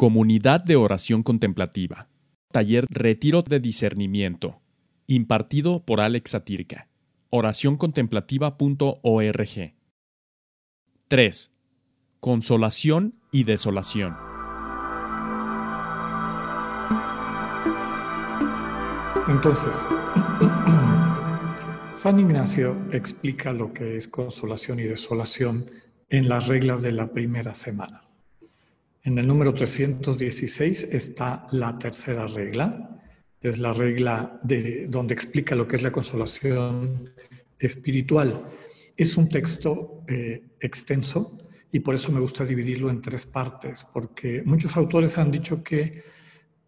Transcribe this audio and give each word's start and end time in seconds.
Comunidad 0.00 0.60
de 0.60 0.76
Oración 0.76 1.24
Contemplativa. 1.24 2.06
Taller 2.52 2.86
Retiro 2.88 3.42
de 3.42 3.58
Discernimiento. 3.58 4.60
Impartido 5.08 5.84
por 5.84 6.00
Alex 6.00 6.30
Satirka. 6.30 6.86
Oracioncontemplativa.org. 7.30 9.74
3. 11.08 11.52
Consolación 12.20 13.16
y 13.32 13.42
desolación. 13.42 14.14
Entonces, 19.26 19.78
San 21.94 22.20
Ignacio 22.20 22.76
explica 22.92 23.52
lo 23.52 23.72
que 23.72 23.96
es 23.96 24.06
consolación 24.06 24.78
y 24.78 24.84
desolación 24.84 25.68
en 26.08 26.28
las 26.28 26.46
reglas 26.46 26.82
de 26.82 26.92
la 26.92 27.08
primera 27.08 27.54
semana. 27.54 28.07
En 29.04 29.18
el 29.18 29.26
número 29.26 29.54
316 29.54 30.88
está 30.92 31.46
la 31.52 31.78
tercera 31.78 32.26
regla, 32.26 33.00
es 33.40 33.58
la 33.58 33.72
regla 33.72 34.40
de, 34.42 34.86
donde 34.88 35.14
explica 35.14 35.54
lo 35.54 35.68
que 35.68 35.76
es 35.76 35.82
la 35.82 35.92
consolación 35.92 37.10
espiritual. 37.58 38.44
Es 38.96 39.16
un 39.16 39.28
texto 39.28 40.02
eh, 40.08 40.42
extenso 40.60 41.38
y 41.70 41.80
por 41.80 41.94
eso 41.94 42.10
me 42.10 42.20
gusta 42.20 42.44
dividirlo 42.44 42.90
en 42.90 43.00
tres 43.00 43.26
partes, 43.26 43.84
porque 43.92 44.42
muchos 44.44 44.76
autores 44.76 45.16
han 45.18 45.30
dicho 45.30 45.62
que 45.62 46.02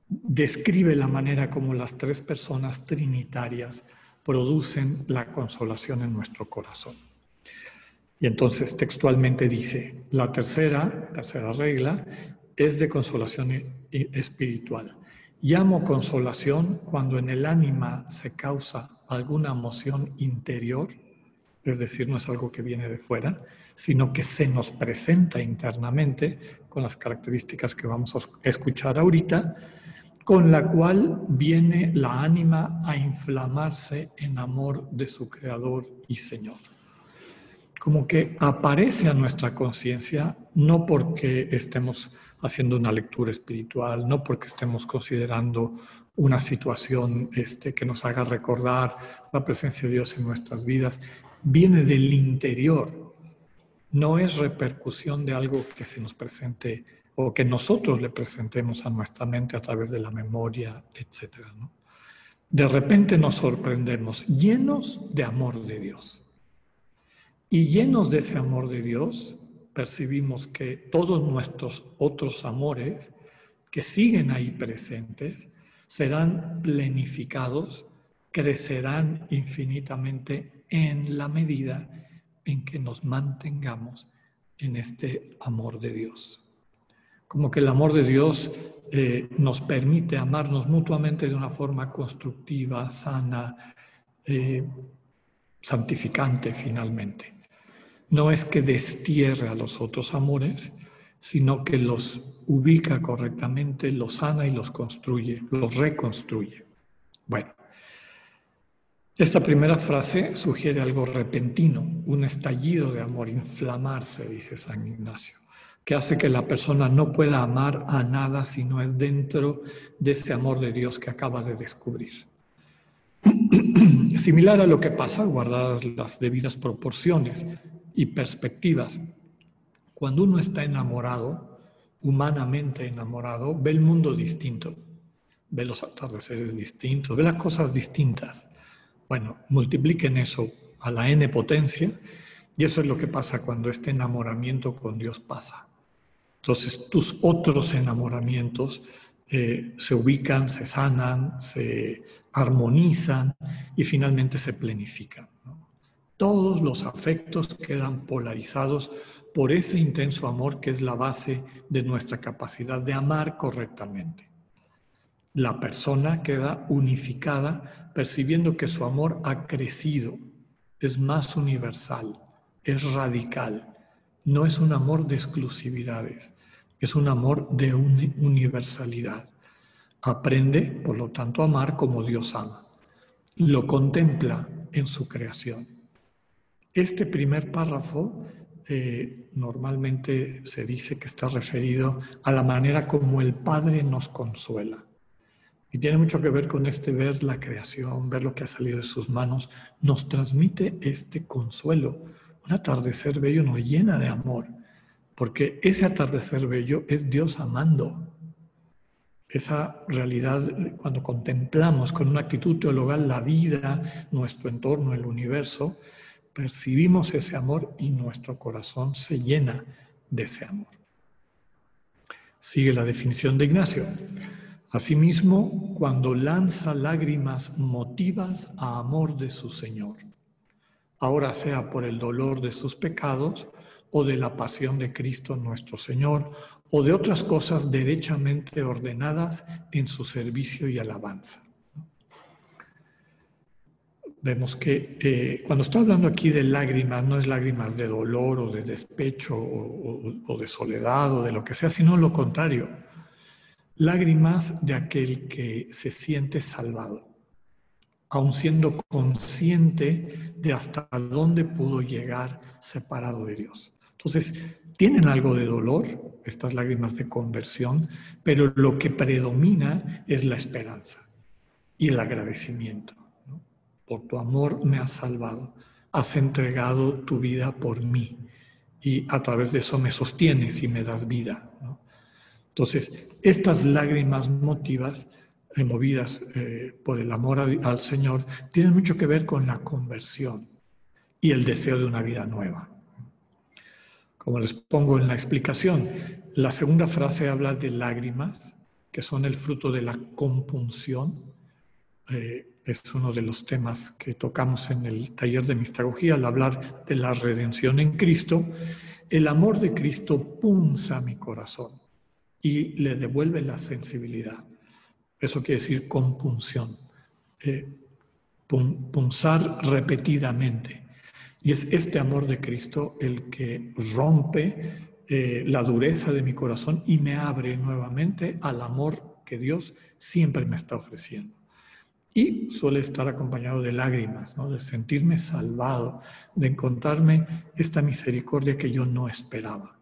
describe 0.08 0.94
la 0.94 1.08
manera 1.08 1.50
como 1.50 1.74
las 1.74 1.96
tres 1.96 2.20
personas 2.20 2.84
trinitarias 2.84 3.84
producen 4.22 5.04
la 5.08 5.26
consolación 5.32 6.02
en 6.02 6.12
nuestro 6.12 6.48
corazón. 6.48 7.09
Y 8.20 8.26
entonces 8.26 8.76
textualmente 8.76 9.48
dice, 9.48 10.04
la 10.10 10.30
tercera, 10.30 11.08
tercera 11.12 11.52
regla, 11.52 12.06
es 12.54 12.78
de 12.78 12.90
consolación 12.90 13.86
espiritual. 13.90 14.94
Llamo 15.40 15.82
consolación 15.82 16.82
cuando 16.84 17.18
en 17.18 17.30
el 17.30 17.46
ánima 17.46 18.04
se 18.10 18.36
causa 18.36 19.00
alguna 19.08 19.52
emoción 19.52 20.12
interior, 20.18 20.88
es 21.64 21.78
decir, 21.78 22.10
no 22.10 22.18
es 22.18 22.28
algo 22.28 22.52
que 22.52 22.60
viene 22.60 22.90
de 22.90 22.98
fuera, 22.98 23.42
sino 23.74 24.12
que 24.12 24.22
se 24.22 24.46
nos 24.46 24.70
presenta 24.70 25.40
internamente 25.40 26.38
con 26.68 26.82
las 26.82 26.98
características 26.98 27.74
que 27.74 27.86
vamos 27.86 28.14
a 28.14 28.18
escuchar 28.42 28.98
ahorita, 28.98 29.56
con 30.24 30.52
la 30.52 30.68
cual 30.68 31.22
viene 31.26 31.90
la 31.94 32.22
ánima 32.22 32.82
a 32.84 32.94
inflamarse 32.98 34.10
en 34.18 34.38
amor 34.38 34.90
de 34.90 35.08
su 35.08 35.30
Creador 35.30 35.84
y 36.06 36.16
Señor. 36.16 36.69
Como 37.80 38.06
que 38.06 38.36
aparece 38.40 39.08
a 39.08 39.14
nuestra 39.14 39.54
conciencia 39.54 40.36
no 40.54 40.84
porque 40.84 41.48
estemos 41.50 42.10
haciendo 42.42 42.76
una 42.76 42.92
lectura 42.92 43.30
espiritual, 43.30 44.06
no 44.06 44.22
porque 44.22 44.48
estemos 44.48 44.84
considerando 44.84 45.76
una 46.16 46.40
situación 46.40 47.30
este, 47.32 47.72
que 47.72 47.86
nos 47.86 48.04
haga 48.04 48.22
recordar 48.24 48.98
la 49.32 49.42
presencia 49.42 49.88
de 49.88 49.94
Dios 49.94 50.14
en 50.18 50.24
nuestras 50.24 50.62
vidas, 50.62 51.00
viene 51.42 51.82
del 51.82 52.12
interior, 52.12 53.16
no 53.92 54.18
es 54.18 54.36
repercusión 54.36 55.24
de 55.24 55.32
algo 55.32 55.64
que 55.74 55.86
se 55.86 56.02
nos 56.02 56.12
presente 56.12 56.84
o 57.14 57.32
que 57.32 57.46
nosotros 57.46 58.02
le 58.02 58.10
presentemos 58.10 58.84
a 58.84 58.90
nuestra 58.90 59.24
mente 59.24 59.56
a 59.56 59.62
través 59.62 59.90
de 59.90 60.00
la 60.00 60.10
memoria, 60.10 60.84
etc. 60.92 61.46
De 62.50 62.68
repente 62.68 63.16
nos 63.16 63.36
sorprendemos 63.36 64.26
llenos 64.26 65.14
de 65.14 65.24
amor 65.24 65.64
de 65.64 65.80
Dios. 65.80 66.22
Y 67.50 67.66
llenos 67.66 68.10
de 68.10 68.18
ese 68.18 68.38
amor 68.38 68.68
de 68.68 68.80
Dios, 68.80 69.36
percibimos 69.74 70.46
que 70.46 70.76
todos 70.76 71.22
nuestros 71.22 71.84
otros 71.98 72.44
amores 72.44 73.12
que 73.70 73.82
siguen 73.82 74.30
ahí 74.30 74.50
presentes 74.50 75.50
serán 75.86 76.62
plenificados, 76.62 77.86
crecerán 78.30 79.26
infinitamente 79.30 80.64
en 80.70 81.18
la 81.18 81.28
medida 81.28 82.08
en 82.44 82.64
que 82.64 82.78
nos 82.78 83.04
mantengamos 83.04 84.08
en 84.56 84.76
este 84.76 85.36
amor 85.40 85.80
de 85.80 85.92
Dios 85.92 86.40
como 87.30 87.48
que 87.48 87.60
el 87.60 87.68
amor 87.68 87.92
de 87.92 88.02
Dios 88.02 88.50
eh, 88.90 89.28
nos 89.38 89.60
permite 89.60 90.18
amarnos 90.18 90.66
mutuamente 90.66 91.28
de 91.28 91.34
una 91.36 91.48
forma 91.48 91.92
constructiva, 91.92 92.90
sana, 92.90 93.72
eh, 94.24 94.66
santificante 95.62 96.52
finalmente. 96.52 97.39
No 98.10 98.30
es 98.30 98.44
que 98.44 98.62
destierre 98.62 99.48
a 99.48 99.54
los 99.54 99.80
otros 99.80 100.14
amores, 100.14 100.72
sino 101.18 101.64
que 101.64 101.78
los 101.78 102.20
ubica 102.46 103.00
correctamente, 103.00 103.92
los 103.92 104.16
sana 104.16 104.46
y 104.46 104.50
los 104.50 104.70
construye, 104.70 105.42
los 105.50 105.76
reconstruye. 105.76 106.64
Bueno, 107.26 107.54
esta 109.16 109.40
primera 109.40 109.76
frase 109.76 110.36
sugiere 110.36 110.80
algo 110.80 111.04
repentino, 111.04 112.02
un 112.06 112.24
estallido 112.24 112.90
de 112.92 113.00
amor, 113.00 113.28
inflamarse, 113.28 114.28
dice 114.28 114.56
San 114.56 114.86
Ignacio 114.86 115.40
que 115.84 115.94
hace 115.94 116.18
que 116.18 116.28
la 116.28 116.46
persona 116.46 116.88
no 116.88 117.12
pueda 117.12 117.42
amar 117.42 117.84
a 117.88 118.02
nada 118.02 118.46
si 118.46 118.64
no 118.64 118.80
es 118.80 118.96
dentro 118.98 119.62
de 119.98 120.12
ese 120.12 120.32
amor 120.32 120.60
de 120.60 120.72
Dios 120.72 120.98
que 120.98 121.10
acaba 121.10 121.42
de 121.42 121.54
descubrir. 121.54 122.26
Similar 124.16 124.60
a 124.60 124.66
lo 124.66 124.78
que 124.78 124.90
pasa, 124.90 125.24
guardadas 125.24 125.84
las 125.84 126.20
debidas 126.20 126.56
proporciones 126.56 127.46
y 127.94 128.06
perspectivas, 128.06 128.98
cuando 129.94 130.24
uno 130.24 130.38
está 130.38 130.64
enamorado, 130.64 131.60
humanamente 132.02 132.86
enamorado, 132.86 133.58
ve 133.58 133.70
el 133.70 133.80
mundo 133.80 134.14
distinto, 134.14 134.74
ve 135.50 135.64
los 135.64 135.82
atardeceres 135.82 136.56
distintos, 136.56 137.16
ve 137.16 137.22
las 137.22 137.34
cosas 137.34 137.72
distintas. 137.72 138.48
Bueno, 139.08 139.38
multipliquen 139.48 140.16
eso 140.16 140.50
a 140.80 140.90
la 140.90 141.08
n 141.08 141.28
potencia 141.28 141.90
y 142.56 142.64
eso 142.64 142.80
es 142.80 142.86
lo 142.86 142.96
que 142.96 143.06
pasa 143.06 143.42
cuando 143.42 143.68
este 143.68 143.90
enamoramiento 143.90 144.74
con 144.74 144.98
Dios 144.98 145.20
pasa. 145.20 145.68
Entonces 146.36 146.88
tus 146.88 147.18
otros 147.22 147.74
enamoramientos 147.74 148.82
eh, 149.28 149.74
se 149.78 149.94
ubican, 149.94 150.48
se 150.48 150.64
sanan, 150.64 151.38
se 151.40 152.02
armonizan 152.32 153.34
y 153.76 153.84
finalmente 153.84 154.38
se 154.38 154.54
planifican. 154.54 155.29
Todos 156.20 156.60
los 156.60 156.84
afectos 156.84 157.48
quedan 157.54 158.04
polarizados 158.04 158.90
por 159.32 159.52
ese 159.52 159.78
intenso 159.78 160.28
amor 160.28 160.60
que 160.60 160.68
es 160.68 160.82
la 160.82 160.94
base 160.94 161.42
de 161.70 161.82
nuestra 161.82 162.18
capacidad 162.20 162.78
de 162.78 162.92
amar 162.92 163.38
correctamente. 163.38 164.28
La 165.32 165.58
persona 165.58 166.22
queda 166.22 166.66
unificada 166.68 167.90
percibiendo 167.94 168.54
que 168.58 168.68
su 168.68 168.84
amor 168.84 169.22
ha 169.24 169.46
crecido, 169.46 170.18
es 170.78 170.98
más 170.98 171.36
universal, 171.36 172.20
es 172.64 172.82
radical, 172.92 173.74
no 174.26 174.44
es 174.44 174.58
un 174.58 174.74
amor 174.74 175.06
de 175.06 175.14
exclusividades, 175.14 176.34
es 176.80 176.94
un 176.94 177.08
amor 177.08 177.48
de 177.48 177.72
universalidad. 177.72 179.26
Aprende, 180.02 180.82
por 180.84 180.98
lo 180.98 181.08
tanto, 181.12 181.40
a 181.40 181.46
amar 181.46 181.76
como 181.78 182.02
Dios 182.02 182.34
ama. 182.34 182.66
Lo 183.36 183.66
contempla 183.66 184.46
en 184.70 184.86
su 184.86 185.08
creación. 185.08 185.79
Este 186.72 187.06
primer 187.06 187.50
párrafo 187.50 188.26
eh, 188.68 189.28
normalmente 189.34 190.42
se 190.44 190.64
dice 190.64 190.98
que 190.98 191.06
está 191.06 191.28
referido 191.28 192.00
a 192.22 192.32
la 192.32 192.42
manera 192.42 192.86
como 192.86 193.20
el 193.20 193.34
Padre 193.34 193.82
nos 193.82 194.08
consuela. 194.08 194.84
Y 195.72 195.78
tiene 195.78 195.98
mucho 195.98 196.20
que 196.20 196.30
ver 196.30 196.48
con 196.48 196.66
este 196.66 196.92
ver 196.92 197.22
la 197.22 197.38
creación, 197.38 198.10
ver 198.10 198.24
lo 198.24 198.34
que 198.34 198.44
ha 198.44 198.48
salido 198.48 198.78
de 198.78 198.82
sus 198.82 199.08
manos, 199.08 199.50
nos 199.80 200.08
transmite 200.08 200.78
este 200.82 201.26
consuelo 201.26 202.04
un 202.46 202.52
atardecer 202.52 203.20
bello 203.20 203.42
nos 203.42 203.64
llena 203.64 203.98
de 203.98 204.08
amor, 204.08 204.46
porque 205.14 205.60
ese 205.62 205.84
atardecer 205.86 206.46
bello 206.46 206.84
es 206.88 207.10
Dios 207.10 207.38
amando. 207.38 208.06
Esa 209.28 209.84
realidad, 209.86 210.42
cuando 210.76 211.02
contemplamos 211.02 211.92
con 211.92 212.08
una 212.08 212.20
actitud 212.20 212.58
teologal 212.58 213.06
la 213.06 213.20
vida, 213.20 214.08
nuestro 214.10 214.48
entorno, 214.48 214.92
el 214.92 215.06
universo, 215.06 215.78
percibimos 216.40 217.12
ese 217.12 217.36
amor 217.36 217.74
y 217.78 217.90
nuestro 217.90 218.38
corazón 218.38 218.94
se 218.94 219.20
llena 219.20 219.64
de 220.08 220.22
ese 220.22 220.44
amor. 220.46 220.68
Sigue 222.38 222.72
la 222.72 222.84
definición 222.84 223.36
de 223.36 223.44
Ignacio. 223.44 223.84
Asimismo, 224.70 225.74
cuando 225.74 226.14
lanza 226.14 226.72
lágrimas 226.74 227.58
motivas 227.58 228.52
a 228.56 228.78
amor 228.78 229.16
de 229.16 229.28
su 229.28 229.50
Señor 229.50 229.96
ahora 231.00 231.32
sea 231.32 231.70
por 231.70 231.84
el 231.84 231.98
dolor 231.98 232.40
de 232.40 232.52
sus 232.52 232.76
pecados 232.76 233.48
o 233.90 234.04
de 234.04 234.16
la 234.16 234.36
pasión 234.36 234.78
de 234.78 234.92
Cristo 234.92 235.34
nuestro 235.34 235.76
Señor, 235.78 236.30
o 236.70 236.82
de 236.82 236.92
otras 236.92 237.24
cosas 237.24 237.70
derechamente 237.70 238.62
ordenadas 238.62 239.44
en 239.72 239.88
su 239.88 240.04
servicio 240.04 240.68
y 240.68 240.78
alabanza. 240.78 241.42
Vemos 244.22 244.54
que 244.56 244.98
eh, 245.00 245.42
cuando 245.46 245.62
está 245.62 245.78
hablando 245.78 246.06
aquí 246.06 246.28
de 246.30 246.44
lágrimas, 246.44 247.04
no 247.04 247.16
es 247.16 247.26
lágrimas 247.26 247.76
de 247.76 247.86
dolor 247.86 248.38
o 248.38 248.50
de 248.50 248.62
despecho 248.62 249.36
o, 249.36 250.12
o 250.26 250.38
de 250.38 250.46
soledad 250.46 251.12
o 251.12 251.22
de 251.22 251.32
lo 251.32 251.42
que 251.42 251.54
sea, 251.54 251.70
sino 251.70 251.96
lo 251.96 252.12
contrario. 252.12 252.68
lágrimas 253.76 254.64
de 254.64 254.74
aquel 254.74 255.26
que 255.26 255.68
se 255.70 255.90
siente 255.90 256.42
salvado, 256.42 257.08
aun 258.10 258.32
siendo 258.32 258.76
consciente 258.88 260.34
de 260.36 260.52
hasta 260.52 260.86
dónde 260.92 261.44
pudo 261.44 261.80
llegar 261.80 262.40
separado 262.60 263.24
de 263.24 263.36
Dios. 263.36 263.72
Entonces, 263.92 264.34
tienen 264.76 265.08
algo 265.08 265.34
de 265.34 265.46
dolor, 265.46 265.86
estas 266.24 266.52
lágrimas 266.52 266.94
de 266.94 267.08
conversión, 267.08 267.88
pero 268.22 268.52
lo 268.56 268.78
que 268.78 268.90
predomina 268.90 270.04
es 270.06 270.24
la 270.24 270.36
esperanza 270.36 271.08
y 271.78 271.88
el 271.88 272.00
agradecimiento. 272.00 272.94
Por 273.90 274.06
tu 274.06 274.18
amor 274.18 274.64
me 274.64 274.78
has 274.78 274.92
salvado, 274.92 275.52
has 275.90 276.14
entregado 276.14 276.92
tu 277.00 277.18
vida 277.18 277.50
por 277.50 277.82
mí 277.82 278.18
y 278.80 279.04
a 279.08 279.20
través 279.20 279.50
de 279.50 279.58
eso 279.58 279.80
me 279.80 279.90
sostienes 279.90 280.62
y 280.62 280.68
me 280.68 280.84
das 280.84 281.08
vida. 281.08 281.50
Entonces, 282.50 283.08
estas 283.20 283.64
lágrimas 283.64 284.30
motivas, 284.30 285.10
movidas 285.56 286.22
eh, 286.36 286.72
por 286.84 287.00
el 287.00 287.10
amor 287.10 287.40
al 287.40 287.80
Señor, 287.80 288.24
tienen 288.52 288.74
mucho 288.74 288.96
que 288.96 289.08
ver 289.08 289.26
con 289.26 289.48
la 289.48 289.58
conversión 289.58 290.46
y 291.20 291.32
el 291.32 291.44
deseo 291.44 291.76
de 291.76 291.84
una 291.84 292.00
vida 292.00 292.24
nueva. 292.26 292.70
Como 294.18 294.38
les 294.38 294.52
pongo 294.52 295.00
en 295.00 295.08
la 295.08 295.14
explicación, 295.14 295.88
la 296.36 296.52
segunda 296.52 296.86
frase 296.86 297.28
habla 297.28 297.56
de 297.56 297.70
lágrimas, 297.70 298.54
que 298.92 299.02
son 299.02 299.24
el 299.24 299.34
fruto 299.34 299.72
de 299.72 299.82
la 299.82 299.98
compunción. 300.14 301.24
Eh, 302.08 302.46
es 302.72 302.94
uno 302.94 303.12
de 303.12 303.22
los 303.22 303.44
temas 303.44 303.92
que 303.92 304.14
tocamos 304.14 304.70
en 304.70 304.86
el 304.86 305.12
taller 305.12 305.44
de 305.44 305.54
mistagogía 305.54 306.14
al 306.14 306.24
hablar 306.24 306.84
de 306.86 306.94
la 306.96 307.12
redención 307.12 307.80
en 307.80 307.96
Cristo. 307.96 308.44
El 309.08 309.28
amor 309.28 309.58
de 309.58 309.74
Cristo 309.74 310.38
punza 310.40 311.00
mi 311.00 311.16
corazón 311.16 311.80
y 312.42 312.74
le 312.80 312.94
devuelve 312.94 313.42
la 313.42 313.58
sensibilidad. 313.58 314.44
Eso 315.18 315.42
quiere 315.42 315.60
decir 315.60 315.88
compunción, 315.88 316.78
eh, 317.42 317.68
punzar 318.46 319.58
repetidamente. 319.66 320.86
Y 321.42 321.52
es 321.52 321.64
este 321.72 321.98
amor 321.98 322.26
de 322.26 322.40
Cristo 322.40 322.96
el 323.00 323.30
que 323.30 323.72
rompe 323.94 324.90
eh, 325.08 325.44
la 325.46 325.62
dureza 325.62 326.12
de 326.12 326.22
mi 326.22 326.34
corazón 326.34 326.82
y 326.86 326.98
me 326.98 327.16
abre 327.16 327.56
nuevamente 327.56 328.38
al 328.42 328.60
amor 328.62 329.22
que 329.24 329.38
Dios 329.38 329.74
siempre 329.96 330.44
me 330.44 330.56
está 330.56 330.76
ofreciendo. 330.76 331.39
Y 332.12 332.50
suele 332.50 332.80
estar 332.80 333.06
acompañado 333.08 333.62
de 333.62 333.72
lágrimas, 333.72 334.36
¿no? 334.36 334.50
de 334.50 334.60
sentirme 334.60 335.18
salvado, 335.18 336.00
de 336.34 336.48
encontrarme 336.48 337.26
esta 337.54 337.82
misericordia 337.82 338.56
que 338.56 338.70
yo 338.70 338.84
no 338.84 339.08
esperaba. 339.08 339.76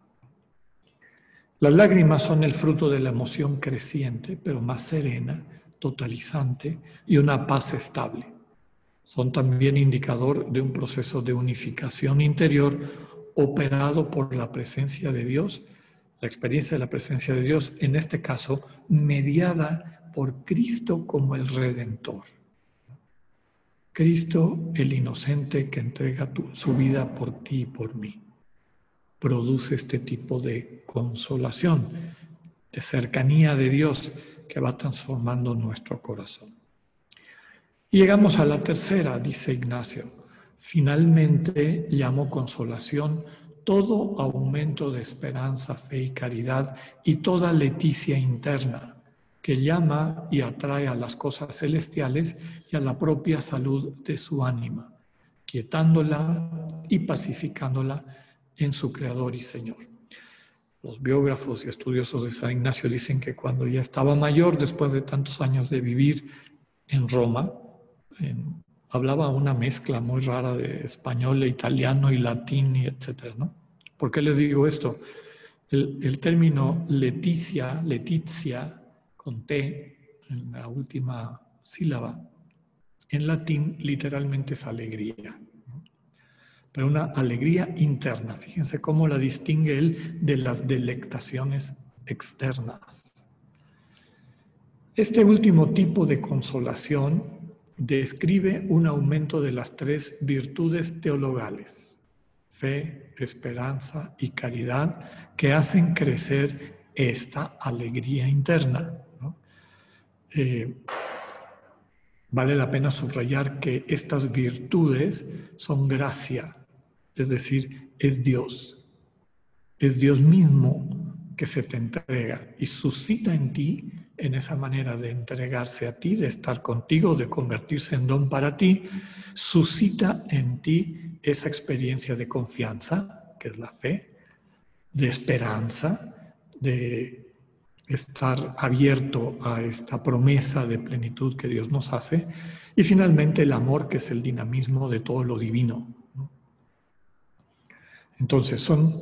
Las 1.59 1.73
lágrimas 1.73 2.23
son 2.23 2.43
el 2.43 2.51
fruto 2.51 2.89
de 2.89 2.99
la 2.99 3.09
emoción 3.09 3.59
creciente, 3.59 4.37
pero 4.37 4.61
más 4.61 4.81
serena, 4.83 5.43
totalizante 5.79 6.77
y 7.07 7.17
una 7.17 7.47
paz 7.47 7.73
estable 7.73 8.39
son 9.09 9.31
también 9.31 9.75
indicador 9.75 10.51
de 10.51 10.61
un 10.61 10.71
proceso 10.71 11.23
de 11.23 11.33
unificación 11.33 12.21
interior 12.21 12.79
operado 13.33 14.11
por 14.11 14.35
la 14.35 14.51
presencia 14.51 15.11
de 15.11 15.25
Dios, 15.25 15.63
la 16.21 16.27
experiencia 16.27 16.75
de 16.75 16.79
la 16.79 16.91
presencia 16.91 17.33
de 17.33 17.41
Dios, 17.41 17.73
en 17.79 17.95
este 17.95 18.21
caso, 18.21 18.67
mediada 18.87 19.98
por 20.13 20.45
Cristo 20.45 21.05
como 21.05 21.35
el 21.35 21.47
Redentor. 21.47 22.23
Cristo, 23.91 24.71
el 24.75 24.93
inocente 24.93 25.69
que 25.69 25.79
entrega 25.79 26.31
su 26.53 26.75
vida 26.75 27.13
por 27.13 27.43
ti 27.43 27.61
y 27.61 27.65
por 27.65 27.95
mí, 27.95 28.21
produce 29.19 29.75
este 29.75 29.99
tipo 29.99 30.39
de 30.39 30.83
consolación, 30.85 31.89
de 32.71 32.81
cercanía 32.81 33.55
de 33.55 33.69
Dios 33.69 34.13
que 34.47 34.59
va 34.59 34.77
transformando 34.77 35.53
nuestro 35.53 36.01
corazón. 36.01 36.55
Llegamos 37.91 38.39
a 38.39 38.45
la 38.45 38.63
tercera, 38.63 39.19
dice 39.19 39.51
Ignacio. 39.53 40.05
Finalmente 40.57 41.87
llamo 41.89 42.29
consolación 42.29 43.25
todo 43.63 44.19
aumento 44.21 44.91
de 44.91 45.01
esperanza, 45.01 45.75
fe 45.75 46.03
y 46.03 46.09
caridad 46.11 46.75
y 47.03 47.17
toda 47.17 47.51
leticia 47.51 48.17
interna 48.17 48.98
que 49.41 49.55
llama 49.55 50.27
y 50.31 50.41
atrae 50.41 50.87
a 50.87 50.95
las 50.95 51.15
cosas 51.15 51.57
celestiales 51.57 52.37
y 52.71 52.75
a 52.75 52.79
la 52.79 52.97
propia 52.97 53.41
salud 53.41 53.93
de 54.03 54.17
su 54.17 54.45
ánima, 54.45 54.93
quietándola 55.45 56.67
y 56.89 56.99
pacificándola 56.99 58.03
en 58.57 58.73
su 58.73 58.91
Creador 58.91 59.35
y 59.35 59.41
Señor. 59.41 59.77
Los 60.81 61.01
biógrafos 61.01 61.65
y 61.65 61.69
estudiosos 61.69 62.23
de 62.23 62.31
San 62.31 62.51
Ignacio 62.51 62.89
dicen 62.89 63.19
que 63.19 63.35
cuando 63.35 63.67
ya 63.67 63.81
estaba 63.81 64.15
mayor, 64.15 64.57
después 64.57 64.91
de 64.91 65.01
tantos 65.01 65.41
años 65.41 65.69
de 65.69 65.81
vivir 65.81 66.31
en 66.87 67.07
Roma, 67.07 67.51
hablaba 68.89 69.29
una 69.29 69.53
mezcla 69.53 69.99
muy 69.99 70.21
rara 70.21 70.53
de 70.55 70.85
español, 70.85 71.43
e 71.43 71.47
italiano 71.47 72.11
y 72.11 72.17
latín, 72.17 72.75
y 72.75 72.85
etcétera. 72.87 73.35
¿Por 73.97 74.11
qué 74.11 74.21
les 74.21 74.37
digo 74.37 74.65
esto? 74.67 74.99
El, 75.69 76.19
término 76.19 76.85
leticia, 76.89 77.81
letizia, 77.83 78.78
con 79.19 79.45
T 79.45 80.21
en 80.29 80.53
la 80.53 80.69
última 80.69 81.41
sílaba, 81.61 82.17
en 83.09 83.27
latín 83.27 83.75
literalmente 83.77 84.53
es 84.53 84.65
alegría. 84.65 85.37
Pero 86.71 86.87
una 86.87 87.05
alegría 87.05 87.73
interna. 87.75 88.35
Fíjense 88.37 88.79
cómo 88.79 89.09
la 89.09 89.17
distingue 89.17 89.77
él 89.77 90.19
de 90.21 90.37
las 90.37 90.65
delectaciones 90.67 91.73
externas. 92.05 93.25
Este 94.95 95.25
último 95.25 95.71
tipo 95.71 96.05
de 96.05 96.21
consolación 96.21 97.55
describe 97.75 98.65
un 98.69 98.87
aumento 98.87 99.41
de 99.41 99.51
las 99.51 99.75
tres 99.75 100.17
virtudes 100.21 101.01
teologales, 101.01 101.97
fe, 102.51 103.13
esperanza 103.17 104.15
y 104.17 104.29
caridad, 104.29 105.35
que 105.35 105.51
hacen 105.51 105.93
crecer 105.93 106.79
esta 106.95 107.57
alegría 107.59 108.27
interna. 108.27 109.05
Eh, 110.33 110.83
vale 112.31 112.55
la 112.55 112.69
pena 112.69 112.91
subrayar 112.91 113.59
que 113.59 113.85
estas 113.87 114.31
virtudes 114.31 115.25
son 115.55 115.87
gracia, 115.87 116.55
es 117.15 117.29
decir, 117.29 117.91
es 117.97 118.23
Dios. 118.23 118.85
Es 119.77 119.99
Dios 119.99 120.19
mismo 120.19 120.89
que 121.37 121.45
se 121.45 121.63
te 121.63 121.77
entrega 121.77 122.53
y 122.59 122.65
suscita 122.65 123.33
en 123.33 123.53
ti 123.53 123.91
en 124.17 124.35
esa 124.35 124.57
manera 124.57 124.97
de 124.97 125.11
entregarse 125.11 125.87
a 125.87 125.97
ti, 125.97 126.15
de 126.15 126.27
estar 126.27 126.61
contigo, 126.61 127.15
de 127.15 127.29
convertirse 127.29 127.95
en 127.95 128.05
don 128.05 128.27
para 128.27 128.57
ti, 128.57 128.83
suscita 129.33 130.25
en 130.29 130.61
ti 130.61 131.19
esa 131.23 131.47
experiencia 131.47 132.15
de 132.17 132.27
confianza, 132.27 133.35
que 133.39 133.47
es 133.47 133.57
la 133.57 133.71
fe, 133.71 134.17
de 134.91 135.07
esperanza, 135.07 136.35
de 136.59 137.28
estar 137.89 138.55
abierto 138.57 139.37
a 139.43 139.61
esta 139.61 140.01
promesa 140.01 140.65
de 140.65 140.79
plenitud 140.79 141.35
que 141.35 141.47
Dios 141.47 141.71
nos 141.71 141.91
hace, 141.91 142.27
y 142.75 142.83
finalmente 142.83 143.41
el 143.41 143.51
amor, 143.51 143.89
que 143.89 143.97
es 143.97 144.11
el 144.11 144.21
dinamismo 144.21 144.87
de 144.89 144.99
todo 144.99 145.23
lo 145.23 145.37
divino. 145.37 145.87
Entonces 148.19 148.61
son 148.61 149.01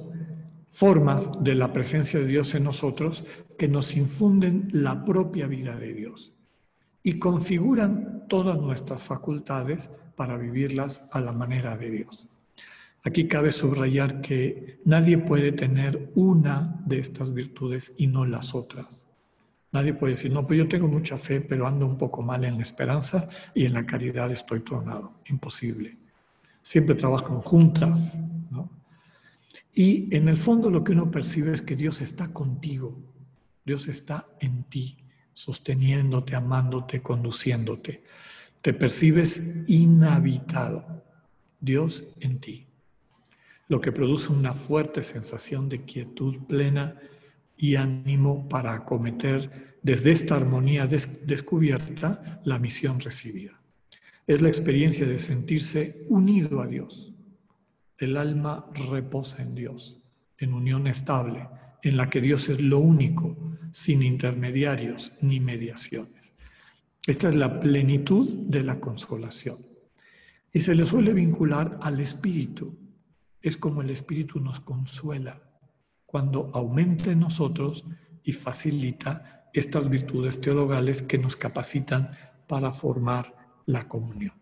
formas 0.70 1.44
de 1.44 1.56
la 1.56 1.74
presencia 1.74 2.20
de 2.20 2.28
Dios 2.28 2.54
en 2.56 2.64
nosotros 2.64 3.26
que 3.58 3.68
nos 3.68 3.96
infunden 3.96 4.70
la 4.72 5.04
propia 5.04 5.48
vida 5.48 5.76
de 5.76 5.94
Dios 5.94 6.34
y 7.04 7.20
configuran 7.20 8.26
todas 8.28 8.58
nuestras 8.60 9.04
facultades 9.04 9.90
para 10.16 10.38
vivirlas 10.38 11.08
a 11.12 11.20
la 11.20 11.32
manera 11.32 11.78
de 11.78 11.90
Dios. 11.90 12.27
Aquí 13.08 13.26
cabe 13.26 13.54
subrayar 13.54 14.20
que 14.20 14.82
nadie 14.84 15.18
puede 15.18 15.54
tener 15.54 16.12
una 16.16 16.78
de 16.86 17.00
estas 17.00 17.34
virtudes 17.34 17.94
y 17.98 18.08
no 18.08 18.26
las 18.26 18.54
otras. 18.54 19.08
Nadie 19.72 19.94
puede 19.94 20.16
decir, 20.16 20.34
no, 20.34 20.46
pues 20.46 20.58
yo 20.58 20.68
tengo 20.68 20.90
mucha 20.90 21.16
fe, 21.16 21.40
pero 21.40 21.66
ando 21.66 21.86
un 21.86 21.98
poco 21.98 22.22
mal 22.22 22.44
en 22.44 22.58
la 22.58 22.64
esperanza 22.64 23.30
y 23.56 23.64
en 23.64 23.76
la 23.76 23.86
caridad 23.86 24.30
estoy 24.30 24.60
tronado. 24.60 25.22
Imposible. 25.30 25.98
Siempre 26.62 26.96
trabajan 26.96 27.40
juntas, 27.40 28.22
¿no? 28.52 28.70
Y 29.74 30.14
en 30.14 30.28
el 30.28 30.36
fondo 30.36 30.70
lo 30.70 30.84
que 30.84 30.92
uno 30.92 31.10
percibe 31.10 31.54
es 31.54 31.62
que 31.62 31.78
Dios 31.78 32.02
está 32.02 32.34
contigo, 32.34 32.94
Dios 33.66 33.88
está 33.88 34.28
en 34.42 34.66
ti, 34.66 34.98
sosteniéndote, 35.32 36.36
amándote, 36.36 37.02
conduciéndote. 37.02 38.04
Te 38.62 38.74
percibes 38.74 39.64
inhabitado, 39.70 41.06
Dios 41.62 42.04
en 42.20 42.40
ti, 42.40 42.67
lo 43.68 43.82
que 43.82 43.92
produce 43.92 44.32
una 44.32 44.54
fuerte 44.54 45.04
sensación 45.04 45.70
de 45.70 45.84
quietud 45.84 46.38
plena 46.48 46.96
y 47.58 47.76
ánimo 47.76 48.48
para 48.48 48.74
acometer 48.74 49.78
desde 49.82 50.12
esta 50.12 50.36
armonía 50.36 50.88
descubierta 50.88 52.42
la 52.44 52.60
misión 52.60 53.00
recibida. 53.00 53.60
Es 54.26 54.42
la 54.42 54.50
experiencia 54.50 55.06
de 55.06 55.18
sentirse 55.18 56.06
unido 56.10 56.62
a 56.62 56.68
Dios 56.68 57.14
el 57.98 58.18
alma 58.18 58.68
reposa 58.90 59.42
en 59.42 59.56
Dios, 59.56 60.00
en 60.38 60.54
unión 60.54 60.88
estable, 60.88 61.48
en 61.82 61.98
la 61.98 62.10
que 62.10 62.22
Dios 62.22 62.50
es 62.50 62.62
lo 62.62 62.80
único 62.80 63.36
sin 63.72 64.04
intermediarios 64.04 65.14
ni 65.22 65.40
mediaciones. 65.40 66.36
Esta 67.06 67.30
es 67.30 67.36
la 67.36 67.60
plenitud 67.60 68.28
de 68.48 68.64
la 68.64 68.80
consolación. 68.80 69.66
Y 70.52 70.60
se 70.60 70.76
le 70.76 70.86
suele 70.86 71.14
vincular 71.14 71.80
al 71.82 72.00
Espíritu. 72.00 72.78
Es 73.42 73.58
como 73.58 73.82
el 73.82 73.90
Espíritu 73.90 74.40
nos 74.40 74.60
consuela 74.60 75.42
cuando 76.06 76.52
aumenta 76.54 77.12
en 77.12 77.20
nosotros 77.20 77.86
y 78.24 78.32
facilita 78.32 79.50
estas 79.54 79.90
virtudes 79.90 80.42
teologales 80.42 81.02
que 81.02 81.18
nos 81.18 81.36
capacitan 81.36 82.12
para 82.48 82.72
formar 82.72 83.36
la 83.66 83.88
comunión. 83.88 84.34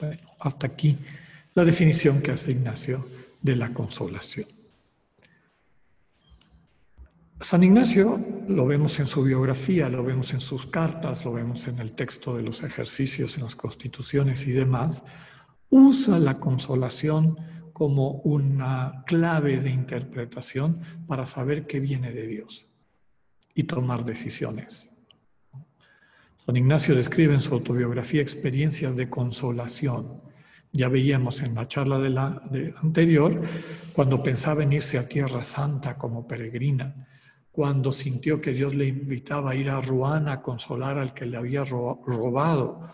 Bueno, 0.00 0.30
hasta 0.38 0.66
aquí 0.66 0.96
la 1.54 1.64
definición 1.64 2.22
que 2.22 2.30
hace 2.30 2.52
Ignacio 2.52 3.04
de 3.42 3.56
la 3.56 3.72
consolación. 3.74 4.46
San 7.40 7.62
Ignacio 7.62 8.22
lo 8.48 8.66
vemos 8.66 8.98
en 8.98 9.06
su 9.06 9.22
biografía, 9.22 9.88
lo 9.88 10.04
vemos 10.04 10.34
en 10.34 10.40
sus 10.40 10.66
cartas, 10.66 11.24
lo 11.24 11.32
vemos 11.32 11.66
en 11.68 11.78
el 11.78 11.92
texto 11.92 12.36
de 12.36 12.42
los 12.42 12.62
ejercicios, 12.62 13.36
en 13.36 13.44
las 13.44 13.56
constituciones 13.56 14.46
y 14.46 14.52
demás, 14.52 15.04
usa 15.70 16.18
la 16.18 16.38
consolación 16.38 17.36
como 17.72 18.20
una 18.24 19.04
clave 19.06 19.60
de 19.60 19.70
interpretación 19.70 20.80
para 21.06 21.24
saber 21.24 21.66
qué 21.66 21.80
viene 21.80 22.12
de 22.12 22.26
Dios 22.26 22.66
y 23.54 23.64
tomar 23.64 24.04
decisiones. 24.04 24.90
San 26.36 26.56
Ignacio 26.56 26.94
describe 26.94 27.34
en 27.34 27.40
su 27.40 27.54
autobiografía 27.54 28.22
experiencias 28.22 28.96
de 28.96 29.08
consolación. 29.08 30.22
Ya 30.72 30.88
veíamos 30.88 31.42
en 31.42 31.54
la 31.54 31.68
charla 31.68 31.98
de 31.98 32.10
la 32.10 32.40
anterior, 32.82 33.40
cuando 33.92 34.22
pensaba 34.22 34.62
en 34.62 34.72
irse 34.72 34.98
a 34.98 35.08
Tierra 35.08 35.42
Santa 35.42 35.98
como 35.98 36.26
peregrina, 36.26 37.08
cuando 37.50 37.92
sintió 37.92 38.40
que 38.40 38.52
Dios 38.52 38.74
le 38.74 38.86
invitaba 38.86 39.50
a 39.50 39.54
ir 39.54 39.68
a 39.68 39.80
Ruana 39.80 40.32
a 40.34 40.42
consolar 40.42 40.98
al 40.98 41.12
que 41.12 41.26
le 41.26 41.36
había 41.36 41.64
robado, 41.64 42.90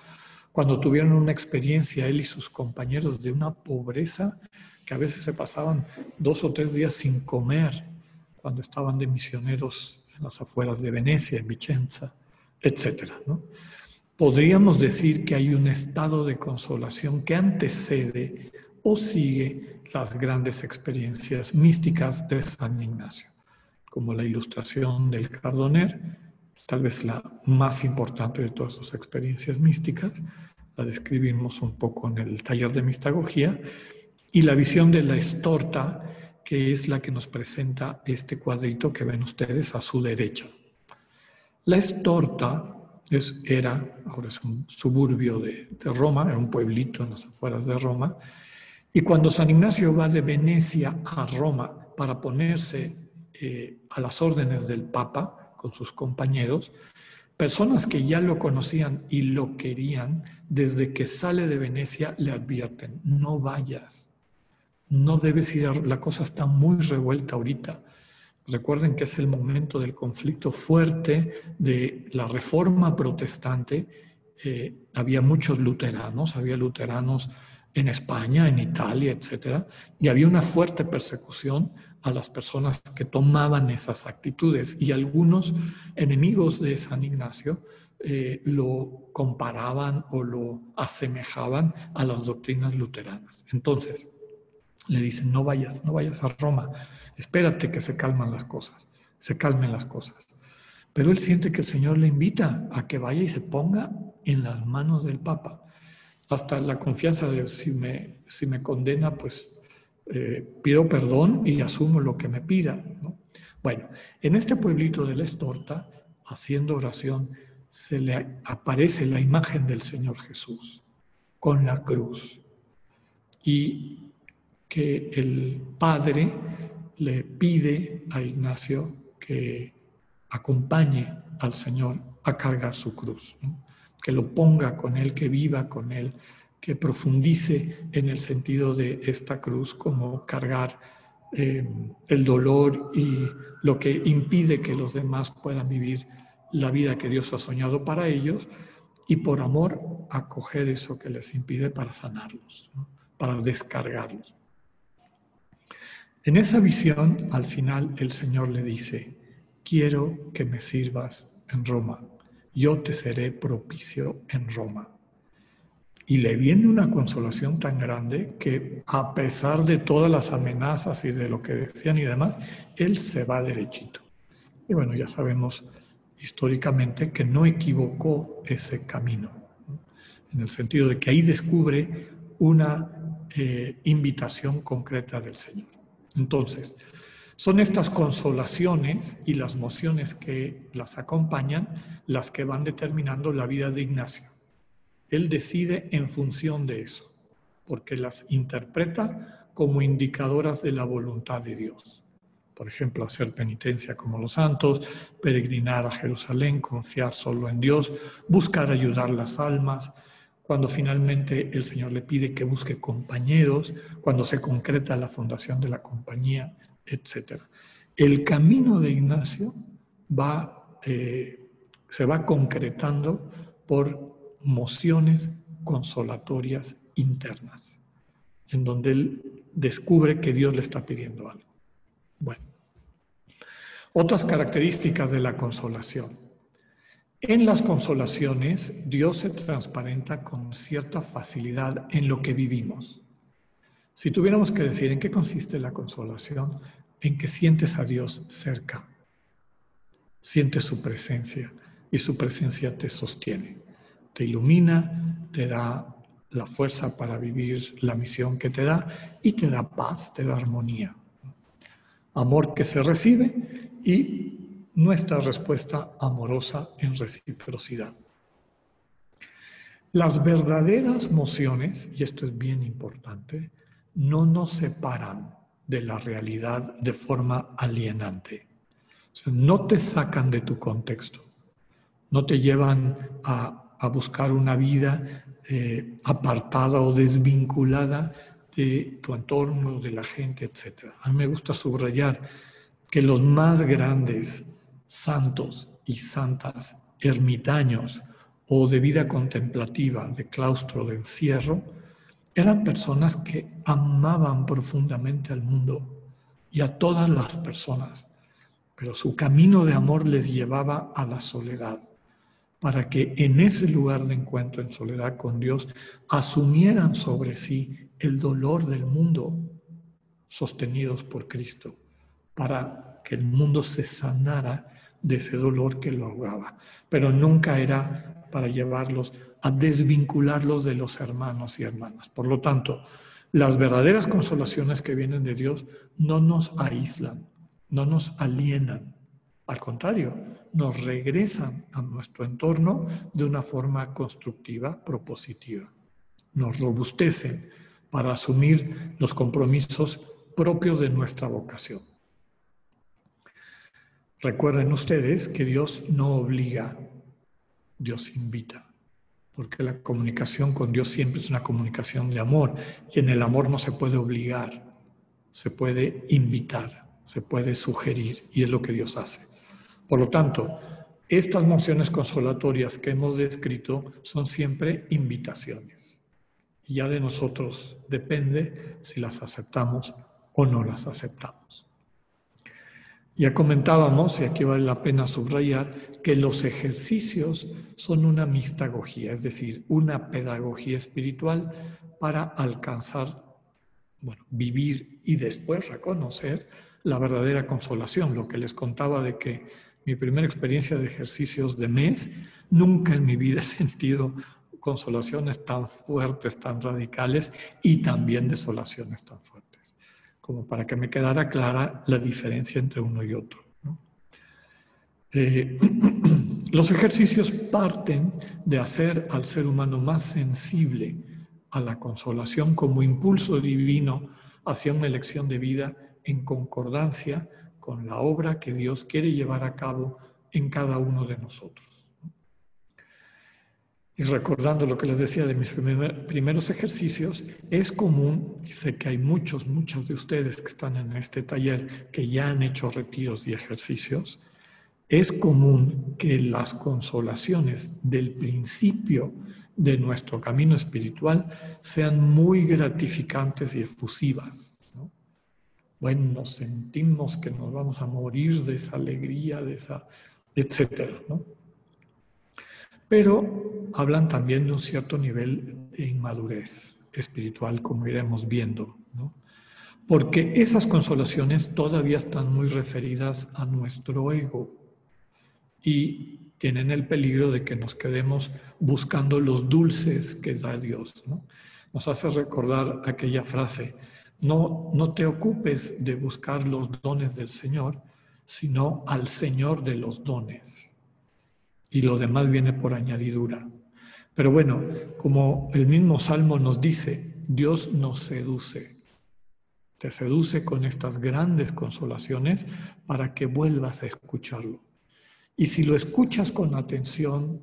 cuando 0.56 0.80
tuvieron 0.80 1.12
una 1.12 1.32
experiencia 1.32 2.06
él 2.06 2.20
y 2.20 2.24
sus 2.24 2.48
compañeros 2.48 3.20
de 3.20 3.30
una 3.30 3.52
pobreza 3.52 4.38
que 4.86 4.94
a 4.94 4.96
veces 4.96 5.22
se 5.22 5.34
pasaban 5.34 5.84
dos 6.16 6.44
o 6.44 6.52
tres 6.54 6.72
días 6.72 6.94
sin 6.94 7.20
comer 7.20 7.84
cuando 8.38 8.62
estaban 8.62 8.96
de 8.96 9.06
misioneros 9.06 10.00
en 10.16 10.24
las 10.24 10.40
afueras 10.40 10.80
de 10.80 10.90
Venecia, 10.90 11.38
en 11.38 11.46
Vicenza, 11.46 12.14
etc. 12.62 13.12
Podríamos 14.16 14.80
decir 14.80 15.26
que 15.26 15.34
hay 15.34 15.52
un 15.52 15.66
estado 15.66 16.24
de 16.24 16.38
consolación 16.38 17.20
que 17.20 17.34
antecede 17.34 18.50
o 18.82 18.96
sigue 18.96 19.80
las 19.92 20.18
grandes 20.18 20.64
experiencias 20.64 21.54
místicas 21.54 22.26
de 22.30 22.40
San 22.40 22.82
Ignacio, 22.82 23.28
como 23.90 24.14
la 24.14 24.24
ilustración 24.24 25.10
del 25.10 25.28
Cardoner, 25.28 26.25
tal 26.66 26.80
vez 26.82 27.04
la 27.04 27.22
más 27.44 27.84
importante 27.84 28.42
de 28.42 28.50
todas 28.50 28.74
sus 28.74 28.92
experiencias 28.92 29.58
místicas, 29.58 30.22
la 30.76 30.84
describimos 30.84 31.62
un 31.62 31.76
poco 31.76 32.08
en 32.08 32.18
el 32.18 32.42
taller 32.42 32.72
de 32.72 32.82
mistagogía, 32.82 33.58
y 34.32 34.42
la 34.42 34.54
visión 34.54 34.90
de 34.90 35.02
la 35.02 35.16
estorta, 35.16 36.02
que 36.44 36.72
es 36.72 36.88
la 36.88 37.00
que 37.00 37.10
nos 37.10 37.26
presenta 37.26 38.02
este 38.04 38.38
cuadrito 38.38 38.92
que 38.92 39.04
ven 39.04 39.22
ustedes 39.22 39.74
a 39.74 39.80
su 39.80 40.02
derecha. 40.02 40.46
La 41.64 41.78
estorta 41.78 42.76
es, 43.08 43.40
era, 43.44 44.02
ahora 44.06 44.28
es 44.28 44.42
un 44.42 44.66
suburbio 44.68 45.38
de, 45.38 45.68
Roma, 45.84 46.26
era 46.28 46.36
un 46.36 46.50
pueblito 46.50 47.04
en 47.04 47.10
las 47.10 47.24
afueras 47.24 47.64
de 47.64 47.78
Roma, 47.78 48.16
y 48.92 49.00
cuando 49.00 49.30
San 49.30 49.50
Ignacio 49.50 49.94
va 49.94 50.08
de 50.08 50.20
Venecia 50.20 50.98
a 51.04 51.26
Roma 51.26 51.72
para 51.96 52.20
ponerse 52.20 52.96
eh, 53.32 53.86
a 53.90 54.00
las 54.00 54.20
órdenes 54.20 54.66
del 54.66 54.82
Papa 54.82 55.45
sus 55.74 55.92
compañeros, 55.92 56.72
personas 57.36 57.86
que 57.86 58.04
ya 58.04 58.20
lo 58.20 58.38
conocían 58.38 59.04
y 59.08 59.22
lo 59.22 59.56
querían, 59.56 60.24
desde 60.48 60.92
que 60.92 61.06
sale 61.06 61.46
de 61.46 61.58
Venecia 61.58 62.14
le 62.18 62.32
advierten, 62.32 63.00
no 63.04 63.38
vayas, 63.38 64.10
no 64.88 65.18
debes 65.18 65.54
ir, 65.54 65.86
la 65.86 66.00
cosa 66.00 66.22
está 66.22 66.46
muy 66.46 66.78
revuelta 66.78 67.34
ahorita. 67.34 67.82
Recuerden 68.46 68.94
que 68.94 69.04
es 69.04 69.18
el 69.18 69.26
momento 69.26 69.80
del 69.80 69.94
conflicto 69.94 70.52
fuerte 70.52 71.32
de 71.58 72.06
la 72.12 72.26
reforma 72.26 72.94
protestante. 72.94 73.88
Eh, 74.44 74.72
había 74.94 75.20
muchos 75.20 75.58
luteranos, 75.58 76.36
había 76.36 76.56
luteranos 76.56 77.28
en 77.74 77.88
España, 77.88 78.48
en 78.48 78.60
Italia, 78.60 79.12
etc. 79.12 79.64
Y 79.98 80.08
había 80.08 80.28
una 80.28 80.42
fuerte 80.42 80.84
persecución 80.84 81.72
a 82.06 82.12
las 82.12 82.30
personas 82.30 82.80
que 82.94 83.04
tomaban 83.04 83.68
esas 83.68 84.06
actitudes. 84.06 84.76
Y 84.78 84.92
algunos 84.92 85.54
enemigos 85.96 86.60
de 86.60 86.78
San 86.78 87.02
Ignacio 87.02 87.60
eh, 87.98 88.42
lo 88.44 89.08
comparaban 89.12 90.04
o 90.10 90.22
lo 90.22 90.60
asemejaban 90.76 91.74
a 91.94 92.04
las 92.04 92.24
doctrinas 92.24 92.76
luteranas. 92.76 93.44
Entonces, 93.52 94.08
le 94.86 95.00
dicen, 95.00 95.32
no 95.32 95.42
vayas, 95.42 95.84
no 95.84 95.94
vayas 95.94 96.22
a 96.22 96.28
Roma, 96.28 96.70
espérate 97.16 97.72
que 97.72 97.80
se 97.80 97.96
calman 97.96 98.30
las 98.30 98.44
cosas, 98.44 98.86
se 99.18 99.36
calmen 99.36 99.72
las 99.72 99.84
cosas. 99.84 100.28
Pero 100.92 101.10
él 101.10 101.18
siente 101.18 101.50
que 101.50 101.62
el 101.62 101.66
Señor 101.66 101.98
le 101.98 102.06
invita 102.06 102.68
a 102.70 102.86
que 102.86 102.98
vaya 102.98 103.22
y 103.22 103.28
se 103.28 103.40
ponga 103.40 103.90
en 104.24 104.44
las 104.44 104.64
manos 104.64 105.04
del 105.04 105.18
Papa. 105.18 105.64
Hasta 106.28 106.60
la 106.60 106.78
confianza 106.78 107.26
de 107.26 107.48
si 107.48 107.72
me, 107.72 108.18
si 108.28 108.46
me 108.46 108.62
condena, 108.62 109.12
pues 109.16 109.55
eh, 110.06 110.46
pido 110.62 110.88
perdón 110.88 111.42
y 111.44 111.60
asumo 111.60 112.00
lo 112.00 112.16
que 112.16 112.28
me 112.28 112.40
pida. 112.40 112.84
Bueno, 113.62 113.88
en 114.20 114.36
este 114.36 114.56
pueblito 114.56 115.04
de 115.04 115.16
la 115.16 115.24
Estorta, 115.24 115.90
haciendo 116.24 116.76
oración, 116.76 117.30
se 117.68 118.00
le 118.00 118.38
aparece 118.44 119.06
la 119.06 119.20
imagen 119.20 119.66
del 119.66 119.82
Señor 119.82 120.18
Jesús 120.18 120.84
con 121.38 121.66
la 121.66 121.82
cruz. 121.82 122.40
Y 123.42 124.12
que 124.68 125.10
el 125.12 125.60
padre 125.78 126.32
le 126.98 127.22
pide 127.22 128.04
a 128.10 128.20
Ignacio 128.20 128.96
que 129.18 129.72
acompañe 130.30 131.08
al 131.40 131.54
Señor 131.54 132.00
a 132.24 132.36
cargar 132.36 132.74
su 132.74 132.94
cruz, 132.94 133.36
que 134.02 134.12
lo 134.12 134.34
ponga 134.34 134.76
con 134.76 134.96
él, 134.96 135.14
que 135.14 135.28
viva 135.28 135.68
con 135.68 135.92
él, 135.92 136.12
que 136.60 136.76
profundice 136.76 137.86
en 137.92 138.08
el 138.08 138.18
sentido 138.18 138.74
de 138.74 139.00
esta 139.04 139.40
cruz 139.40 139.74
como 139.74 140.26
cargar 140.26 140.78
eh, 141.32 141.68
el 142.08 142.24
dolor 142.24 142.92
y 142.94 143.26
lo 143.62 143.78
que 143.78 144.02
impide 144.04 144.60
que 144.60 144.74
los 144.74 144.92
demás 144.92 145.30
puedan 145.30 145.68
vivir 145.68 146.06
la 146.52 146.70
vida 146.70 146.96
que 146.96 147.08
Dios 147.08 147.32
ha 147.32 147.38
soñado 147.38 147.84
para 147.84 148.08
ellos 148.08 148.48
y 149.08 149.16
por 149.16 149.40
amor 149.40 149.80
acoger 150.10 150.68
eso 150.68 150.98
que 150.98 151.10
les 151.10 151.34
impide 151.34 151.70
para 151.70 151.92
sanarlos, 151.92 152.70
para 153.16 153.40
descargarlos. 153.40 154.34
En 156.24 156.36
esa 156.36 156.58
visión, 156.58 157.28
al 157.30 157.44
final, 157.44 157.94
el 157.98 158.10
Señor 158.10 158.48
le 158.48 158.62
dice, 158.62 159.16
quiero 159.62 160.32
que 160.32 160.44
me 160.44 160.60
sirvas 160.60 161.36
en 161.48 161.64
Roma, 161.64 162.00
yo 162.52 162.80
te 162.82 162.92
seré 162.92 163.30
propicio 163.30 164.22
en 164.28 164.48
Roma. 164.48 164.95
Y 166.06 166.18
le 166.18 166.36
viene 166.36 166.68
una 166.68 166.90
consolación 166.90 167.58
tan 167.58 167.78
grande 167.78 168.36
que 168.38 168.84
a 168.86 169.12
pesar 169.14 169.64
de 169.64 169.78
todas 169.78 170.10
las 170.10 170.32
amenazas 170.32 171.04
y 171.04 171.12
de 171.12 171.28
lo 171.28 171.42
que 171.42 171.54
decían 171.54 171.98
y 171.98 172.02
demás, 172.02 172.38
él 172.76 172.98
se 172.98 173.24
va 173.24 173.42
derechito. 173.42 174.00
Y 174.68 174.74
bueno, 174.74 174.94
ya 174.94 175.08
sabemos 175.08 175.64
históricamente 176.20 177.10
que 177.10 177.24
no 177.24 177.44
equivocó 177.44 178.42
ese 178.46 178.86
camino, 178.86 179.30
en 180.32 180.40
el 180.40 180.50
sentido 180.50 180.88
de 180.88 180.98
que 180.98 181.10
ahí 181.10 181.22
descubre 181.22 182.08
una 182.38 182.90
eh, 183.34 183.76
invitación 183.84 184.60
concreta 184.62 185.20
del 185.20 185.36
Señor. 185.36 185.68
Entonces, 186.14 186.74
son 187.36 187.60
estas 187.60 187.90
consolaciones 187.90 189.18
y 189.26 189.34
las 189.34 189.56
mociones 189.56 190.14
que 190.14 190.70
las 190.72 190.96
acompañan 190.96 191.68
las 192.06 192.30
que 192.30 192.44
van 192.44 192.64
determinando 192.64 193.32
la 193.32 193.46
vida 193.46 193.70
de 193.70 193.82
Ignacio. 193.82 194.35
Él 195.10 195.28
decide 195.28 195.88
en 195.92 196.08
función 196.08 196.66
de 196.66 196.82
eso, 196.82 197.12
porque 197.66 197.96
las 197.96 198.26
interpreta 198.28 199.48
como 199.54 199.82
indicadoras 199.82 200.62
de 200.62 200.72
la 200.72 200.84
voluntad 200.84 201.40
de 201.40 201.56
Dios. 201.56 202.02
Por 202.54 202.68
ejemplo, 202.68 203.04
hacer 203.04 203.34
penitencia 203.34 203.96
como 203.96 204.18
los 204.18 204.32
santos, 204.32 204.80
peregrinar 205.22 205.86
a 205.86 205.90
Jerusalén, 205.90 206.60
confiar 206.60 207.12
solo 207.12 207.48
en 207.48 207.60
Dios, 207.60 207.92
buscar 208.28 208.70
ayudar 208.70 209.10
las 209.10 209.38
almas, 209.38 209.92
cuando 210.42 210.68
finalmente 210.68 211.50
el 211.52 211.64
Señor 211.64 211.92
le 211.92 212.02
pide 212.02 212.32
que 212.32 212.44
busque 212.44 212.78
compañeros, 212.78 213.74
cuando 214.00 214.24
se 214.24 214.40
concreta 214.40 214.96
la 214.96 215.08
fundación 215.08 215.60
de 215.60 215.68
la 215.68 215.82
compañía, 215.82 216.56
etc. 216.86 217.42
El 217.96 218.22
camino 218.24 218.78
de 218.78 218.90
Ignacio 218.90 219.54
va, 220.08 220.78
eh, 220.84 221.40
se 221.88 222.04
va 222.04 222.24
concretando 222.24 223.30
por 223.66 224.05
mociones 224.46 225.32
consolatorias 225.64 226.76
internas, 226.94 227.78
en 228.48 228.64
donde 228.64 228.92
él 228.92 229.44
descubre 229.52 230.20
que 230.20 230.32
Dios 230.32 230.54
le 230.54 230.62
está 230.62 230.86
pidiendo 230.86 231.28
algo. 231.28 231.44
Bueno, 232.18 232.42
Otras 233.92 234.24
características 234.24 235.10
de 235.10 235.20
la 235.20 235.36
consolación. 235.36 236.18
En 237.20 237.46
las 237.46 237.62
consolaciones, 237.62 238.88
Dios 238.88 239.18
se 239.18 239.30
transparenta 239.30 240.22
con 240.22 240.54
cierta 240.54 241.02
facilidad 241.02 241.88
en 241.90 242.06
lo 242.06 242.22
que 242.22 242.34
vivimos. 242.34 243.00
Si 243.94 244.10
tuviéramos 244.10 244.52
que 244.52 244.62
decir 244.62 244.92
en 244.92 245.00
qué 245.00 245.10
consiste 245.10 245.58
la 245.58 245.72
consolación, 245.72 246.60
en 247.00 247.16
que 247.16 247.26
sientes 247.26 247.78
a 247.78 247.84
Dios 247.84 248.24
cerca, 248.28 248.86
sientes 250.20 250.64
su 250.64 250.82
presencia 250.82 251.52
y 251.90 251.98
su 251.98 252.16
presencia 252.16 252.76
te 252.76 252.90
sostiene, 252.90 253.65
te 254.16 254.24
ilumina, 254.24 255.28
te 255.30 255.46
da 255.46 255.94
la 256.30 256.46
fuerza 256.46 256.96
para 256.96 257.18
vivir 257.18 257.76
la 257.82 257.94
misión 257.94 258.38
que 258.38 258.48
te 258.48 258.64
da 258.64 259.18
y 259.22 259.32
te 259.32 259.50
da 259.50 259.68
paz, 259.68 260.14
te 260.14 260.24
da 260.24 260.34
armonía. 260.34 260.96
Amor 262.14 262.54
que 262.54 262.64
se 262.64 262.82
recibe 262.82 263.70
y 263.84 264.70
nuestra 264.74 265.20
respuesta 265.20 265.92
amorosa 266.00 266.70
en 266.78 266.96
reciprocidad. 266.96 267.92
Las 269.92 270.24
verdaderas 270.24 271.12
mociones, 271.12 271.90
y 271.94 272.02
esto 272.02 272.24
es 272.24 272.38
bien 272.38 272.62
importante, 272.62 273.50
no 273.96 274.24
nos 274.24 274.52
separan 274.52 275.34
de 275.66 275.82
la 275.82 275.98
realidad 275.98 276.78
de 276.80 276.94
forma 276.94 277.50
alienante. 277.58 278.46
no 279.26 279.66
te 279.66 279.78
sacan 279.78 280.30
de 280.30 280.40
tu 280.40 280.58
contexto, 280.58 281.22
no 282.10 282.24
te 282.24 282.40
llevan 282.40 283.20
a, 283.24 283.65
a 283.78 283.88
buscar 283.88 284.32
una 284.32 284.56
vida 284.56 285.24
eh, 285.48 285.98
apartada 286.04 286.80
o 286.80 286.92
desvinculada 286.92 288.12
de 288.56 288.98
tu 289.02 289.14
entorno, 289.14 289.78
de 289.78 289.90
la 289.90 290.02
gente, 290.02 290.46
etc. 290.46 290.92
A 291.02 291.10
mí 291.10 291.16
me 291.16 291.26
gusta 291.26 291.54
subrayar 291.54 292.20
que 292.90 293.02
los 293.02 293.20
más 293.20 293.62
grandes 293.62 294.46
santos 294.86 295.68
y 295.84 295.94
santas 295.98 296.78
ermitaños 296.98 298.02
o 298.48 298.66
de 298.66 298.80
vida 298.80 299.06
contemplativa, 299.06 300.08
de 300.08 300.26
claustro, 300.28 300.84
de 300.86 300.96
encierro, 300.96 301.62
eran 302.34 302.64
personas 302.64 303.16
que 303.16 303.46
amaban 303.64 304.46
profundamente 304.46 305.32
al 305.32 305.42
mundo 305.42 305.96
y 306.50 306.60
a 306.60 306.78
todas 306.78 307.08
las 307.08 307.36
personas, 307.36 308.06
pero 308.74 308.94
su 308.94 309.16
camino 309.16 309.64
de 309.64 309.74
amor 309.74 310.06
les 310.06 310.32
llevaba 310.32 310.92
a 310.94 311.04
la 311.06 311.20
soledad 311.20 311.85
para 312.58 312.88
que 312.88 313.14
en 313.18 313.40
ese 313.40 313.68
lugar 313.68 314.06
de 314.06 314.14
encuentro 314.14 314.62
en 314.62 314.72
soledad 314.72 315.16
con 315.16 315.38
Dios 315.38 315.68
asumieran 316.08 316.94
sobre 316.94 317.34
sí 317.34 317.90
el 317.98 318.18
dolor 318.18 318.66
del 318.66 318.86
mundo 318.86 319.38
sostenidos 320.28 321.04
por 321.04 321.28
Cristo, 321.28 321.76
para 322.34 323.00
que 323.04 323.14
el 323.14 323.24
mundo 323.24 323.62
se 323.62 323.84
sanara 323.84 324.72
de 325.00 325.16
ese 325.16 325.36
dolor 325.36 325.80
que 325.80 325.92
lo 325.92 326.06
ahogaba. 326.06 326.58
Pero 326.88 327.12
nunca 327.12 327.58
era 327.58 328.26
para 328.30 328.48
llevarlos 328.48 329.12
a 329.42 329.50
desvincularlos 329.50 330.64
de 330.64 330.74
los 330.74 331.00
hermanos 331.00 331.58
y 331.60 331.62
hermanas. 331.62 332.08
Por 332.08 332.26
lo 332.26 332.40
tanto, 332.40 332.82
las 333.32 333.56
verdaderas 333.56 334.06
consolaciones 334.06 334.82
que 334.82 334.94
vienen 334.94 335.22
de 335.22 335.34
Dios 335.34 335.66
no 335.98 336.20
nos 336.20 336.52
aíslan, 336.58 337.28
no 337.68 337.86
nos 337.86 338.18
alienan, 338.18 338.96
al 339.46 339.60
contrario, 339.60 340.14
nos 340.52 340.80
regresan 340.82 341.66
a 341.72 341.82
nuestro 341.82 342.24
entorno 342.24 342.86
de 343.12 343.24
una 343.24 343.42
forma 343.42 343.92
constructiva, 343.92 344.84
propositiva. 344.84 345.72
Nos 346.34 346.58
robustecen 346.60 347.48
para 347.90 348.12
asumir 348.12 348.94
los 348.98 349.14
compromisos 349.14 350.00
propios 350.36 350.80
de 350.80 350.90
nuestra 350.90 351.28
vocación. 351.28 351.80
Recuerden 354.20 354.72
ustedes 354.72 355.28
que 355.28 355.44
Dios 355.44 355.84
no 355.88 356.16
obliga, 356.16 356.78
Dios 357.78 358.14
invita, 358.16 358.66
porque 359.32 359.62
la 359.62 359.82
comunicación 359.82 360.52
con 360.52 360.72
Dios 360.72 360.88
siempre 360.88 361.20
es 361.20 361.30
una 361.30 361.42
comunicación 361.42 362.10
de 362.10 362.20
amor 362.20 362.54
y 362.92 363.00
en 363.00 363.10
el 363.10 363.22
amor 363.22 363.50
no 363.50 363.58
se 363.58 363.72
puede 363.72 363.96
obligar, 363.96 364.74
se 365.30 365.50
puede 365.50 366.06
invitar, 366.08 367.00
se 367.04 367.20
puede 367.20 367.54
sugerir 367.54 368.16
y 368.32 368.42
es 368.42 368.48
lo 368.48 368.62
que 368.62 368.72
Dios 368.72 368.96
hace. 368.96 369.35
Por 369.88 370.00
lo 370.00 370.08
tanto, 370.08 370.58
estas 371.08 371.46
mociones 371.46 371.90
consolatorias 371.90 372.78
que 372.78 372.90
hemos 372.90 373.16
descrito 373.16 373.92
son 374.02 374.26
siempre 374.26 374.86
invitaciones. 374.90 375.98
Y 376.64 376.74
ya 376.74 376.88
de 376.88 376.98
nosotros 376.98 377.76
depende 377.88 378.78
si 378.80 379.00
las 379.00 379.22
aceptamos 379.22 379.94
o 380.34 380.46
no 380.46 380.64
las 380.64 380.88
aceptamos. 380.88 381.66
Ya 383.14 383.32
comentábamos, 383.32 384.20
y 384.20 384.24
aquí 384.24 384.44
vale 384.44 384.64
la 384.64 384.82
pena 384.82 385.06
subrayar, 385.06 386.02
que 386.02 386.16
los 386.16 386.44
ejercicios 386.44 387.50
son 387.76 388.04
una 388.04 388.26
mistagogía, 388.26 389.12
es 389.12 389.22
decir, 389.22 389.64
una 389.68 390.10
pedagogía 390.10 390.76
espiritual 390.76 391.52
para 391.98 392.22
alcanzar, 392.22 393.24
bueno, 394.00 394.24
vivir 394.28 395.00
y 395.04 395.16
después 395.16 395.68
reconocer 395.68 396.48
la 396.82 396.98
verdadera 396.98 397.46
consolación, 397.46 398.14
lo 398.14 398.28
que 398.28 398.38
les 398.38 398.54
contaba 398.54 399.02
de 399.02 399.18
que 399.18 399.46
mi 399.86 399.94
primera 399.94 400.26
experiencia 400.26 400.76
de 400.76 400.86
ejercicios 400.86 401.56
de 401.56 401.68
mes, 401.68 402.10
nunca 402.50 402.92
en 402.92 403.06
mi 403.06 403.16
vida 403.16 403.40
he 403.40 403.44
sentido 403.44 404.12
consolaciones 404.58 405.44
tan 405.44 405.68
fuertes, 405.68 406.38
tan 406.40 406.60
radicales 406.60 407.32
y 407.62 407.78
también 407.78 408.26
desolaciones 408.26 409.04
tan 409.04 409.20
fuertes, 409.20 409.76
como 410.20 410.44
para 410.44 410.66
que 410.66 410.74
me 410.74 410.90
quedara 410.90 411.28
clara 411.28 411.84
la 411.86 411.98
diferencia 411.98 412.58
entre 412.58 412.80
uno 412.80 413.04
y 413.04 413.14
otro. 413.14 413.44
Eh, 415.12 415.56
los 416.50 416.70
ejercicios 416.72 417.30
parten 417.30 418.12
de 418.44 418.58
hacer 418.58 419.06
al 419.12 419.24
ser 419.24 419.46
humano 419.46 419.78
más 419.78 420.02
sensible 420.02 420.96
a 421.52 421.60
la 421.60 421.78
consolación 421.78 422.56
como 422.56 422.82
impulso 422.82 423.40
divino 423.40 424.10
hacia 424.44 424.72
una 424.72 424.88
elección 424.88 425.28
de 425.28 425.38
vida 425.38 425.76
en 426.02 426.24
concordancia 426.24 427.28
con 427.66 427.84
la 427.84 427.96
obra 427.96 428.38
que 428.38 428.54
Dios 428.54 428.84
quiere 428.84 429.10
llevar 429.10 429.42
a 429.42 429.56
cabo 429.56 429.98
en 430.30 430.50
cada 430.50 430.78
uno 430.78 431.04
de 431.04 431.18
nosotros. 431.18 431.84
Y 433.96 434.04
recordando 434.04 434.66
lo 434.66 434.78
que 434.78 434.86
les 434.86 434.98
decía 434.98 435.26
de 435.26 435.34
mis 435.34 435.50
primeros 435.50 436.48
ejercicios, 436.48 437.24
es 437.50 437.72
común, 437.72 438.40
y 438.44 438.52
sé 438.52 438.76
que 438.76 438.90
hay 438.90 438.98
muchos, 438.98 439.48
muchos 439.48 439.88
de 439.88 439.94
ustedes 439.94 440.36
que 440.36 440.46
están 440.46 440.76
en 440.76 440.96
este 440.96 441.24
taller 441.24 441.90
que 441.90 442.06
ya 442.06 442.28
han 442.28 442.44
hecho 442.44 442.70
retiros 442.70 443.26
y 443.26 443.32
ejercicios, 443.32 444.22
es 444.88 445.10
común 445.10 445.96
que 445.98 446.20
las 446.20 446.54
consolaciones 446.54 447.80
del 447.82 448.12
principio 448.12 449.12
de 449.56 449.76
nuestro 449.76 450.20
camino 450.20 450.54
espiritual 450.54 451.26
sean 451.62 452.00
muy 452.00 452.46
gratificantes 452.46 453.56
y 453.56 453.62
efusivas 453.62 454.55
bueno, 455.78 456.24
sentimos 456.24 457.16
que 457.16 457.30
nos 457.30 457.52
vamos 457.52 457.80
a 457.82 457.86
morir 457.86 458.42
de 458.44 458.54
esa 458.54 458.76
alegría, 458.76 459.42
de 459.42 459.54
esa, 459.54 459.86
etcétera, 460.34 460.92
¿no? 461.08 461.22
Pero 462.88 463.68
hablan 463.74 464.08
también 464.08 464.46
de 464.46 464.52
un 464.52 464.60
cierto 464.60 464.96
nivel 464.96 465.70
de 465.70 465.88
inmadurez 465.88 466.78
espiritual, 466.92 467.60
como 467.60 467.86
iremos 467.86 468.28
viendo, 468.28 468.76
¿no? 468.94 469.12
Porque 469.88 470.34
esas 470.36 470.66
consolaciones 470.66 471.54
todavía 471.54 471.98
están 471.98 472.32
muy 472.32 472.48
referidas 472.48 473.30
a 473.34 473.44
nuestro 473.44 474.12
ego 474.12 474.52
y 475.62 476.32
tienen 476.38 476.70
el 476.70 476.86
peligro 476.86 477.30
de 477.30 477.44
que 477.44 477.56
nos 477.56 477.74
quedemos 477.74 478.30
buscando 478.58 479.20
los 479.20 479.48
dulces 479.48 480.14
que 480.14 480.34
da 480.34 480.56
Dios, 480.56 481.04
¿no? 481.06 481.24
Nos 481.72 481.88
hace 481.88 482.08
recordar 482.10 482.82
aquella 482.86 483.24
frase, 483.24 483.74
no, 484.20 484.70
no 484.74 484.92
te 484.92 485.06
ocupes 485.06 485.84
de 485.84 485.94
buscar 485.94 486.46
los 486.46 486.70
dones 486.82 487.14
del 487.14 487.28
Señor, 487.28 487.82
sino 488.24 488.84
al 488.86 489.06
Señor 489.08 489.62
de 489.62 489.76
los 489.76 490.02
dones. 490.04 490.72
Y 491.70 491.82
lo 491.82 491.98
demás 491.98 492.30
viene 492.30 492.52
por 492.52 492.74
añadidura. 492.74 493.48
Pero 494.14 494.30
bueno, 494.30 494.62
como 494.96 495.50
el 495.52 495.66
mismo 495.66 495.98
Salmo 495.98 496.38
nos 496.38 496.60
dice, 496.60 497.14
Dios 497.28 497.72
nos 497.72 498.00
seduce. 498.00 498.76
Te 499.78 499.90
seduce 499.90 500.44
con 500.44 500.64
estas 500.64 500.98
grandes 500.98 501.52
consolaciones 501.52 502.46
para 502.86 503.12
que 503.12 503.26
vuelvas 503.26 503.82
a 503.82 503.86
escucharlo. 503.86 504.62
Y 505.36 505.46
si 505.46 505.64
lo 505.64 505.76
escuchas 505.76 506.32
con 506.32 506.54
atención, 506.54 507.42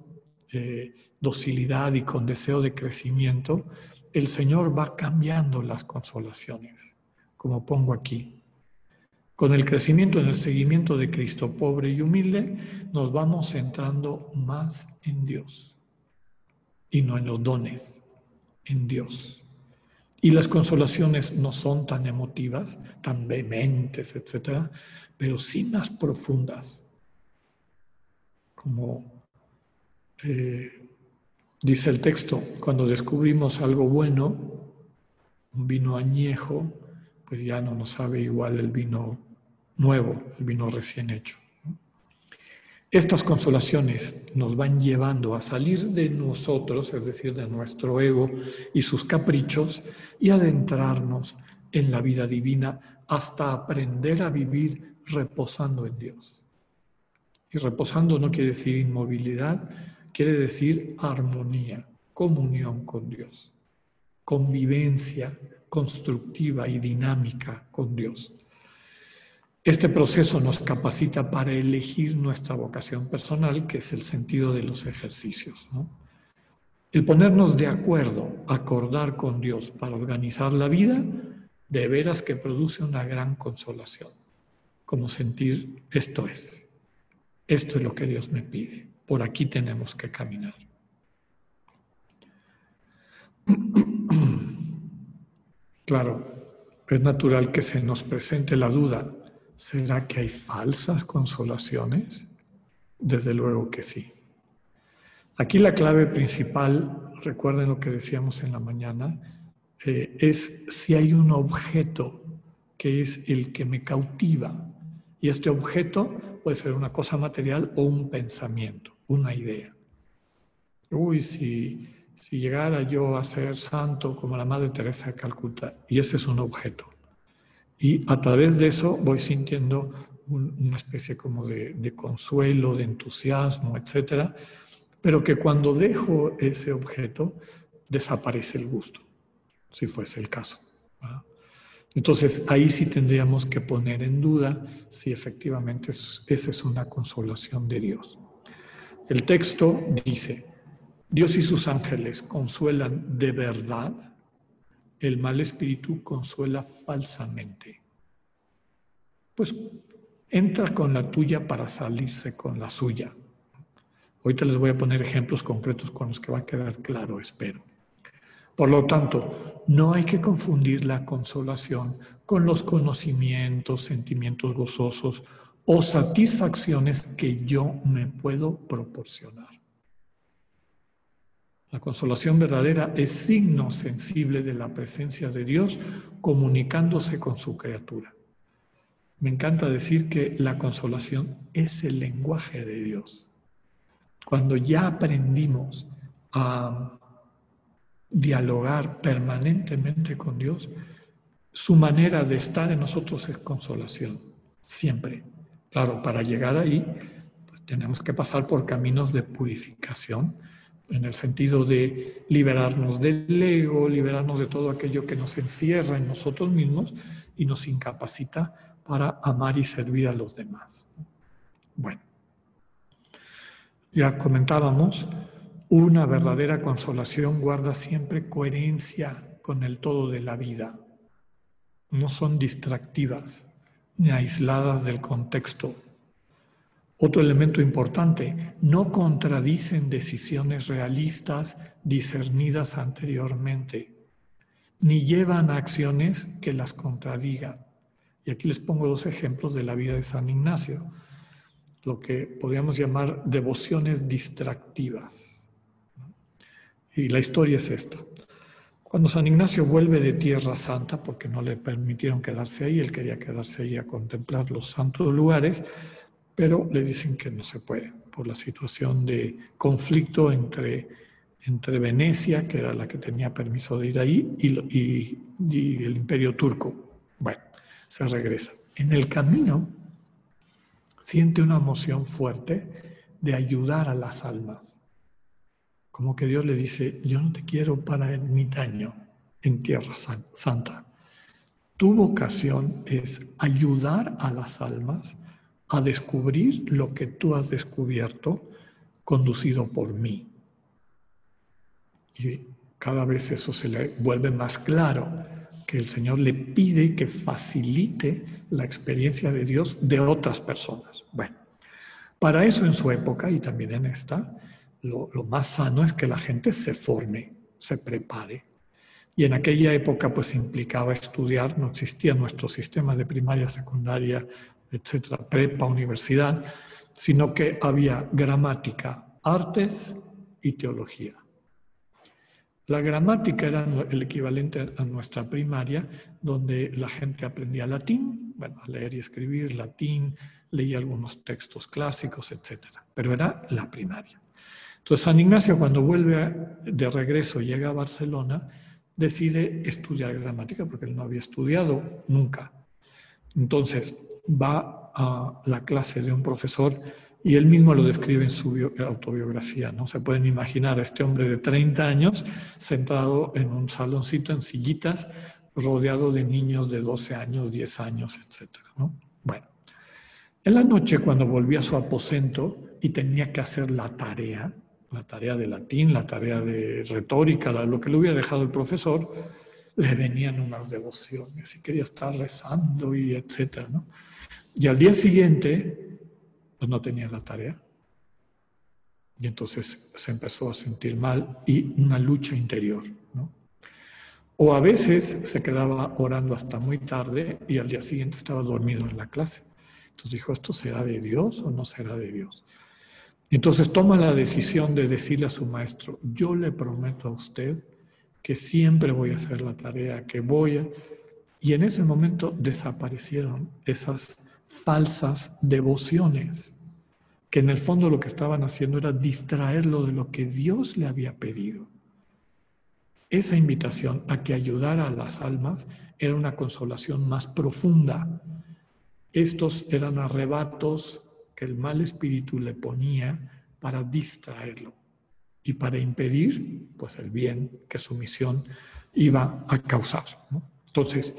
eh, 0.51 0.95
docilidad 1.19 1.93
y 1.93 2.01
con 2.01 2.25
deseo 2.25 2.61
de 2.61 2.73
crecimiento, 2.73 3.65
el 4.13 4.27
Señor 4.27 4.77
va 4.77 4.95
cambiando 4.95 5.61
las 5.61 5.83
consolaciones, 5.83 6.95
como 7.35 7.65
pongo 7.65 7.93
aquí. 7.93 8.39
Con 9.35 9.53
el 9.53 9.65
crecimiento 9.65 10.19
en 10.19 10.27
el 10.27 10.35
seguimiento 10.35 10.95
de 10.95 11.09
Cristo 11.09 11.51
pobre 11.51 11.89
y 11.89 12.01
humilde, 12.01 12.55
nos 12.93 13.11
vamos 13.11 13.49
centrando 13.49 14.31
más 14.35 14.87
en 15.01 15.25
Dios 15.25 15.75
y 16.91 17.01
no 17.01 17.17
en 17.17 17.25
los 17.25 17.41
dones, 17.41 18.03
en 18.65 18.87
Dios. 18.87 19.41
Y 20.21 20.29
las 20.29 20.47
consolaciones 20.47 21.35
no 21.35 21.51
son 21.51 21.87
tan 21.87 22.05
emotivas, 22.05 22.79
tan 23.01 23.27
vehementes, 23.27 24.15
etc. 24.15 24.69
pero 25.17 25.39
sí 25.39 25.65
más 25.65 25.89
profundas. 25.89 26.87
Como 28.53 29.25
eh, 30.23 30.82
dice 31.63 31.89
el 31.89 32.01
texto, 32.01 32.43
cuando 32.59 32.85
descubrimos 32.85 33.61
algo 33.61 33.87
bueno, 33.87 34.35
un 35.53 35.67
vino 35.67 35.95
añejo, 35.95 36.71
pues 37.25 37.41
ya 37.43 37.61
no 37.61 37.73
nos 37.73 37.91
sabe 37.91 38.21
igual 38.21 38.59
el 38.59 38.67
vino 38.67 39.17
nuevo, 39.77 40.21
el 40.37 40.45
vino 40.45 40.69
recién 40.69 41.09
hecho. 41.09 41.37
Estas 42.91 43.23
consolaciones 43.23 44.23
nos 44.35 44.55
van 44.55 44.79
llevando 44.79 45.33
a 45.33 45.41
salir 45.41 45.79
de 45.89 46.09
nosotros, 46.09 46.93
es 46.93 47.05
decir, 47.05 47.33
de 47.33 47.47
nuestro 47.47 47.99
ego 47.99 48.29
y 48.73 48.83
sus 48.83 49.03
caprichos, 49.03 49.81
y 50.19 50.29
adentrarnos 50.29 51.35
en 51.71 51.89
la 51.89 52.01
vida 52.01 52.27
divina 52.27 53.01
hasta 53.07 53.51
aprender 53.51 54.21
a 54.21 54.29
vivir 54.29 54.97
reposando 55.07 55.87
en 55.87 55.97
Dios. 55.97 56.39
Y 57.51 57.57
reposando 57.57 58.19
no 58.19 58.29
quiere 58.29 58.49
decir 58.49 58.77
inmovilidad, 58.77 59.92
quiere 60.13 60.33
decir 60.33 60.95
armonía, 60.99 61.85
comunión 62.13 62.85
con 62.85 63.09
Dios, 63.09 63.51
convivencia 64.23 65.37
constructiva 65.67 66.67
y 66.67 66.79
dinámica 66.79 67.67
con 67.71 67.95
Dios. 67.95 68.31
Este 69.63 69.89
proceso 69.89 70.39
nos 70.39 70.59
capacita 70.59 71.31
para 71.31 71.51
elegir 71.51 72.15
nuestra 72.15 72.53
vocación 72.55 73.07
personal, 73.07 73.65
que 73.65 73.79
es 73.79 73.91
el 73.93 74.03
sentido 74.03 74.53
de 74.53 74.61
los 74.61 74.85
ejercicios. 74.85 75.67
El 76.91 77.05
ponernos 77.05 77.57
de 77.57 77.67
acuerdo, 77.67 78.43
acordar 78.47 79.15
con 79.15 79.41
Dios 79.41 79.71
para 79.71 79.95
organizar 79.95 80.53
la 80.53 80.67
vida, 80.67 81.03
de 81.69 81.87
veras 81.87 82.21
que 82.21 82.35
produce 82.35 82.83
una 82.83 83.03
gran 83.03 83.35
consolación, 83.35 84.11
como 84.85 85.09
sentir 85.09 85.81
esto 85.89 86.27
es, 86.27 86.67
esto 87.47 87.77
es 87.77 87.83
lo 87.83 87.95
que 87.95 88.05
Dios 88.05 88.31
me 88.31 88.43
pide, 88.43 88.92
por 89.05 89.21
aquí 89.23 89.45
tenemos 89.45 89.95
que 89.95 90.11
caminar. 90.11 90.55
Claro, 95.85 96.85
es 96.87 97.01
natural 97.01 97.51
que 97.51 97.61
se 97.61 97.83
nos 97.83 98.03
presente 98.03 98.55
la 98.55 98.69
duda 98.69 99.05
¿Será 99.55 100.07
que 100.07 100.19
hay 100.19 100.27
falsas 100.27 101.05
consolaciones? 101.05 102.27
Desde 102.99 103.33
luego 103.33 103.69
que 103.69 103.81
sí. 103.81 104.11
Aquí 105.37 105.57
la 105.57 105.73
clave 105.73 106.05
principal, 106.05 107.11
recuerden 107.23 107.69
lo 107.69 107.79
que 107.79 107.89
decíamos 107.89 108.43
en 108.43 108.51
la 108.51 108.59
mañana, 108.59 109.47
eh, 109.85 110.17
es 110.19 110.65
si 110.67 110.95
hay 110.95 111.13
un 111.13 111.31
objeto 111.31 112.23
que 112.77 112.99
es 112.99 113.29
el 113.29 113.53
que 113.53 113.65
me 113.65 113.83
cautiva. 113.83 114.69
Y 115.21 115.29
este 115.29 115.49
objeto 115.49 116.39
puede 116.43 116.57
ser 116.57 116.73
una 116.73 116.91
cosa 116.91 117.15
material 117.15 117.71
o 117.75 117.83
un 117.83 118.09
pensamiento, 118.09 118.92
una 119.07 119.33
idea. 119.33 119.75
Uy, 120.91 121.21
si, 121.21 121.87
si 122.15 122.39
llegara 122.39 122.83
yo 122.83 123.17
a 123.17 123.23
ser 123.23 123.57
santo 123.57 124.15
como 124.15 124.37
la 124.37 124.45
Madre 124.45 124.69
Teresa 124.69 125.07
de 125.07 125.15
Calcuta, 125.15 125.75
y 125.89 125.99
ese 125.99 126.17
es 126.17 126.27
un 126.27 126.39
objeto. 126.39 126.85
Y 127.79 128.03
a 128.07 128.21
través 128.21 128.59
de 128.59 128.67
eso 128.67 128.95
voy 128.95 129.19
sintiendo 129.19 129.91
una 130.27 130.77
especie 130.77 131.17
como 131.17 131.45
de, 131.45 131.93
consuelo, 131.95 132.75
de 132.75 132.83
entusiasmo, 132.83 133.77
etcétera, 133.77 134.35
pero 135.01 135.23
que 135.23 135.35
cuando 135.35 135.73
dejo 135.73 136.37
ese 136.39 136.71
objeto 136.71 137.35
desaparece 137.89 138.57
el 138.57 138.67
gusto, 138.67 139.01
si 139.69 139.87
fuese 139.87 140.19
el 140.19 140.29
caso. 140.29 140.59
Entonces 141.93 142.43
ahí 142.47 142.69
sí 142.69 142.87
tendríamos 142.87 143.45
que 143.45 143.61
poner 143.61 144.01
en 144.01 144.21
duda 144.21 144.65
si 144.89 145.11
efectivamente 145.11 145.91
esa 145.91 146.49
es 146.49 146.63
una 146.63 146.85
consolación 146.85 147.67
de 147.67 147.79
Dios. 147.79 148.17
El 149.09 149.23
texto 149.23 149.83
dice, 150.05 150.45
Dios 151.09 151.35
y 151.35 151.41
sus 151.41 151.67
ángeles 151.67 152.21
consuelan 152.21 153.17
de 153.17 153.31
verdad 153.31 153.93
el 154.99 155.17
mal 155.17 155.41
espíritu 155.41 156.01
consuela 156.01 156.63
falsamente. 156.63 157.81
Pues 159.35 159.53
entra 160.29 160.73
con 160.73 160.93
la 160.93 161.11
tuya 161.11 161.45
para 161.45 161.67
salirse 161.67 162.37
con 162.37 162.59
la 162.59 162.69
suya. 162.69 163.13
Ahorita 164.23 164.45
les 164.45 164.55
voy 164.55 164.69
a 164.69 164.77
poner 164.77 165.01
ejemplos 165.01 165.43
concretos 165.43 165.91
con 165.91 166.07
los 166.07 166.19
que 166.19 166.31
va 166.31 166.39
a 166.39 166.45
quedar 166.45 166.77
claro, 166.77 167.19
espero. 167.19 167.63
Por 168.55 168.69
lo 168.69 168.85
tanto, 168.85 169.63
no 169.67 169.93
hay 169.93 170.05
que 170.05 170.21
confundir 170.21 170.85
la 170.85 171.05
consolación 171.05 171.97
con 172.25 172.45
los 172.45 172.63
conocimientos, 172.63 173.81
sentimientos 173.81 174.53
gozosos 174.53 175.23
o 175.65 175.81
satisfacciones 175.81 177.03
que 177.03 177.45
yo 177.45 177.75
me 177.85 178.07
puedo 178.07 178.57
proporcionar. 178.57 179.49
La 181.71 181.79
consolación 181.79 182.37
verdadera 182.37 182.93
es 182.95 183.11
signo 183.11 183.71
sensible 183.71 184.43
de 184.43 184.53
la 184.53 184.73
presencia 184.73 185.29
de 185.29 185.43
Dios 185.43 185.79
comunicándose 186.21 187.19
con 187.19 187.37
su 187.37 187.57
criatura. 187.57 188.13
Me 189.19 189.31
encanta 189.31 189.67
decir 189.67 190.09
que 190.09 190.35
la 190.37 190.59
consolación 190.59 191.37
es 191.53 191.83
el 191.83 191.99
lenguaje 191.99 192.63
de 192.63 192.83
Dios. 192.83 193.27
Cuando 194.25 194.55
ya 194.55 194.85
aprendimos 194.85 195.87
a 196.33 196.99
dialogar 198.09 199.01
permanentemente 199.01 200.15
con 200.15 200.37
Dios, 200.37 200.69
su 201.51 201.75
manera 201.75 202.23
de 202.23 202.35
estar 202.35 202.71
en 202.71 202.81
nosotros 202.81 203.27
es 203.29 203.37
consolación, 203.39 204.19
siempre. 204.61 205.23
Claro, 205.73 206.03
para 206.03 206.21
llegar 206.21 206.55
ahí, 206.55 206.85
pues 207.47 207.65
tenemos 207.65 208.03
que 208.03 208.13
pasar 208.13 208.45
por 208.45 208.63
caminos 208.63 209.11
de 209.11 209.23
purificación, 209.23 210.37
en 210.89 211.03
el 211.03 211.15
sentido 211.15 211.65
de 211.65 212.25
liberarnos 212.29 212.99
del 212.99 213.41
ego, 213.41 213.89
liberarnos 213.89 214.37
de 214.37 214.45
todo 214.45 214.69
aquello 214.69 215.07
que 215.07 215.15
nos 215.15 215.35
encierra 215.39 215.97
en 215.97 216.07
nosotros 216.07 216.51
mismos 216.51 216.93
y 217.35 217.47
nos 217.47 217.67
incapacita 217.67 218.77
para 218.83 219.19
amar 219.23 219.57
y 219.57 219.63
servir 219.63 220.07
a 220.07 220.13
los 220.13 220.35
demás. 220.35 220.85
Bueno, 221.75 222.01
ya 223.91 224.19
comentábamos, 224.19 225.07
una 225.69 226.05
verdadera 226.05 226.61
consolación 226.61 227.41
guarda 227.41 227.73
siempre 227.73 228.29
coherencia 228.29 229.39
con 229.41 229.63
el 229.63 229.79
todo 229.79 230.11
de 230.11 230.19
la 230.19 230.35
vida. 230.35 230.79
No 231.89 232.09
son 232.09 232.37
distractivas 232.37 233.52
ni 233.97 234.11
aisladas 234.11 234.83
del 234.83 235.01
contexto 235.01 235.75
otro 237.05 237.21
elemento 237.21 237.61
importante, 237.61 238.55
no 238.61 238.91
contradicen 238.91 239.89
decisiones 239.89 240.67
realistas 240.67 241.57
discernidas 241.83 242.77
anteriormente, 242.77 243.91
ni 244.79 245.03
llevan 245.03 245.49
acciones 245.49 246.29
que 246.39 246.53
las 246.53 246.73
contradigan. 246.73 247.65
Y 248.25 248.31
aquí 248.31 248.47
les 248.47 248.59
pongo 248.59 248.87
dos 248.87 249.05
ejemplos 249.05 249.53
de 249.53 249.63
la 249.63 249.75
vida 249.75 249.95
de 249.95 250.03
San 250.03 250.29
Ignacio, 250.29 250.93
lo 251.83 251.99
que 251.99 252.25
podríamos 252.25 252.77
llamar 252.77 253.21
devociones 253.25 254.07
distractivas. 254.07 255.45
Y 256.95 257.09
la 257.09 257.19
historia 257.19 257.57
es 257.57 257.69
esta. 257.69 257.97
Cuando 258.93 259.09
San 259.09 259.25
Ignacio 259.25 259.65
vuelve 259.65 259.99
de 259.99 260.13
Tierra 260.13 260.55
Santa, 260.55 261.01
porque 261.01 261.27
no 261.27 261.41
le 261.41 261.57
permitieron 261.57 262.21
quedarse 262.21 262.65
ahí, 262.65 262.79
él 262.79 262.91
quería 262.91 263.17
quedarse 263.17 263.63
ahí 263.63 263.75
a 263.75 263.87
contemplar 263.87 264.51
los 264.51 264.69
santos 264.69 265.11
lugares, 265.11 265.63
pero 266.35 266.69
le 266.71 266.83
dicen 266.83 267.17
que 267.17 267.31
no 267.31 267.43
se 267.43 267.59
puede 267.59 267.91
por 268.15 268.27
la 268.27 268.35
situación 268.35 269.03
de 269.03 269.35
conflicto 269.57 270.31
entre, 270.31 270.87
entre 271.41 271.79
Venecia, 271.79 272.47
que 272.47 272.59
era 272.59 272.71
la 272.71 272.87
que 272.87 272.99
tenía 272.99 273.33
permiso 273.33 273.79
de 273.79 273.87
ir 273.87 273.97
ahí, 273.97 274.35
y, 274.37 275.17
y 275.39 275.83
el 275.83 275.97
imperio 275.97 276.35
turco. 276.35 276.75
Bueno, 277.17 277.41
se 277.87 278.05
regresa. 278.05 278.51
En 278.75 278.91
el 278.91 279.09
camino 279.09 279.69
siente 280.99 281.41
una 281.41 281.57
emoción 281.57 282.05
fuerte 282.05 282.67
de 283.19 283.33
ayudar 283.33 283.89
a 283.89 283.95
las 283.95 284.23
almas. 284.23 284.82
Como 285.93 286.15
que 286.15 286.25
Dios 286.25 286.43
le 286.43 286.55
dice, 286.55 286.99
yo 287.03 287.21
no 287.21 287.31
te 287.31 287.45
quiero 287.45 287.85
para 287.85 288.11
ermitaño 288.11 288.95
en 289.43 289.61
Tierra 289.61 289.93
Santa. 290.33 290.87
Tu 291.77 291.93
vocación 291.93 292.81
es 292.87 293.21
ayudar 293.37 294.17
a 294.19 294.31
las 294.31 294.59
almas 294.59 295.17
a 295.69 295.81
descubrir 295.81 296.73
lo 296.73 296.95
que 296.95 297.05
tú 297.05 297.35
has 297.35 297.51
descubierto 297.51 298.49
conducido 299.03 299.67
por 299.67 299.93
mí. 299.93 300.31
Y 302.17 302.47
cada 302.79 303.05
vez 303.05 303.29
eso 303.29 303.53
se 303.53 303.69
le 303.69 303.89
vuelve 303.99 304.31
más 304.31 304.57
claro, 304.57 305.07
que 305.67 305.77
el 305.77 305.85
Señor 305.85 306.17
le 306.17 306.33
pide 306.33 306.95
que 306.95 307.05
facilite 307.05 308.25
la 308.49 308.65
experiencia 308.65 309.31
de 309.31 309.45
Dios 309.45 309.77
de 309.79 309.99
otras 309.99 310.41
personas. 310.41 311.03
Bueno, 311.11 311.35
para 312.17 312.45
eso 312.45 312.65
en 312.65 312.73
su 312.73 312.89
época 312.89 313.29
y 313.29 313.39
también 313.39 313.75
en 313.75 313.85
esta, 313.85 314.39
lo, 314.83 315.23
más 315.23 315.47
sano 315.47 315.83
es 315.83 315.93
que 315.93 316.07
la 316.07 316.17
gente 316.17 316.51
se 316.51 316.73
forme, 316.73 317.33
se 317.57 317.77
prepare. 317.77 318.45
Y 319.15 319.25
en 319.25 319.33
aquella 319.33 319.73
época 319.73 320.13
pues 320.13 320.35
implicaba 320.35 320.93
estudiar, 320.93 321.57
no 321.57 321.67
existía 321.67 322.13
nuestro 322.13 322.47
sistema 322.47 322.95
de 322.95 323.05
primaria, 323.05 323.47
secundaria, 323.47 324.25
etcétera, 324.71 325.17
prepa, 325.17 325.65
universidad, 325.65 326.43
sino 326.93 327.33
que 327.33 327.59
había 327.61 328.09
gramática, 328.11 329.19
artes 329.23 329.95
y 330.41 330.53
teología. 330.53 331.15
La 332.67 332.81
gramática 332.81 333.47
era 333.47 333.67
el 333.89 334.01
equivalente 334.01 334.73
a 334.77 334.85
nuestra 334.85 335.29
primaria, 335.29 335.87
donde 336.21 336.71
la 336.75 336.89
gente 336.89 337.25
aprendía 337.25 337.67
latín, 337.67 338.33
bueno, 338.35 338.61
a 338.63 338.67
leer 338.69 338.93
y 338.95 338.99
escribir 338.99 339.53
latín, 339.53 340.15
leía 340.51 340.77
algunos 340.77 341.23
textos 341.23 341.67
clásicos, 341.67 342.31
etc. 342.31 342.67
Pero 342.93 343.13
era 343.13 343.43
la 343.49 343.69
primaria. 343.69 344.22
Entonces 344.83 345.05
San 345.05 345.17
Ignacio 345.17 345.57
cuando 345.57 345.81
vuelve 345.81 346.35
de 346.65 346.89
regreso, 346.89 347.39
llega 347.39 347.69
a 347.69 347.71
Barcelona, 347.71 348.49
decide 348.97 349.63
estudiar 349.65 350.19
gramática 350.19 350.65
porque 350.65 350.85
él 350.85 350.95
no 350.95 351.03
había 351.03 351.19
estudiado 351.19 352.03
nunca. 352.09 352.51
Entonces 353.33 353.95
va 354.29 354.91
a 354.93 355.41
la 355.45 355.63
clase 355.63 356.01
de 356.01 356.11
un 356.11 356.21
profesor 356.21 356.81
y 357.23 357.35
él 357.35 357.45
mismo 357.45 357.73
lo 357.73 357.83
describe 357.83 358.25
en 358.25 358.29
su 358.29 358.73
autobiografía. 358.79 359.71
¿no? 359.71 359.87
Se 359.87 360.01
pueden 360.01 360.25
imaginar 360.25 360.79
a 360.79 360.81
este 360.81 361.01
hombre 361.01 361.29
de 361.29 361.37
30 361.37 361.87
años 361.87 362.25
sentado 362.57 363.31
en 363.35 363.51
un 363.51 363.69
saloncito 363.69 364.33
en 364.33 364.41
sillitas, 364.41 365.07
rodeado 365.55 366.11
de 366.11 366.25
niños 366.25 366.69
de 366.69 366.81
12 366.81 367.15
años, 367.15 367.53
10 367.53 367.79
años, 367.79 368.19
etc. 368.19 368.49
¿no? 368.75 368.99
Bueno, 369.23 369.45
en 370.43 370.53
la 370.55 370.63
noche 370.65 370.99
cuando 370.99 371.25
volví 371.25 371.55
a 371.55 371.61
su 371.61 371.77
aposento 371.77 372.57
y 372.81 372.89
tenía 372.89 373.31
que 373.31 373.39
hacer 373.39 373.71
la 373.71 373.87
tarea, 373.87 374.53
la 374.93 375.03
tarea 375.03 375.35
de 375.35 375.47
latín, 375.47 375.93
la 375.93 376.05
tarea 376.05 376.41
de 376.41 376.83
retórica, 376.83 377.51
lo 377.51 377.79
que 377.79 377.89
le 377.89 377.97
hubiera 377.97 378.15
dejado 378.15 378.43
el 378.43 378.49
profesor, 378.49 379.09
le 379.75 379.95
venían 379.95 380.39
unas 380.39 380.69
devociones 380.69 381.55
y 381.55 381.61
quería 381.61 381.83
estar 381.83 382.15
rezando 382.15 382.93
y 382.95 383.15
etcétera. 383.15 383.69
Y 384.55 384.67
al 384.67 384.77
día 384.77 384.93
siguiente, 384.93 385.99
pues 386.57 386.69
no 386.69 386.81
tenía 386.81 387.09
la 387.09 387.23
tarea. 387.23 387.59
Y 389.17 389.27
entonces 389.27 389.91
se 389.95 390.11
empezó 390.11 390.49
a 390.49 390.53
sentir 390.53 390.95
mal 390.95 391.39
y 391.45 391.81
una 391.81 391.97
lucha 391.97 392.35
interior. 392.35 392.83
O 394.35 394.53
a 394.53 394.59
veces 394.59 395.19
se 395.23 395.43
quedaba 395.43 395.93
orando 395.97 396.33
hasta 396.33 396.59
muy 396.59 396.79
tarde 396.79 397.39
y 397.47 397.59
al 397.59 397.67
día 397.67 397.81
siguiente 397.81 398.17
estaba 398.17 398.41
dormido 398.41 398.87
en 398.89 398.97
la 398.97 399.07
clase. 399.07 399.43
Entonces 399.91 400.11
dijo, 400.11 400.33
¿esto 400.33 400.53
será 400.53 400.83
de 400.83 400.99
Dios 400.99 401.41
o 401.41 401.51
no 401.51 401.65
será 401.65 401.95
de 401.95 402.11
Dios? 402.11 402.43
Entonces 403.35 403.73
toma 403.73 403.97
la 403.97 404.13
decisión 404.13 404.75
de 404.75 404.87
decirle 404.87 405.25
a 405.25 405.31
su 405.31 405.47
maestro, 405.47 405.99
yo 406.03 406.35
le 406.35 406.51
prometo 406.51 407.07
a 407.07 407.11
usted 407.13 407.63
que 408.21 408.35
siempre 408.35 408.91
voy 408.91 409.09
a 409.09 409.15
hacer 409.15 409.41
la 409.41 409.57
tarea, 409.57 410.05
que 410.05 410.19
voy. 410.19 410.69
Y 411.41 411.53
en 411.53 411.63
ese 411.63 411.83
momento 411.83 412.31
desaparecieron 412.37 413.49
esas 413.65 414.19
falsas 414.45 415.35
devociones, 415.41 416.53
que 417.31 417.39
en 417.39 417.49
el 417.49 417.57
fondo 417.57 417.89
lo 417.89 417.99
que 417.99 418.07
estaban 418.07 418.43
haciendo 418.43 418.77
era 418.77 418.91
distraerlo 418.91 419.83
de 419.83 419.93
lo 419.93 420.11
que 420.11 420.25
Dios 420.25 420.77
le 420.77 420.85
había 420.85 421.17
pedido. 421.17 421.65
Esa 423.09 423.35
invitación 423.35 424.03
a 424.09 424.21
que 424.21 424.35
ayudara 424.35 424.85
a 424.85 424.91
las 424.91 425.21
almas 425.21 425.67
era 425.97 426.13
una 426.13 426.35
consolación 426.35 427.09
más 427.09 427.25
profunda. 427.25 428.21
Estos 429.11 429.65
eran 429.71 429.97
arrebatos 429.97 431.02
el 431.43 431.55
mal 431.55 431.81
espíritu 431.81 432.39
le 432.39 432.53
ponía 432.53 433.43
para 433.59 433.83
distraerlo 433.83 434.73
y 435.43 435.53
para 435.53 435.77
impedir 435.77 436.69
pues 436.77 436.97
el 436.97 437.09
bien 437.09 437.61
que 437.69 437.79
su 437.79 437.95
misión 437.95 438.43
iba 438.93 439.45
a 439.47 439.57
causar. 439.59 440.03
Entonces, 440.67 441.17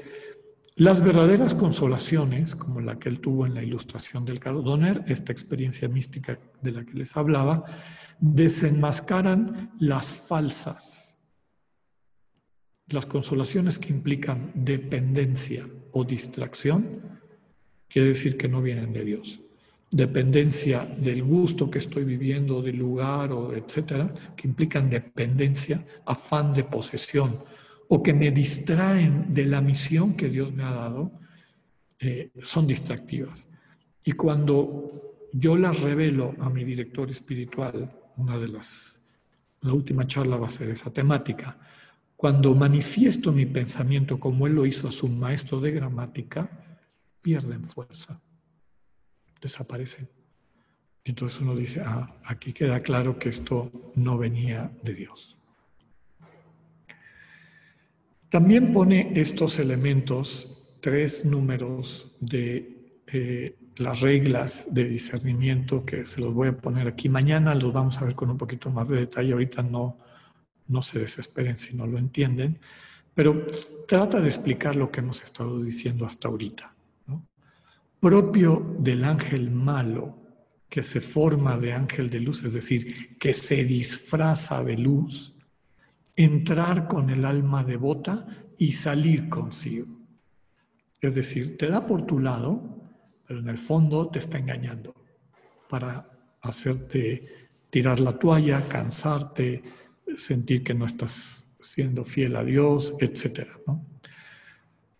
las 0.75 1.01
verdaderas 1.01 1.55
consolaciones, 1.55 2.55
como 2.55 2.81
la 2.81 2.99
que 2.99 3.07
él 3.07 3.19
tuvo 3.19 3.45
en 3.45 3.53
la 3.53 3.63
ilustración 3.63 4.25
del 4.25 4.39
Cardoner, 4.39 5.03
esta 5.07 5.31
experiencia 5.31 5.87
mística 5.87 6.37
de 6.61 6.71
la 6.71 6.83
que 6.83 6.93
les 6.93 7.15
hablaba, 7.15 7.63
desenmascaran 8.19 9.71
las 9.79 10.11
falsas. 10.11 11.17
Las 12.87 13.05
consolaciones 13.05 13.79
que 13.79 13.93
implican 13.93 14.51
dependencia 14.53 15.67
o 15.93 16.03
distracción, 16.03 17.01
quiere 17.87 18.09
decir 18.09 18.37
que 18.37 18.49
no 18.49 18.61
vienen 18.61 18.91
de 18.91 19.05
Dios 19.05 19.44
dependencia 19.91 20.85
del 20.85 21.23
gusto 21.23 21.69
que 21.69 21.79
estoy 21.79 22.03
viviendo, 22.03 22.61
del 22.61 22.77
lugar, 22.77 23.31
o 23.31 23.53
etcétera, 23.53 24.13
que 24.35 24.47
implican 24.47 24.89
dependencia, 24.89 25.85
afán 26.05 26.53
de 26.53 26.63
posesión, 26.63 27.43
o 27.87 28.01
que 28.01 28.13
me 28.13 28.31
distraen 28.31 29.33
de 29.33 29.45
la 29.45 29.61
misión 29.61 30.15
que 30.15 30.29
Dios 30.29 30.51
me 30.51 30.63
ha 30.63 30.71
dado, 30.71 31.11
eh, 31.99 32.31
son 32.41 32.67
distractivas. 32.67 33.47
Y 34.03 34.13
cuando 34.13 35.27
yo 35.31 35.55
las 35.55 35.79
revelo 35.81 36.35
a 36.39 36.49
mi 36.49 36.63
director 36.63 37.09
espiritual, 37.09 37.91
una 38.17 38.37
de 38.37 38.47
las, 38.47 39.01
la 39.61 39.73
última 39.73 40.05
charla 40.07 40.37
va 40.37 40.47
a 40.47 40.49
ser 40.49 40.69
esa 40.69 40.91
temática, 40.91 41.57
cuando 42.15 42.55
manifiesto 42.55 43.31
mi 43.31 43.45
pensamiento 43.45 44.19
como 44.19 44.47
él 44.47 44.55
lo 44.55 44.65
hizo 44.65 44.87
a 44.87 44.91
su 44.91 45.07
maestro 45.07 45.59
de 45.59 45.71
gramática, 45.71 46.49
pierden 47.21 47.63
fuerza 47.63 48.21
desaparecen. 49.45 50.09
Entonces 51.03 51.39
uno 51.39 51.55
dice, 51.55 51.81
ah, 51.85 52.15
aquí 52.25 52.51
queda 52.51 52.79
claro 52.79 53.17
que 53.19 53.29
esto 53.29 53.71
no 53.95 54.17
venía 54.17 54.71
de 54.81 54.93
Dios. 54.93 55.37
También 58.29 58.73
pone 58.73 59.11
estos 59.15 59.59
elementos, 59.59 60.51
tres 60.81 61.25
números 61.25 62.11
de 62.19 63.03
eh, 63.07 63.55
las 63.77 64.01
reglas 64.01 64.67
de 64.71 64.85
discernimiento 64.85 65.85
que 65.85 66.05
se 66.05 66.21
los 66.21 66.33
voy 66.33 66.47
a 66.47 66.57
poner 66.57 66.87
aquí. 66.87 67.07
Mañana 67.07 67.53
los 67.53 67.71
vamos 67.71 67.99
a 67.99 68.05
ver 68.05 68.15
con 68.15 68.31
un 68.31 68.37
poquito 68.37 68.71
más 68.71 68.89
de 68.89 68.97
detalle. 68.97 69.33
Ahorita 69.33 69.61
no, 69.61 69.99
no 70.67 70.81
se 70.81 70.99
desesperen 70.99 71.57
si 71.57 71.75
no 71.75 71.85
lo 71.85 71.99
entienden, 71.99 72.59
pero 73.13 73.45
trata 73.87 74.19
de 74.19 74.27
explicar 74.27 74.75
lo 74.75 74.91
que 74.91 75.01
hemos 75.01 75.21
estado 75.21 75.61
diciendo 75.61 76.05
hasta 76.05 76.27
ahorita 76.27 76.74
propio 78.05 78.75
del 78.77 79.03
ángel 79.03 79.49
malo 79.49 80.15
que 80.69 80.83
se 80.83 81.01
forma 81.01 81.57
de 81.57 81.73
ángel 81.73 82.11
de 82.11 82.19
luz, 82.19 82.43
es 82.43 82.53
decir, 82.53 83.17
que 83.17 83.33
se 83.33 83.63
disfraza 83.65 84.63
de 84.63 84.77
luz, 84.77 85.33
entrar 86.15 86.87
con 86.87 87.09
el 87.09 87.25
alma 87.25 87.63
devota 87.63 88.27
y 88.59 88.73
salir 88.73 89.27
consigo. 89.27 89.87
Es 91.01 91.15
decir, 91.15 91.57
te 91.57 91.67
da 91.67 91.87
por 91.87 92.03
tu 92.03 92.19
lado, 92.19 92.79
pero 93.27 93.39
en 93.39 93.49
el 93.49 93.57
fondo 93.57 94.07
te 94.09 94.19
está 94.19 94.37
engañando 94.37 94.93
para 95.67 96.07
hacerte 96.41 97.49
tirar 97.71 97.99
la 98.01 98.19
toalla, 98.19 98.67
cansarte, 98.67 99.63
sentir 100.15 100.63
que 100.63 100.75
no 100.75 100.85
estás 100.85 101.47
siendo 101.59 102.05
fiel 102.05 102.35
a 102.35 102.43
Dios, 102.43 102.93
etc. 102.99 103.47
¿no? 103.65 103.83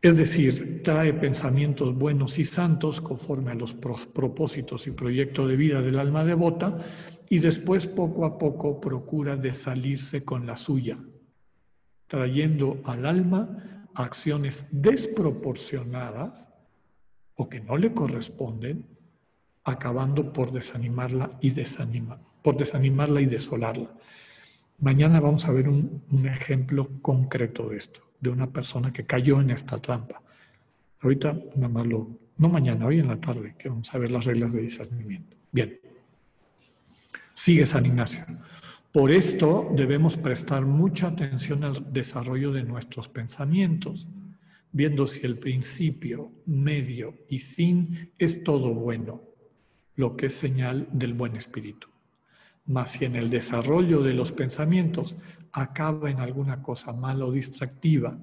Es 0.05 0.19
decir, 0.19 0.83
trae 0.83 1.15
pensamientos 1.15 1.95
buenos 1.95 2.37
y 2.37 2.45
santos 2.45 3.01
conforme 3.01 3.49
a 3.49 3.55
los 3.55 3.73
propósitos 3.73 4.85
y 4.85 4.91
proyectos 4.91 5.49
de 5.49 5.55
vida 5.55 5.81
del 5.81 5.97
alma 5.97 6.23
devota 6.23 6.77
y 7.27 7.39
después 7.39 7.87
poco 7.87 8.23
a 8.23 8.37
poco 8.37 8.79
procura 8.79 9.35
de 9.35 9.55
salirse 9.55 10.23
con 10.23 10.45
la 10.45 10.57
suya, 10.57 10.99
trayendo 12.05 12.81
al 12.85 13.07
alma 13.07 13.87
acciones 13.95 14.67
desproporcionadas 14.69 16.49
o 17.33 17.49
que 17.49 17.61
no 17.61 17.75
le 17.75 17.91
corresponden, 17.91 18.85
acabando 19.63 20.31
por 20.31 20.51
desanimarla 20.51 21.35
y 21.41 21.51
por 22.43 22.57
desanimarla 22.57 23.21
y 23.21 23.25
desolarla. 23.25 23.89
Mañana 24.77 25.19
vamos 25.19 25.47
a 25.47 25.51
ver 25.51 25.67
un 25.67 26.29
ejemplo 26.31 26.91
concreto 27.01 27.69
de 27.69 27.77
esto 27.77 28.04
de 28.25 28.31
una 28.31 28.49
persona 28.49 28.91
que 28.91 29.05
cayó 29.05 29.39
en 29.41 29.51
esta 29.51 29.77
trampa. 29.77 30.21
Ahorita 31.01 31.37
nada 31.55 31.69
más 31.69 31.85
lo, 31.85 32.09
no 32.37 32.49
mañana, 32.49 32.85
hoy 32.85 32.99
en 32.99 33.07
la 33.07 33.19
tarde, 33.19 33.55
que 33.57 33.69
vamos 33.69 33.93
a 33.93 33.97
ver 33.97 34.11
las 34.11 34.25
reglas 34.25 34.53
de 34.53 34.61
discernimiento. 34.61 35.37
Bien, 35.51 35.79
sigue 37.33 37.65
San 37.65 37.85
Ignacio. 37.85 38.25
Por 38.91 39.11
esto 39.11 39.67
debemos 39.73 40.17
prestar 40.17 40.65
mucha 40.65 41.07
atención 41.07 41.63
al 41.63 41.91
desarrollo 41.91 42.51
de 42.51 42.63
nuestros 42.63 43.09
pensamientos, 43.09 44.07
viendo 44.71 45.05
si 45.07 45.25
el 45.25 45.37
principio, 45.37 46.31
medio 46.45 47.13
y 47.29 47.39
fin 47.39 48.11
es 48.17 48.43
todo 48.43 48.73
bueno, 48.73 49.21
lo 49.95 50.15
que 50.15 50.27
es 50.27 50.33
señal 50.33 50.87
del 50.91 51.13
buen 51.13 51.35
espíritu. 51.35 51.87
Mas 52.67 52.91
si 52.91 53.05
en 53.05 53.15
el 53.15 53.29
desarrollo 53.29 54.01
de 54.01 54.13
los 54.13 54.31
pensamientos 54.31 55.15
acaba 55.51 56.09
en 56.09 56.19
alguna 56.19 56.61
cosa 56.61 56.93
mala 56.93 57.25
o 57.25 57.31
distractiva, 57.31 58.17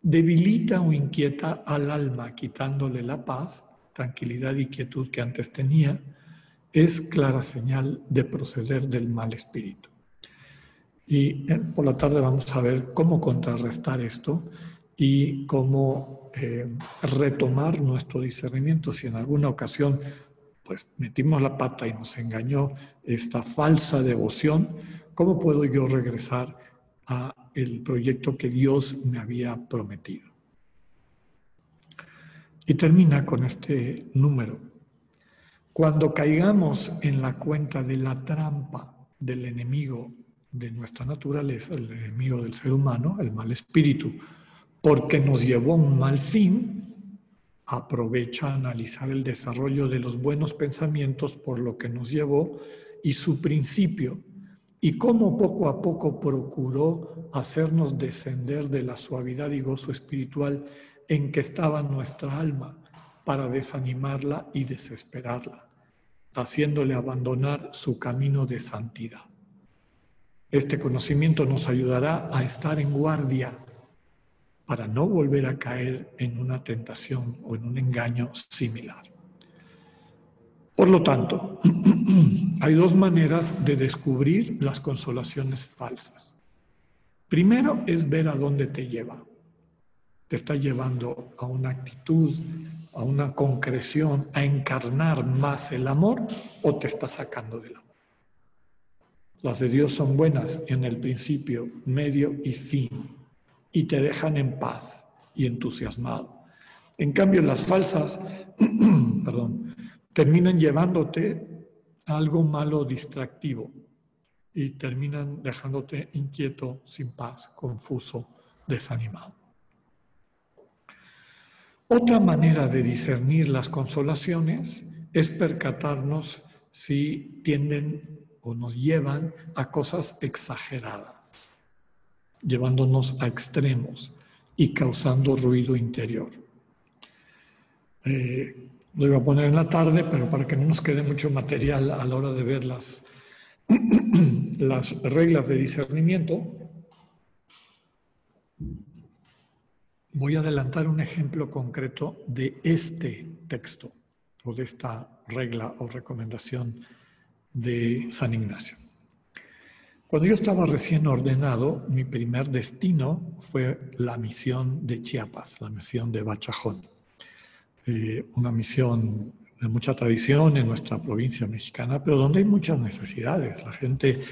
debilita 0.00 0.80
o 0.80 0.92
inquieta 0.92 1.64
al 1.66 1.90
alma, 1.90 2.34
quitándole 2.34 3.02
la 3.02 3.24
paz, 3.24 3.64
tranquilidad 3.92 4.54
y 4.54 4.66
quietud 4.66 5.10
que 5.10 5.20
antes 5.20 5.52
tenía, 5.52 6.00
es 6.72 7.00
clara 7.00 7.42
señal 7.42 8.02
de 8.08 8.24
proceder 8.24 8.88
del 8.88 9.08
mal 9.08 9.34
espíritu. 9.34 9.88
Y 11.06 11.50
eh, 11.50 11.58
por 11.74 11.84
la 11.84 11.96
tarde 11.96 12.20
vamos 12.20 12.54
a 12.54 12.60
ver 12.60 12.92
cómo 12.92 13.20
contrarrestar 13.20 14.00
esto 14.00 14.50
y 14.96 15.46
cómo 15.46 16.30
eh, 16.34 16.68
retomar 17.02 17.80
nuestro 17.80 18.20
discernimiento. 18.20 18.92
Si 18.92 19.06
en 19.06 19.16
alguna 19.16 19.48
ocasión 19.48 20.00
pues 20.68 20.86
metimos 20.98 21.40
la 21.40 21.56
pata 21.56 21.86
y 21.86 21.94
nos 21.94 22.18
engañó 22.18 22.74
esta 23.02 23.42
falsa 23.42 24.02
devoción, 24.02 24.68
¿cómo 25.14 25.38
puedo 25.38 25.64
yo 25.64 25.86
regresar 25.86 26.58
a 27.06 27.34
el 27.54 27.80
proyecto 27.80 28.36
que 28.36 28.50
Dios 28.50 28.94
me 29.06 29.18
había 29.18 29.56
prometido? 29.56 30.28
Y 32.66 32.74
termina 32.74 33.24
con 33.24 33.44
este 33.44 34.10
número. 34.12 34.60
Cuando 35.72 36.12
caigamos 36.12 36.92
en 37.00 37.22
la 37.22 37.38
cuenta 37.38 37.82
de 37.82 37.96
la 37.96 38.22
trampa 38.22 38.94
del 39.18 39.46
enemigo 39.46 40.12
de 40.52 40.70
nuestra 40.70 41.06
naturaleza, 41.06 41.76
el 41.76 41.90
enemigo 41.90 42.42
del 42.42 42.52
ser 42.52 42.74
humano, 42.74 43.16
el 43.20 43.32
mal 43.32 43.50
espíritu, 43.50 44.12
porque 44.82 45.18
nos 45.18 45.46
llevó 45.46 45.72
a 45.72 45.76
un 45.76 45.98
mal 45.98 46.18
fin, 46.18 46.87
aprovecha 47.70 48.48
a 48.48 48.54
analizar 48.54 49.10
el 49.10 49.22
desarrollo 49.22 49.88
de 49.88 49.98
los 49.98 50.20
buenos 50.20 50.54
pensamientos 50.54 51.36
por 51.36 51.58
lo 51.58 51.76
que 51.76 51.90
nos 51.90 52.10
llevó 52.10 52.58
y 53.02 53.12
su 53.12 53.42
principio, 53.42 54.20
y 54.80 54.96
cómo 54.96 55.36
poco 55.36 55.68
a 55.68 55.82
poco 55.82 56.18
procuró 56.18 57.28
hacernos 57.34 57.98
descender 57.98 58.70
de 58.70 58.82
la 58.82 58.96
suavidad 58.96 59.50
y 59.50 59.60
gozo 59.60 59.92
espiritual 59.92 60.64
en 61.08 61.30
que 61.30 61.40
estaba 61.40 61.82
nuestra 61.82 62.40
alma 62.40 62.78
para 63.24 63.48
desanimarla 63.48 64.48
y 64.54 64.64
desesperarla, 64.64 65.68
haciéndole 66.32 66.94
abandonar 66.94 67.68
su 67.72 67.98
camino 67.98 68.46
de 68.46 68.60
santidad. 68.60 69.24
Este 70.50 70.78
conocimiento 70.78 71.44
nos 71.44 71.68
ayudará 71.68 72.30
a 72.32 72.42
estar 72.42 72.80
en 72.80 72.92
guardia 72.92 73.58
para 74.68 74.86
no 74.86 75.06
volver 75.06 75.46
a 75.46 75.58
caer 75.58 76.14
en 76.18 76.38
una 76.38 76.62
tentación 76.62 77.38
o 77.42 77.56
en 77.56 77.64
un 77.64 77.78
engaño 77.78 78.30
similar. 78.34 79.02
Por 80.76 80.90
lo 80.90 81.02
tanto, 81.02 81.58
hay 82.60 82.74
dos 82.74 82.94
maneras 82.94 83.64
de 83.64 83.76
descubrir 83.76 84.62
las 84.62 84.78
consolaciones 84.82 85.64
falsas. 85.64 86.36
Primero 87.30 87.82
es 87.86 88.10
ver 88.10 88.28
a 88.28 88.34
dónde 88.34 88.66
te 88.66 88.86
lleva. 88.86 89.24
Te 90.28 90.36
está 90.36 90.54
llevando 90.54 91.30
a 91.38 91.46
una 91.46 91.70
actitud, 91.70 92.34
a 92.92 93.02
una 93.02 93.34
concreción, 93.34 94.28
a 94.34 94.44
encarnar 94.44 95.24
más 95.24 95.72
el 95.72 95.88
amor 95.88 96.26
o 96.60 96.76
te 96.76 96.88
está 96.88 97.08
sacando 97.08 97.58
del 97.58 97.74
amor. 97.74 97.96
Las 99.40 99.60
de 99.60 99.70
Dios 99.70 99.94
son 99.94 100.14
buenas 100.14 100.60
en 100.66 100.84
el 100.84 100.98
principio, 100.98 101.70
medio 101.86 102.36
y 102.44 102.52
fin 102.52 103.17
y 103.72 103.84
te 103.84 104.00
dejan 104.00 104.36
en 104.36 104.58
paz 104.58 105.06
y 105.34 105.46
entusiasmado. 105.46 106.44
En 106.96 107.12
cambio, 107.12 107.42
las 107.42 107.62
falsas, 107.62 108.20
perdón, 109.24 109.76
terminan 110.12 110.58
llevándote 110.58 111.46
a 112.06 112.16
algo 112.16 112.42
malo 112.42 112.84
distractivo 112.84 113.70
y 114.52 114.70
terminan 114.70 115.42
dejándote 115.42 116.10
inquieto, 116.14 116.82
sin 116.84 117.12
paz, 117.12 117.48
confuso, 117.54 118.28
desanimado. 118.66 119.34
Otra 121.86 122.20
manera 122.20 122.66
de 122.66 122.82
discernir 122.82 123.48
las 123.48 123.68
consolaciones 123.68 124.84
es 125.12 125.30
percatarnos 125.30 126.42
si 126.70 127.40
tienden 127.44 128.26
o 128.42 128.54
nos 128.54 128.74
llevan 128.76 129.34
a 129.54 129.70
cosas 129.70 130.18
exageradas 130.20 131.47
llevándonos 132.42 133.16
a 133.20 133.26
extremos 133.26 134.12
y 134.56 134.72
causando 134.74 135.36
ruido 135.36 135.76
interior. 135.76 136.30
Eh, 138.04 138.54
lo 138.94 139.06
iba 139.06 139.18
a 139.18 139.22
poner 139.22 139.44
en 139.46 139.54
la 139.54 139.68
tarde, 139.68 140.04
pero 140.04 140.28
para 140.28 140.46
que 140.46 140.56
no 140.56 140.66
nos 140.66 140.80
quede 140.80 141.02
mucho 141.02 141.30
material 141.30 141.90
a 141.90 142.04
la 142.04 142.16
hora 142.16 142.32
de 142.32 142.42
ver 142.42 142.64
las, 142.64 143.04
las 144.58 145.00
reglas 145.02 145.48
de 145.48 145.56
discernimiento, 145.56 146.68
voy 150.12 150.34
a 150.34 150.40
adelantar 150.40 150.88
un 150.88 151.00
ejemplo 151.00 151.50
concreto 151.50 152.24
de 152.26 152.60
este 152.64 153.38
texto 153.46 153.92
o 154.42 154.52
de 154.52 154.64
esta 154.64 155.22
regla 155.28 155.74
o 155.78 155.86
recomendación 155.86 156.80
de 157.52 158.08
San 158.10 158.34
Ignacio. 158.34 158.87
Cuando 160.08 160.26
yo 160.26 160.32
estaba 160.32 160.64
recién 160.64 161.06
ordenado, 161.06 161.84
mi 161.90 162.02
primer 162.02 162.48
destino 162.48 163.34
fue 163.38 163.78
la 163.98 164.16
misión 164.16 164.86
de 164.86 165.02
Chiapas, 165.02 165.60
la 165.60 165.68
misión 165.68 166.10
de 166.10 166.22
Bachajón. 166.22 166.88
Eh, 167.84 168.24
una 168.34 168.50
misión 168.50 169.34
de 169.60 169.68
mucha 169.68 169.94
tradición 169.94 170.56
en 170.56 170.66
nuestra 170.66 170.96
provincia 170.96 171.46
mexicana, 171.46 172.02
pero 172.02 172.16
donde 172.16 172.38
hay 172.38 172.46
muchas 172.46 172.78
necesidades. 172.78 173.62
La 173.62 173.72
gente 173.72 174.22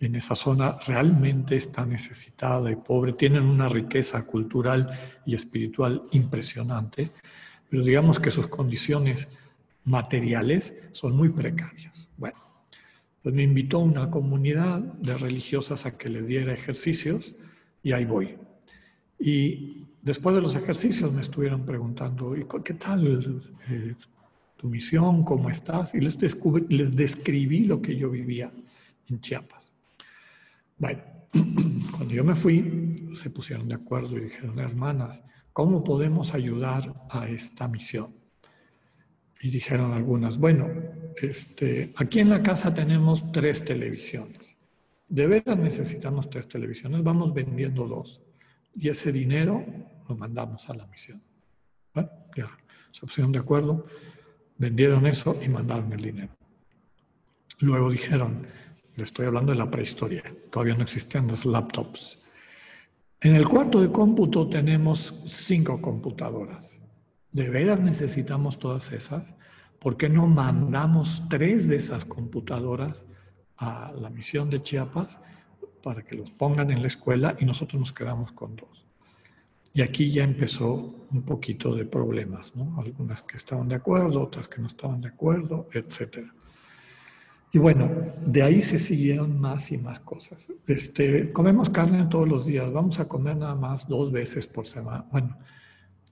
en 0.00 0.16
esa 0.16 0.34
zona 0.34 0.76
realmente 0.86 1.56
está 1.56 1.86
necesitada 1.86 2.70
y 2.70 2.76
pobre, 2.76 3.14
tienen 3.14 3.44
una 3.44 3.68
riqueza 3.68 4.26
cultural 4.26 4.90
y 5.24 5.34
espiritual 5.34 6.02
impresionante, 6.10 7.10
pero 7.70 7.82
digamos 7.82 8.20
que 8.20 8.30
sus 8.30 8.48
condiciones 8.48 9.30
materiales 9.84 10.76
son 10.92 11.16
muy 11.16 11.30
precarias. 11.30 12.10
Bueno, 12.18 12.51
pues 13.22 13.34
me 13.34 13.42
invitó 13.42 13.78
una 13.78 14.10
comunidad 14.10 14.80
de 14.80 15.16
religiosas 15.16 15.86
a 15.86 15.96
que 15.96 16.08
les 16.08 16.26
diera 16.26 16.52
ejercicios 16.52 17.36
y 17.82 17.92
ahí 17.92 18.04
voy. 18.04 18.36
Y 19.18 19.84
después 20.02 20.34
de 20.34 20.42
los 20.42 20.56
ejercicios 20.56 21.12
me 21.12 21.20
estuvieron 21.20 21.64
preguntando, 21.64 22.36
¿y 22.36 22.44
qué 22.64 22.74
tal 22.74 23.24
eh, 23.70 23.94
tu 24.56 24.68
misión? 24.68 25.24
¿Cómo 25.24 25.50
estás? 25.50 25.94
Y 25.94 26.00
les, 26.00 26.18
les 26.68 26.96
describí 26.96 27.64
lo 27.64 27.80
que 27.80 27.96
yo 27.96 28.10
vivía 28.10 28.52
en 29.08 29.20
Chiapas. 29.20 29.72
Bueno, 30.76 31.02
cuando 31.96 32.12
yo 32.12 32.24
me 32.24 32.34
fui, 32.34 33.08
se 33.14 33.30
pusieron 33.30 33.68
de 33.68 33.76
acuerdo 33.76 34.16
y 34.16 34.22
dijeron, 34.22 34.58
hermanas, 34.58 35.22
¿cómo 35.52 35.84
podemos 35.84 36.34
ayudar 36.34 36.92
a 37.08 37.28
esta 37.28 37.68
misión? 37.68 38.14
Y 39.40 39.50
dijeron 39.50 39.92
algunas, 39.92 40.38
bueno, 40.38 40.68
este, 41.20 41.92
aquí 41.96 42.20
en 42.20 42.30
la 42.30 42.42
casa 42.42 42.74
tenemos 42.74 43.30
tres 43.32 43.64
televisiones. 43.64 44.56
De 45.08 45.26
veras 45.26 45.58
necesitamos 45.58 46.30
tres 46.30 46.48
televisiones, 46.48 47.02
vamos 47.02 47.34
vendiendo 47.34 47.86
dos. 47.86 48.22
Y 48.74 48.88
ese 48.88 49.12
dinero 49.12 49.64
lo 50.08 50.16
mandamos 50.16 50.68
a 50.70 50.74
la 50.74 50.86
misión. 50.86 51.22
Bueno, 51.92 52.10
ya 52.34 52.50
se 52.90 53.00
pusieron 53.00 53.32
de 53.32 53.38
acuerdo, 53.38 53.86
vendieron 54.56 55.06
eso 55.06 55.38
y 55.44 55.48
mandaron 55.48 55.92
el 55.92 56.00
dinero. 56.00 56.36
Luego 57.60 57.90
dijeron, 57.90 58.46
le 58.96 59.02
estoy 59.02 59.26
hablando 59.26 59.52
de 59.52 59.58
la 59.58 59.70
prehistoria, 59.70 60.22
todavía 60.50 60.74
no 60.74 60.82
existían 60.82 61.26
los 61.26 61.44
laptops. 61.44 62.22
En 63.20 63.34
el 63.36 63.48
cuarto 63.48 63.80
de 63.80 63.90
cómputo 63.90 64.48
tenemos 64.48 65.14
cinco 65.26 65.80
computadoras. 65.80 66.78
¿De 67.30 67.48
veras 67.48 67.80
necesitamos 67.80 68.58
todas 68.58 68.92
esas? 68.92 69.34
¿Por 69.82 69.96
qué 69.96 70.08
no 70.08 70.28
mandamos 70.28 71.24
tres 71.28 71.66
de 71.66 71.74
esas 71.74 72.04
computadoras 72.04 73.04
a 73.56 73.92
la 74.00 74.10
misión 74.10 74.48
de 74.48 74.62
Chiapas 74.62 75.20
para 75.82 76.02
que 76.02 76.14
los 76.14 76.30
pongan 76.30 76.70
en 76.70 76.82
la 76.82 76.86
escuela 76.86 77.36
y 77.40 77.44
nosotros 77.44 77.80
nos 77.80 77.90
quedamos 77.92 78.30
con 78.30 78.54
dos? 78.54 78.86
Y 79.74 79.82
aquí 79.82 80.12
ya 80.12 80.22
empezó 80.22 80.94
un 81.10 81.22
poquito 81.22 81.74
de 81.74 81.84
problemas, 81.84 82.54
¿no? 82.54 82.78
Algunas 82.78 83.22
que 83.22 83.36
estaban 83.36 83.66
de 83.68 83.74
acuerdo, 83.74 84.22
otras 84.22 84.46
que 84.46 84.60
no 84.60 84.68
estaban 84.68 85.00
de 85.00 85.08
acuerdo, 85.08 85.68
etc. 85.72 86.28
Y 87.52 87.58
bueno, 87.58 87.90
de 88.24 88.42
ahí 88.44 88.60
se 88.60 88.78
siguieron 88.78 89.40
más 89.40 89.72
y 89.72 89.78
más 89.78 89.98
cosas. 89.98 90.52
Este, 90.68 91.32
comemos 91.32 91.70
carne 91.70 92.06
todos 92.08 92.28
los 92.28 92.46
días, 92.46 92.72
vamos 92.72 93.00
a 93.00 93.08
comer 93.08 93.36
nada 93.36 93.56
más 93.56 93.88
dos 93.88 94.12
veces 94.12 94.46
por 94.46 94.64
semana. 94.64 95.06
Bueno, 95.10 95.36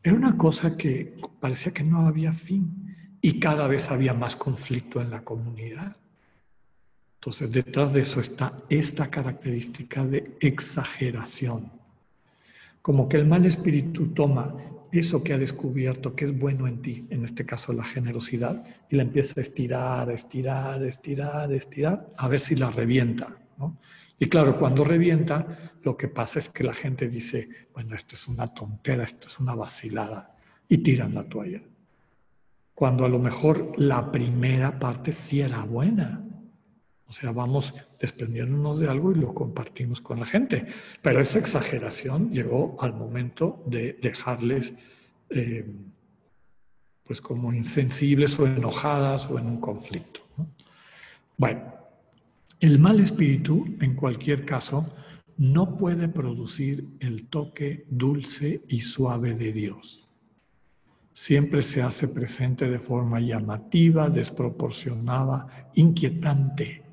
era 0.03 0.16
una 0.16 0.37
cosa 0.37 0.77
que 0.77 1.16
parecía 1.39 1.73
que 1.73 1.85
no 1.85 2.09
había 2.09 2.33
fin 2.33 2.89
y 3.23 3.39
cada 3.39 3.66
vez 3.66 3.91
había 3.91 4.14
más 4.14 4.37
conflicto 4.37 5.01
en 5.01 5.11
la 5.11 5.23
comunidad. 5.23 5.97
Entonces, 7.14 7.53
detrás 7.53 7.93
de 7.93 8.01
eso 8.01 8.21
está 8.21 8.57
esta 8.68 9.11
característica 9.11 10.05
de 10.05 10.37
exageración. 10.41 11.71
Como 12.81 13.09
que 13.09 13.18
el 13.18 13.27
mal 13.27 13.45
espíritu 13.45 14.09
toma 14.09 14.55
eso 14.91 15.23
que 15.23 15.35
ha 15.35 15.39
descubierto 15.39 16.16
que 16.16 16.25
es 16.25 16.37
bueno 16.37 16.66
en 16.66 16.83
ti, 16.83 17.07
en 17.11 17.23
este 17.25 17.45
caso 17.45 17.73
la 17.73 17.85
generosidad, 17.85 18.64
y 18.89 18.97
la 18.97 19.03
empieza 19.03 19.39
a 19.39 19.43
estirar, 19.43 20.11
estirar, 20.11 20.83
estirar, 20.83 21.53
estirar, 21.53 22.09
a 22.16 22.27
ver 22.27 22.41
si 22.41 22.57
la 22.57 22.71
revienta. 22.71 23.37
Y 24.18 24.27
claro, 24.27 24.57
cuando 24.57 24.83
revienta, 24.83 25.73
lo 25.83 25.97
que 25.97 26.09
pasa 26.09 26.39
es 26.39 26.49
que 26.49 26.64
la 26.64 26.75
gente 26.75 27.09
dice, 27.09 27.49
bueno, 27.75 27.95
esto 27.95 28.16
es 28.16 28.27
una 28.29 28.49
tontera, 28.49 29.05
esto 29.05 29.29
es 29.29 29.39
una 29.39 29.55
vacilada, 29.55 30.35
y 30.68 30.79
tiran 30.79 31.14
la 31.14 31.25
toalla. 31.25 31.61
Cuando 32.81 33.05
a 33.05 33.11
lo 33.11 33.18
mejor 33.18 33.78
la 33.78 34.11
primera 34.11 34.78
parte 34.78 35.12
sí 35.12 35.43
era 35.43 35.62
buena. 35.64 36.24
O 37.05 37.12
sea, 37.12 37.31
vamos 37.31 37.74
desprendiéndonos 38.01 38.78
de 38.78 38.89
algo 38.89 39.12
y 39.12 39.16
lo 39.16 39.35
compartimos 39.35 40.01
con 40.01 40.18
la 40.18 40.24
gente. 40.24 40.64
Pero 41.03 41.20
esa 41.20 41.41
exageración 41.41 42.31
llegó 42.31 42.78
al 42.81 42.95
momento 42.95 43.62
de 43.66 43.99
dejarles 44.01 44.76
eh, 45.28 45.70
pues 47.05 47.20
como 47.20 47.53
insensibles 47.53 48.39
o 48.39 48.47
enojadas 48.47 49.28
o 49.28 49.39
en 49.39 49.49
un 49.49 49.61
conflicto. 49.61 50.20
Bueno, 51.37 51.61
el 52.61 52.78
mal 52.78 52.99
espíritu, 52.99 53.76
en 53.83 53.95
cualquier 53.95 54.47
caso, 54.47 54.91
no 55.37 55.76
puede 55.76 56.09
producir 56.09 56.89
el 57.01 57.28
toque 57.28 57.85
dulce 57.91 58.62
y 58.68 58.81
suave 58.81 59.35
de 59.35 59.53
Dios. 59.53 59.99
Siempre 61.21 61.62
se 61.62 61.83
hace 61.83 62.09
presente 62.09 62.71
de 62.71 62.79
forma 62.79 63.21
llamativa, 63.21 64.09
desproporcionada, 64.09 65.71
inquietante 65.75 66.91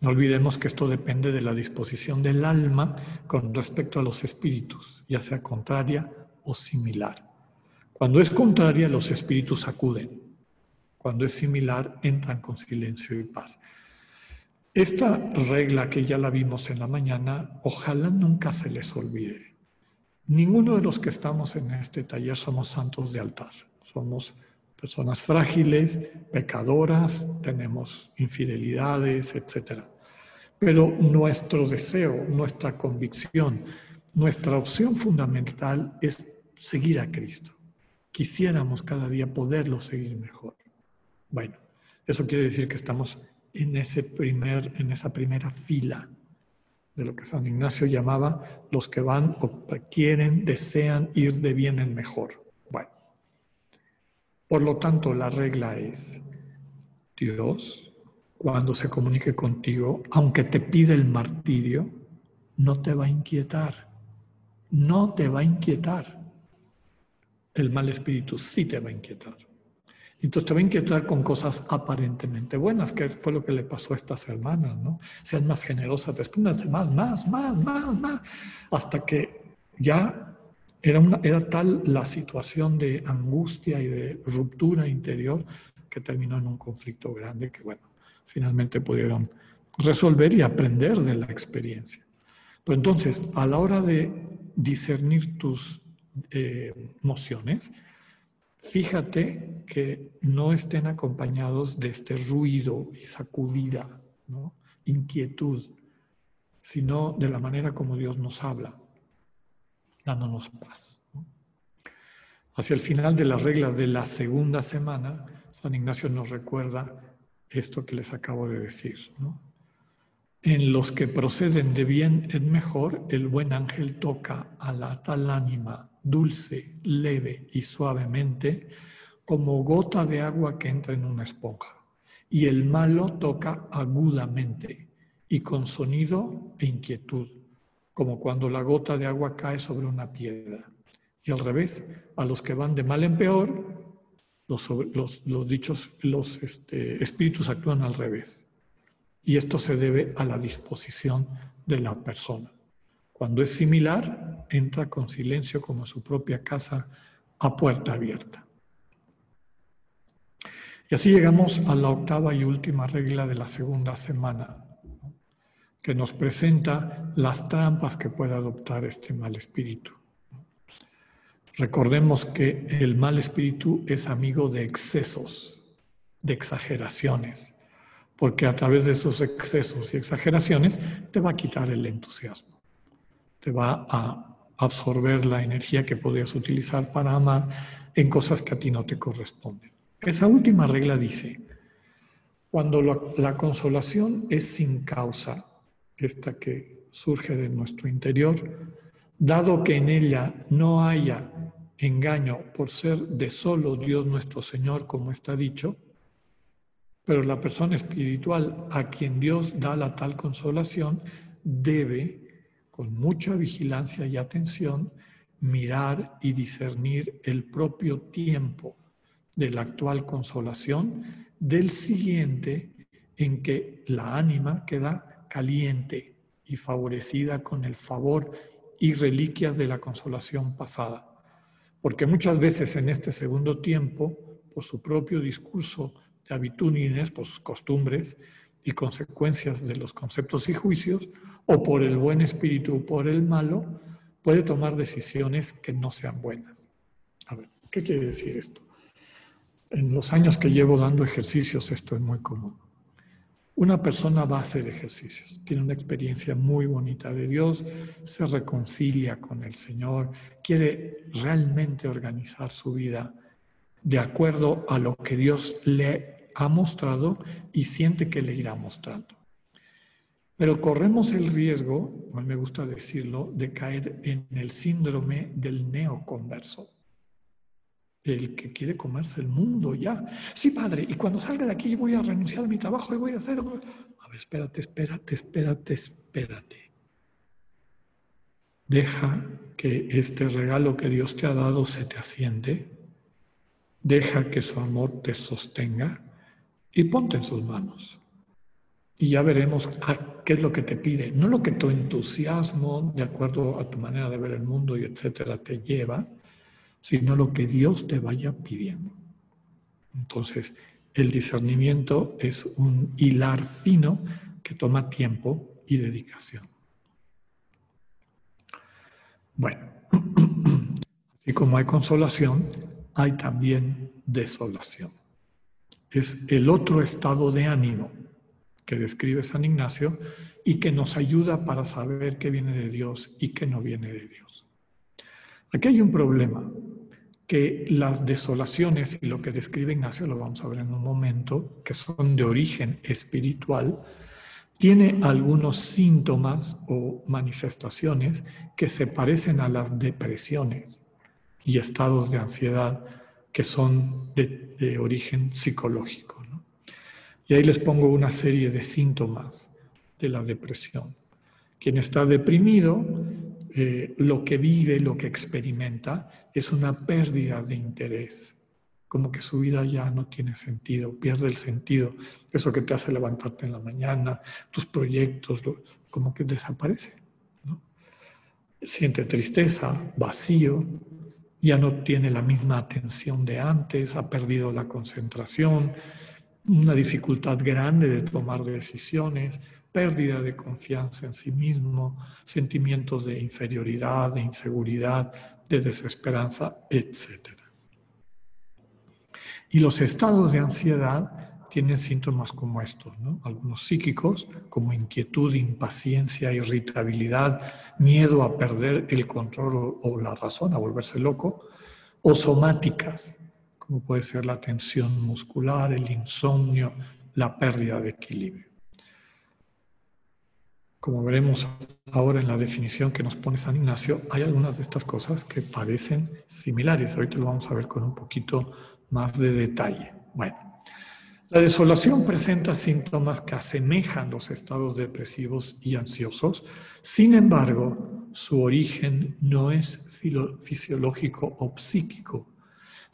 no 0.00 0.10
olvidemos 0.10 0.58
que 0.58 0.68
esto 0.68 0.86
depende 0.86 1.32
de 1.32 1.42
la 1.42 1.54
disposición 1.54 2.22
del 2.22 2.44
alma 2.44 2.94
con 3.26 3.52
respecto 3.52 3.98
a 3.98 4.02
los 4.02 4.22
espíritus, 4.22 5.04
ya 5.08 5.20
sea 5.20 5.42
contraria 5.42 6.08
o 6.44 6.54
similar. 6.54 7.28
Cuando 7.92 8.20
es 8.20 8.30
contraria, 8.30 8.88
los 8.88 9.10
espíritus 9.10 9.66
acuden. 9.66 10.22
Cuando 10.96 11.24
es 11.24 11.32
similar, 11.32 11.98
entran 12.02 12.40
con 12.40 12.56
silencio 12.58 13.18
y 13.18 13.24
paz. 13.24 13.58
Esta 14.72 15.16
regla 15.16 15.90
que 15.90 16.04
ya 16.04 16.16
la 16.16 16.30
vimos 16.30 16.70
en 16.70 16.78
la 16.78 16.86
mañana, 16.86 17.60
ojalá 17.64 18.08
nunca 18.08 18.52
se 18.52 18.70
les 18.70 18.94
olvide. 18.94 19.47
Ninguno 20.28 20.76
de 20.76 20.82
los 20.82 20.98
que 20.98 21.08
estamos 21.08 21.56
en 21.56 21.70
este 21.70 22.04
taller 22.04 22.36
somos 22.36 22.68
santos 22.68 23.12
de 23.12 23.20
altar. 23.20 23.50
Somos 23.82 24.34
personas 24.78 25.22
frágiles, 25.22 25.98
pecadoras, 26.30 27.26
tenemos 27.42 28.12
infidelidades, 28.18 29.34
etc. 29.34 29.84
Pero 30.58 30.86
nuestro 31.00 31.66
deseo, 31.66 32.26
nuestra 32.28 32.76
convicción, 32.76 33.64
nuestra 34.12 34.58
opción 34.58 34.96
fundamental 34.96 35.98
es 36.02 36.22
seguir 36.58 37.00
a 37.00 37.10
Cristo. 37.10 37.52
Quisiéramos 38.12 38.82
cada 38.82 39.08
día 39.08 39.32
poderlo 39.32 39.80
seguir 39.80 40.14
mejor. 40.18 40.56
Bueno, 41.30 41.56
eso 42.06 42.26
quiere 42.26 42.44
decir 42.44 42.68
que 42.68 42.76
estamos 42.76 43.18
en, 43.54 43.78
ese 43.78 44.02
primer, 44.02 44.74
en 44.76 44.92
esa 44.92 45.10
primera 45.10 45.50
fila 45.50 46.06
de 46.98 47.04
lo 47.04 47.14
que 47.14 47.24
San 47.24 47.46
Ignacio 47.46 47.86
llamaba 47.86 48.64
los 48.72 48.88
que 48.88 49.00
van 49.00 49.36
o 49.40 49.64
quieren, 49.88 50.44
desean 50.44 51.10
ir 51.14 51.40
de 51.40 51.54
bien 51.54 51.78
en 51.78 51.94
mejor. 51.94 52.44
Por 54.48 54.62
lo 54.62 54.78
tanto, 54.78 55.12
la 55.12 55.28
regla 55.28 55.78
es, 55.78 56.22
Dios, 57.16 57.92
cuando 58.38 58.74
se 58.74 58.88
comunique 58.88 59.34
contigo, 59.34 60.02
aunque 60.10 60.42
te 60.42 60.58
pide 60.58 60.94
el 60.94 61.04
martirio, 61.04 61.90
no 62.56 62.74
te 62.74 62.94
va 62.94 63.04
a 63.04 63.08
inquietar. 63.08 63.88
No 64.70 65.12
te 65.12 65.28
va 65.28 65.40
a 65.40 65.44
inquietar. 65.44 66.18
El 67.52 67.70
mal 67.70 67.90
espíritu 67.90 68.38
sí 68.38 68.64
te 68.64 68.80
va 68.80 68.88
a 68.88 68.92
inquietar. 68.92 69.36
Entonces 70.20 70.48
te 70.48 70.54
va 70.54 70.60
a 70.60 70.62
inquietar 70.62 71.06
con 71.06 71.22
cosas 71.22 71.64
aparentemente 71.68 72.56
buenas, 72.56 72.92
que 72.92 73.08
fue 73.08 73.32
lo 73.32 73.44
que 73.44 73.52
le 73.52 73.62
pasó 73.62 73.92
a 73.92 73.96
estas 73.96 74.28
hermanas, 74.28 74.76
¿no? 74.76 74.98
Sean 75.22 75.46
más 75.46 75.62
generosas, 75.62 76.16
despíndanse 76.16 76.66
más, 76.66 76.92
más, 76.92 77.26
más, 77.28 77.56
más, 77.56 78.00
más, 78.00 78.20
hasta 78.70 79.04
que 79.04 79.42
ya 79.78 80.36
era, 80.82 80.98
una, 80.98 81.20
era 81.22 81.48
tal 81.48 81.82
la 81.84 82.04
situación 82.04 82.78
de 82.78 83.04
angustia 83.06 83.80
y 83.80 83.86
de 83.86 84.20
ruptura 84.26 84.88
interior 84.88 85.44
que 85.88 86.00
terminó 86.00 86.38
en 86.38 86.48
un 86.48 86.58
conflicto 86.58 87.14
grande 87.14 87.50
que, 87.52 87.62
bueno, 87.62 87.82
finalmente 88.24 88.80
pudieron 88.80 89.30
resolver 89.78 90.34
y 90.34 90.42
aprender 90.42 90.98
de 90.98 91.14
la 91.14 91.26
experiencia. 91.26 92.04
Pero 92.64 92.74
entonces, 92.74 93.22
a 93.34 93.46
la 93.46 93.58
hora 93.58 93.80
de 93.80 94.10
discernir 94.56 95.38
tus 95.38 95.80
eh, 96.30 96.74
fíjate 98.58 99.64
que 99.66 100.12
no 100.20 100.52
estén 100.52 100.86
acompañados 100.86 101.80
de 101.80 101.88
este 101.88 102.16
ruido 102.16 102.90
y 102.92 103.02
sacudida, 103.02 104.02
inquietud, 104.84 105.70
sino 106.60 107.16
de 107.18 107.28
la 107.28 107.38
manera 107.38 107.74
como 107.74 107.96
Dios 107.96 108.18
nos 108.18 108.44
habla 108.44 108.78
dándonos 110.08 110.48
paz. 110.48 111.02
Hacia 112.54 112.72
el 112.72 112.80
final 112.80 113.14
de 113.14 113.26
las 113.26 113.42
reglas 113.42 113.76
de 113.76 113.86
la 113.86 114.06
segunda 114.06 114.62
semana, 114.62 115.26
San 115.50 115.74
Ignacio 115.74 116.08
nos 116.08 116.30
recuerda 116.30 117.16
esto 117.50 117.84
que 117.84 117.94
les 117.94 118.14
acabo 118.14 118.48
de 118.48 118.58
decir. 118.58 119.12
En 120.40 120.72
los 120.72 120.92
que 120.92 121.08
proceden 121.08 121.74
de 121.74 121.84
bien 121.84 122.28
en 122.32 122.50
mejor, 122.50 123.06
el 123.10 123.28
buen 123.28 123.52
ángel 123.52 123.98
toca 123.98 124.56
a 124.58 124.72
la 124.72 125.02
tal 125.02 125.28
ánima 125.28 125.90
dulce, 126.10 126.76
leve 126.82 127.46
y 127.52 127.62
suavemente, 127.62 128.68
como 129.24 129.62
gota 129.62 130.04
de 130.04 130.20
agua 130.20 130.58
que 130.58 130.68
entra 130.68 130.94
en 130.94 131.04
una 131.04 131.24
esponja. 131.24 131.76
Y 132.30 132.46
el 132.46 132.64
malo 132.64 133.06
toca 133.14 133.68
agudamente 133.70 134.88
y 135.28 135.40
con 135.40 135.66
sonido 135.66 136.54
e 136.58 136.66
inquietud 136.66 137.28
como 137.98 138.20
cuando 138.20 138.48
la 138.48 138.62
gota 138.62 138.96
de 138.96 139.06
agua 139.06 139.34
cae 139.34 139.58
sobre 139.58 139.84
una 139.84 140.12
piedra. 140.12 140.70
Y 141.24 141.32
al 141.32 141.40
revés, 141.40 141.84
a 142.14 142.24
los 142.24 142.42
que 142.42 142.54
van 142.54 142.76
de 142.76 142.84
mal 142.84 143.02
en 143.02 143.18
peor, 143.18 143.48
los, 144.46 144.68
dichos, 145.48 145.90
los 146.02 146.40
este, 146.40 147.02
espíritus 147.02 147.48
actúan 147.48 147.82
al 147.82 147.94
revés. 147.94 148.46
Y 149.24 149.36
esto 149.36 149.58
se 149.58 149.74
debe 149.74 150.14
a 150.16 150.24
la 150.24 150.38
disposición 150.38 151.26
de 151.66 151.80
la 151.80 151.96
persona. 151.96 152.52
Cuando 153.18 153.42
es 153.42 153.52
similar, 153.52 154.46
entra 154.48 154.88
con 154.88 155.08
silencio 155.08 155.60
como 155.60 155.84
su 155.84 156.04
propia 156.04 156.44
casa 156.44 156.88
a 157.40 157.56
puerta 157.56 157.94
abierta. 157.94 158.46
Y 160.88 160.94
así 160.94 161.10
llegamos 161.10 161.58
a 161.68 161.74
la 161.74 161.88
octava 161.88 162.32
y 162.32 162.44
última 162.44 162.86
regla 162.86 163.26
de 163.26 163.34
la 163.34 163.48
segunda 163.48 163.96
semana, 163.96 164.64
que 165.82 165.96
nos 165.96 166.12
presenta 166.12 167.12
las 167.16 167.48
trampas 167.48 167.96
que 167.96 168.08
puede 168.08 168.34
adoptar 168.34 168.84
este 168.84 169.12
mal 169.12 169.34
espíritu. 169.34 169.92
Recordemos 171.56 172.24
que 172.24 172.68
el 172.70 172.96
mal 172.96 173.18
espíritu 173.18 173.84
es 173.88 174.08
amigo 174.08 174.48
de 174.48 174.62
excesos, 174.62 175.60
de 176.22 176.34
exageraciones, 176.34 177.52
porque 178.14 178.46
a 178.46 178.54
través 178.54 178.84
de 178.84 178.92
esos 178.92 179.20
excesos 179.20 179.92
y 179.92 179.96
exageraciones 179.96 180.78
te 181.10 181.18
va 181.18 181.30
a 181.30 181.36
quitar 181.36 181.68
el 181.68 181.84
entusiasmo, 181.84 182.57
va 183.50 183.86
a 183.88 184.36
absorber 184.56 185.24
la 185.24 185.42
energía 185.42 185.84
que 185.84 185.96
podrías 185.96 186.34
utilizar 186.34 186.92
para 186.92 187.12
amar 187.12 187.48
en 187.94 188.08
cosas 188.08 188.42
que 188.42 188.54
a 188.54 188.58
ti 188.58 188.70
no 188.70 188.84
te 188.84 188.98
corresponden. 188.98 189.72
Esa 190.00 190.26
última 190.26 190.66
regla 190.66 190.96
dice, 190.96 191.40
cuando 192.50 192.82
la, 192.82 193.36
consolación 193.36 194.26
es 194.30 194.46
sin 194.46 194.84
causa, 194.84 195.46
esta 195.96 196.38
que 196.38 196.86
surge 196.90 197.36
de 197.36 197.48
nuestro 197.48 197.88
interior, 197.88 198.36
dado 199.18 199.62
que 199.64 199.76
en 199.76 199.88
ella 199.88 200.32
no 200.50 200.86
haya 200.86 201.30
engaño 201.76 202.38
por 202.54 202.70
ser 202.70 202.98
de 202.98 203.30
solo 203.30 203.76
Dios 203.76 204.06
nuestro 204.06 204.40
Señor, 204.42 204.86
como 204.86 205.12
está 205.12 205.36
dicho, 205.36 205.76
pero 207.04 207.22
la 207.22 207.40
persona 207.40 207.74
espiritual 207.74 208.66
a 208.70 208.88
quien 208.88 209.18
Dios 209.18 209.58
da 209.58 209.76
la 209.76 209.94
tal 209.96 210.16
consolación 210.16 211.00
debe, 211.42 212.27
con 212.78 212.94
mucha 212.94 213.34
vigilancia 213.34 214.06
y 214.06 214.16
atención, 214.16 214.92
mirar 215.40 216.16
y 216.22 216.32
discernir 216.32 217.20
el 217.24 217.42
propio 217.42 218.02
tiempo 218.02 218.76
de 219.34 219.50
la 219.50 219.62
actual 219.62 220.06
consolación 220.06 221.02
del 221.40 221.70
siguiente 221.70 222.70
en 223.16 223.42
que 223.42 223.82
la 223.88 224.16
ánima 224.16 224.64
queda 224.64 225.26
caliente 225.28 226.14
y 226.44 226.54
favorecida 226.54 227.42
con 227.42 227.64
el 227.64 227.74
favor 227.74 228.30
y 228.78 228.92
reliquias 228.92 229.56
de 229.56 229.66
la 229.66 229.80
consolación 229.80 230.54
pasada. 230.54 231.20
Porque 231.80 232.06
muchas 232.06 232.38
veces 232.38 232.76
en 232.76 232.90
este 232.90 233.10
segundo 233.10 233.58
tiempo, 233.58 234.16
por 234.54 234.62
su 234.62 234.80
propio 234.80 235.18
discurso 235.18 235.94
de 236.28 236.32
habitudines, 236.32 237.10
por 237.10 237.26
sus 237.26 237.40
costumbres 237.40 238.16
y 238.62 238.70
consecuencias 238.70 239.66
de 239.66 239.74
los 239.74 239.92
conceptos 239.92 240.48
y 240.48 240.52
juicios, 240.52 241.08
o 241.50 241.62
por 241.62 241.82
el 241.82 241.96
buen 241.96 242.20
espíritu 242.20 242.76
o 242.76 242.86
por 242.86 243.08
el 243.08 243.22
malo, 243.22 243.64
puede 244.22 244.42
tomar 244.42 244.76
decisiones 244.76 245.54
que 245.54 245.72
no 245.72 245.90
sean 245.90 246.20
buenas. 246.20 246.66
A 247.26 247.34
ver, 247.34 247.48
¿qué 247.70 247.82
quiere 247.82 248.04
decir 248.04 248.36
esto? 248.36 248.60
En 249.70 249.92
los 249.94 250.12
años 250.12 250.36
que 250.36 250.50
llevo 250.50 250.78
dando 250.78 251.04
ejercicios 251.04 251.72
esto 251.72 251.96
es 251.96 252.02
muy 252.02 252.18
común. 252.18 252.54
Una 253.54 253.82
persona 253.82 254.26
va 254.26 254.38
a 254.38 254.42
hacer 254.42 254.68
ejercicios, 254.68 255.40
tiene 255.44 255.62
una 255.62 255.72
experiencia 255.72 256.34
muy 256.34 256.66
bonita 256.66 257.12
de 257.12 257.26
Dios, 257.26 257.64
se 258.04 258.26
reconcilia 258.26 259.18
con 259.18 259.42
el 259.42 259.54
Señor, 259.54 260.10
quiere 260.44 261.06
realmente 261.14 261.88
organizar 261.88 262.50
su 262.50 262.74
vida 262.74 263.14
de 263.82 263.98
acuerdo 263.98 264.66
a 264.68 264.78
lo 264.78 264.94
que 264.96 265.16
Dios 265.16 265.56
le 265.64 266.30
ha 266.34 266.48
mostrado 266.48 267.18
y 267.52 267.64
siente 267.64 268.10
que 268.10 268.20
le 268.20 268.34
irá 268.34 268.54
mostrando. 268.54 269.17
Pero 270.38 270.60
corremos 270.60 271.12
el 271.12 271.32
riesgo, 271.32 272.08
a 272.14 272.20
mí 272.20 272.26
me 272.28 272.36
gusta 272.36 272.64
decirlo, 272.64 273.32
de 273.34 273.52
caer 273.52 274.00
en 274.04 274.28
el 274.30 274.52
síndrome 274.52 275.32
del 275.34 275.68
neoconverso. 275.68 276.70
El 278.04 278.36
que 278.36 278.52
quiere 278.52 278.76
comerse 278.76 279.20
el 279.20 279.26
mundo 279.26 279.74
ya. 279.74 280.06
Sí, 280.34 280.52
padre, 280.52 280.86
y 280.88 280.94
cuando 280.94 281.18
salga 281.18 281.44
de 281.44 281.50
aquí 281.50 281.74
voy 281.74 281.94
a 281.94 282.02
renunciar 282.02 282.44
a 282.44 282.48
mi 282.48 282.56
trabajo 282.56 282.94
y 282.94 282.98
voy 282.98 283.12
a 283.12 283.16
hacer... 283.16 283.40
A 283.40 284.08
ver, 284.08 284.16
espérate, 284.16 284.60
espérate, 284.60 285.14
espérate, 285.16 285.74
espérate. 285.74 286.72
Deja 288.68 289.26
que 289.56 289.88
este 289.90 290.28
regalo 290.28 290.76
que 290.76 290.88
Dios 290.88 291.16
te 291.16 291.26
ha 291.26 291.34
dado 291.34 291.66
se 291.66 291.84
te 291.84 291.98
asciende. 291.98 292.68
Deja 293.82 294.30
que 294.30 294.42
su 294.42 294.60
amor 294.60 295.02
te 295.02 295.14
sostenga 295.14 296.00
y 296.72 296.84
ponte 296.84 297.16
en 297.16 297.24
sus 297.24 297.42
manos. 297.42 297.98
Y 299.00 299.10
ya 299.10 299.22
veremos 299.22 299.68
qué 300.24 300.32
es 300.32 300.42
lo 300.42 300.52
que 300.52 300.62
te 300.62 300.76
pide. 300.76 301.12
No 301.12 301.28
lo 301.28 301.40
que 301.40 301.52
tu 301.52 301.70
entusiasmo, 301.70 302.92
de 302.96 303.04
acuerdo 303.04 303.60
a 303.60 303.70
tu 303.70 303.78
manera 303.78 304.10
de 304.10 304.16
ver 304.16 304.32
el 304.32 304.42
mundo 304.42 304.76
y 304.76 304.84
etcétera, 304.84 305.38
te 305.38 305.60
lleva, 305.60 306.04
sino 306.80 307.14
lo 307.14 307.32
que 307.32 307.46
Dios 307.46 307.86
te 307.86 308.00
vaya 308.00 308.32
pidiendo. 308.32 308.92
Entonces, 309.94 310.54
el 310.94 311.12
discernimiento 311.12 312.16
es 312.18 312.44
un 312.44 312.92
hilar 312.96 313.44
fino 313.44 314.02
que 314.42 314.56
toma 314.56 314.90
tiempo 314.90 315.62
y 315.68 315.76
dedicación. 315.76 316.48
Bueno, 319.36 319.64
así 321.18 321.32
como 321.32 321.56
hay 321.56 321.64
consolación, 321.64 322.48
hay 322.94 323.12
también 323.12 323.92
desolación. 324.06 324.92
Es 325.88 326.30
el 326.32 326.48
otro 326.48 326.82
estado 326.82 327.30
de 327.30 327.44
ánimo 327.44 327.92
que 328.68 328.76
describe 328.76 329.22
San 329.22 329.46
Ignacio 329.46 329.98
y 330.44 330.60
que 330.60 330.70
nos 330.70 330.98
ayuda 330.98 331.46
para 331.46 331.64
saber 331.64 332.18
qué 332.18 332.28
viene 332.28 332.52
de 332.52 332.68
Dios 332.68 333.16
y 333.18 333.28
qué 333.28 333.46
no 333.46 333.62
viene 333.62 333.90
de 333.90 334.06
Dios. 334.06 334.46
Aquí 335.50 335.68
hay 335.68 335.80
un 335.80 335.90
problema, 335.90 336.52
que 337.26 337.64
las 337.70 338.04
desolaciones 338.04 338.98
y 339.00 339.06
lo 339.06 339.22
que 339.22 339.32
describe 339.32 339.72
Ignacio, 339.72 340.06
lo 340.06 340.18
vamos 340.18 340.44
a 340.44 340.48
ver 340.48 340.58
en 340.58 340.74
un 340.74 340.82
momento, 340.82 341.62
que 341.64 341.72
son 341.72 342.14
de 342.14 342.24
origen 342.24 342.78
espiritual, 342.82 343.80
tiene 344.58 345.00
algunos 345.02 345.56
síntomas 345.56 346.58
o 346.68 347.04
manifestaciones 347.06 348.22
que 348.54 348.68
se 348.68 348.86
parecen 348.86 349.40
a 349.40 349.48
las 349.48 349.78
depresiones 349.78 350.82
y 351.42 351.58
estados 351.58 352.10
de 352.10 352.18
ansiedad 352.18 352.84
que 353.32 353.44
son 353.44 354.12
de, 354.14 354.76
origen 354.78 355.34
psicológico. 355.34 356.17
Y 357.28 357.34
ahí 357.34 357.44
les 357.44 357.60
pongo 357.60 357.88
una 357.88 358.10
serie 358.10 358.50
de 358.50 358.62
síntomas 358.62 359.50
de 360.00 360.08
la 360.08 360.24
depresión. 360.24 360.96
Quien 361.60 361.78
está 361.78 362.04
deprimido, 362.04 362.84
eh, 363.54 363.94
lo 363.98 364.24
que 364.24 364.38
vive, 364.38 364.80
lo 364.80 364.96
que 364.96 365.06
experimenta, 365.06 366.30
es 366.34 366.50
una 366.50 366.86
pérdida 366.86 367.42
de 367.42 367.54
interés 367.54 368.34
como 368.88 369.12
que 369.12 369.20
su 369.20 369.40
vida 369.40 369.64
ya 369.64 369.90
no 369.90 370.06
tiene 370.06 370.34
sentido, 370.34 370.98
pierde 370.98 371.26
el 371.26 371.36
sentido, 371.36 371.94
eso 372.32 372.50
que 372.50 372.62
te 372.62 372.72
hace 372.72 372.90
levantarte 372.90 373.44
en 373.44 373.52
la 373.52 373.58
mañana, 373.58 374.20
tus 374.50 374.64
proyectos, 374.64 375.42
como 375.90 376.14
que 376.14 376.24
desaparece. 376.24 376.94
Siente 378.60 379.04
tristeza, 379.04 379.92
vacío, 379.96 380.64
ya 381.40 381.58
no 381.58 381.82
tiene 381.84 382.10
la 382.10 382.22
misma 382.22 382.58
atención 382.58 383.24
de 383.24 383.38
antes, 383.38 383.94
ha 383.94 384.08
perdido 384.08 384.50
la 384.50 384.66
concentración, 384.66 385.72
una 386.48 386.74
dificultad 386.74 387.38
grande 387.42 387.88
de 387.88 388.02
tomar 388.02 388.42
decisiones, 388.42 389.40
pérdida 389.70 390.20
de 390.20 390.34
confianza 390.34 391.06
en 391.06 391.14
sí 391.14 391.30
mismo, 391.30 391.96
sentimientos 392.24 393.04
de 393.04 393.18
inferioridad, 393.20 394.14
de 394.14 394.22
inseguridad, 394.22 395.12
de 395.48 395.60
desesperanza, 395.60 396.66
etc. 396.70 397.28
Y 399.50 399.60
los 399.60 399.80
estados 399.80 400.32
de 400.32 400.38
ansiedad 400.38 401.28
tienen 401.50 401.78
síntomas 401.78 402.32
como 402.32 402.60
estos, 402.60 402.92
algunos 403.22 403.66
psíquicos, 403.66 404.28
como 404.48 404.72
inquietud, 404.72 405.34
impaciencia, 405.34 406.32
irritabilidad, 406.32 407.40
miedo 407.78 408.22
a 408.22 408.36
perder 408.36 408.86
el 408.90 409.06
control 409.06 409.78
o, 409.82 410.00
la 410.00 410.14
razón, 410.14 410.54
a 410.54 410.58
volverse 410.58 410.98
loco, 410.98 411.46
o 412.02 412.14
somáticas, 412.14 413.17
como 413.68 413.84
puede 413.84 414.00
ser 414.00 414.24
la 414.24 414.40
tensión 414.40 414.98
muscular, 415.02 415.74
el 415.74 415.90
insomnio, 415.90 416.72
la 417.16 417.38
pérdida 417.38 417.78
de 417.78 417.90
equilibrio. 417.90 418.46
Como 420.80 421.04
veremos 421.04 421.46
ahora 421.92 422.18
en 422.18 422.28
la 422.28 422.38
definición 422.38 422.90
que 422.90 423.02
nos 423.02 423.14
pone 423.14 423.36
San 423.36 423.56
Ignacio, 423.56 424.00
hay 424.10 424.22
algunas 424.22 424.56
de 424.56 424.62
estas 424.62 424.84
cosas 424.84 425.22
que 425.26 425.42
parecen 425.42 426.08
similares. 426.24 426.94
Ahorita 426.94 427.18
lo 427.18 427.26
vamos 427.26 427.46
a 427.50 427.54
ver 427.54 427.68
con 427.68 427.82
un 427.82 427.94
poquito 427.94 428.52
más 428.88 429.18
de 429.18 429.32
detalle. 429.32 429.92
Bueno, 430.14 430.62
la 431.28 431.40
desolación 431.42 432.06
presenta 432.06 432.54
síntomas 432.54 433.20
que 433.20 433.34
asemejan 433.34 434.08
los 434.08 434.30
estados 434.30 434.76
depresivos 434.76 435.58
y 435.60 435.76
ansiosos, 435.76 436.42
sin 436.80 437.12
embargo, 437.12 438.08
su 438.12 438.40
origen 438.40 439.18
no 439.20 439.50
es 439.50 439.84
fisiológico 440.40 441.36
o 441.38 441.52
psíquico, 441.58 442.37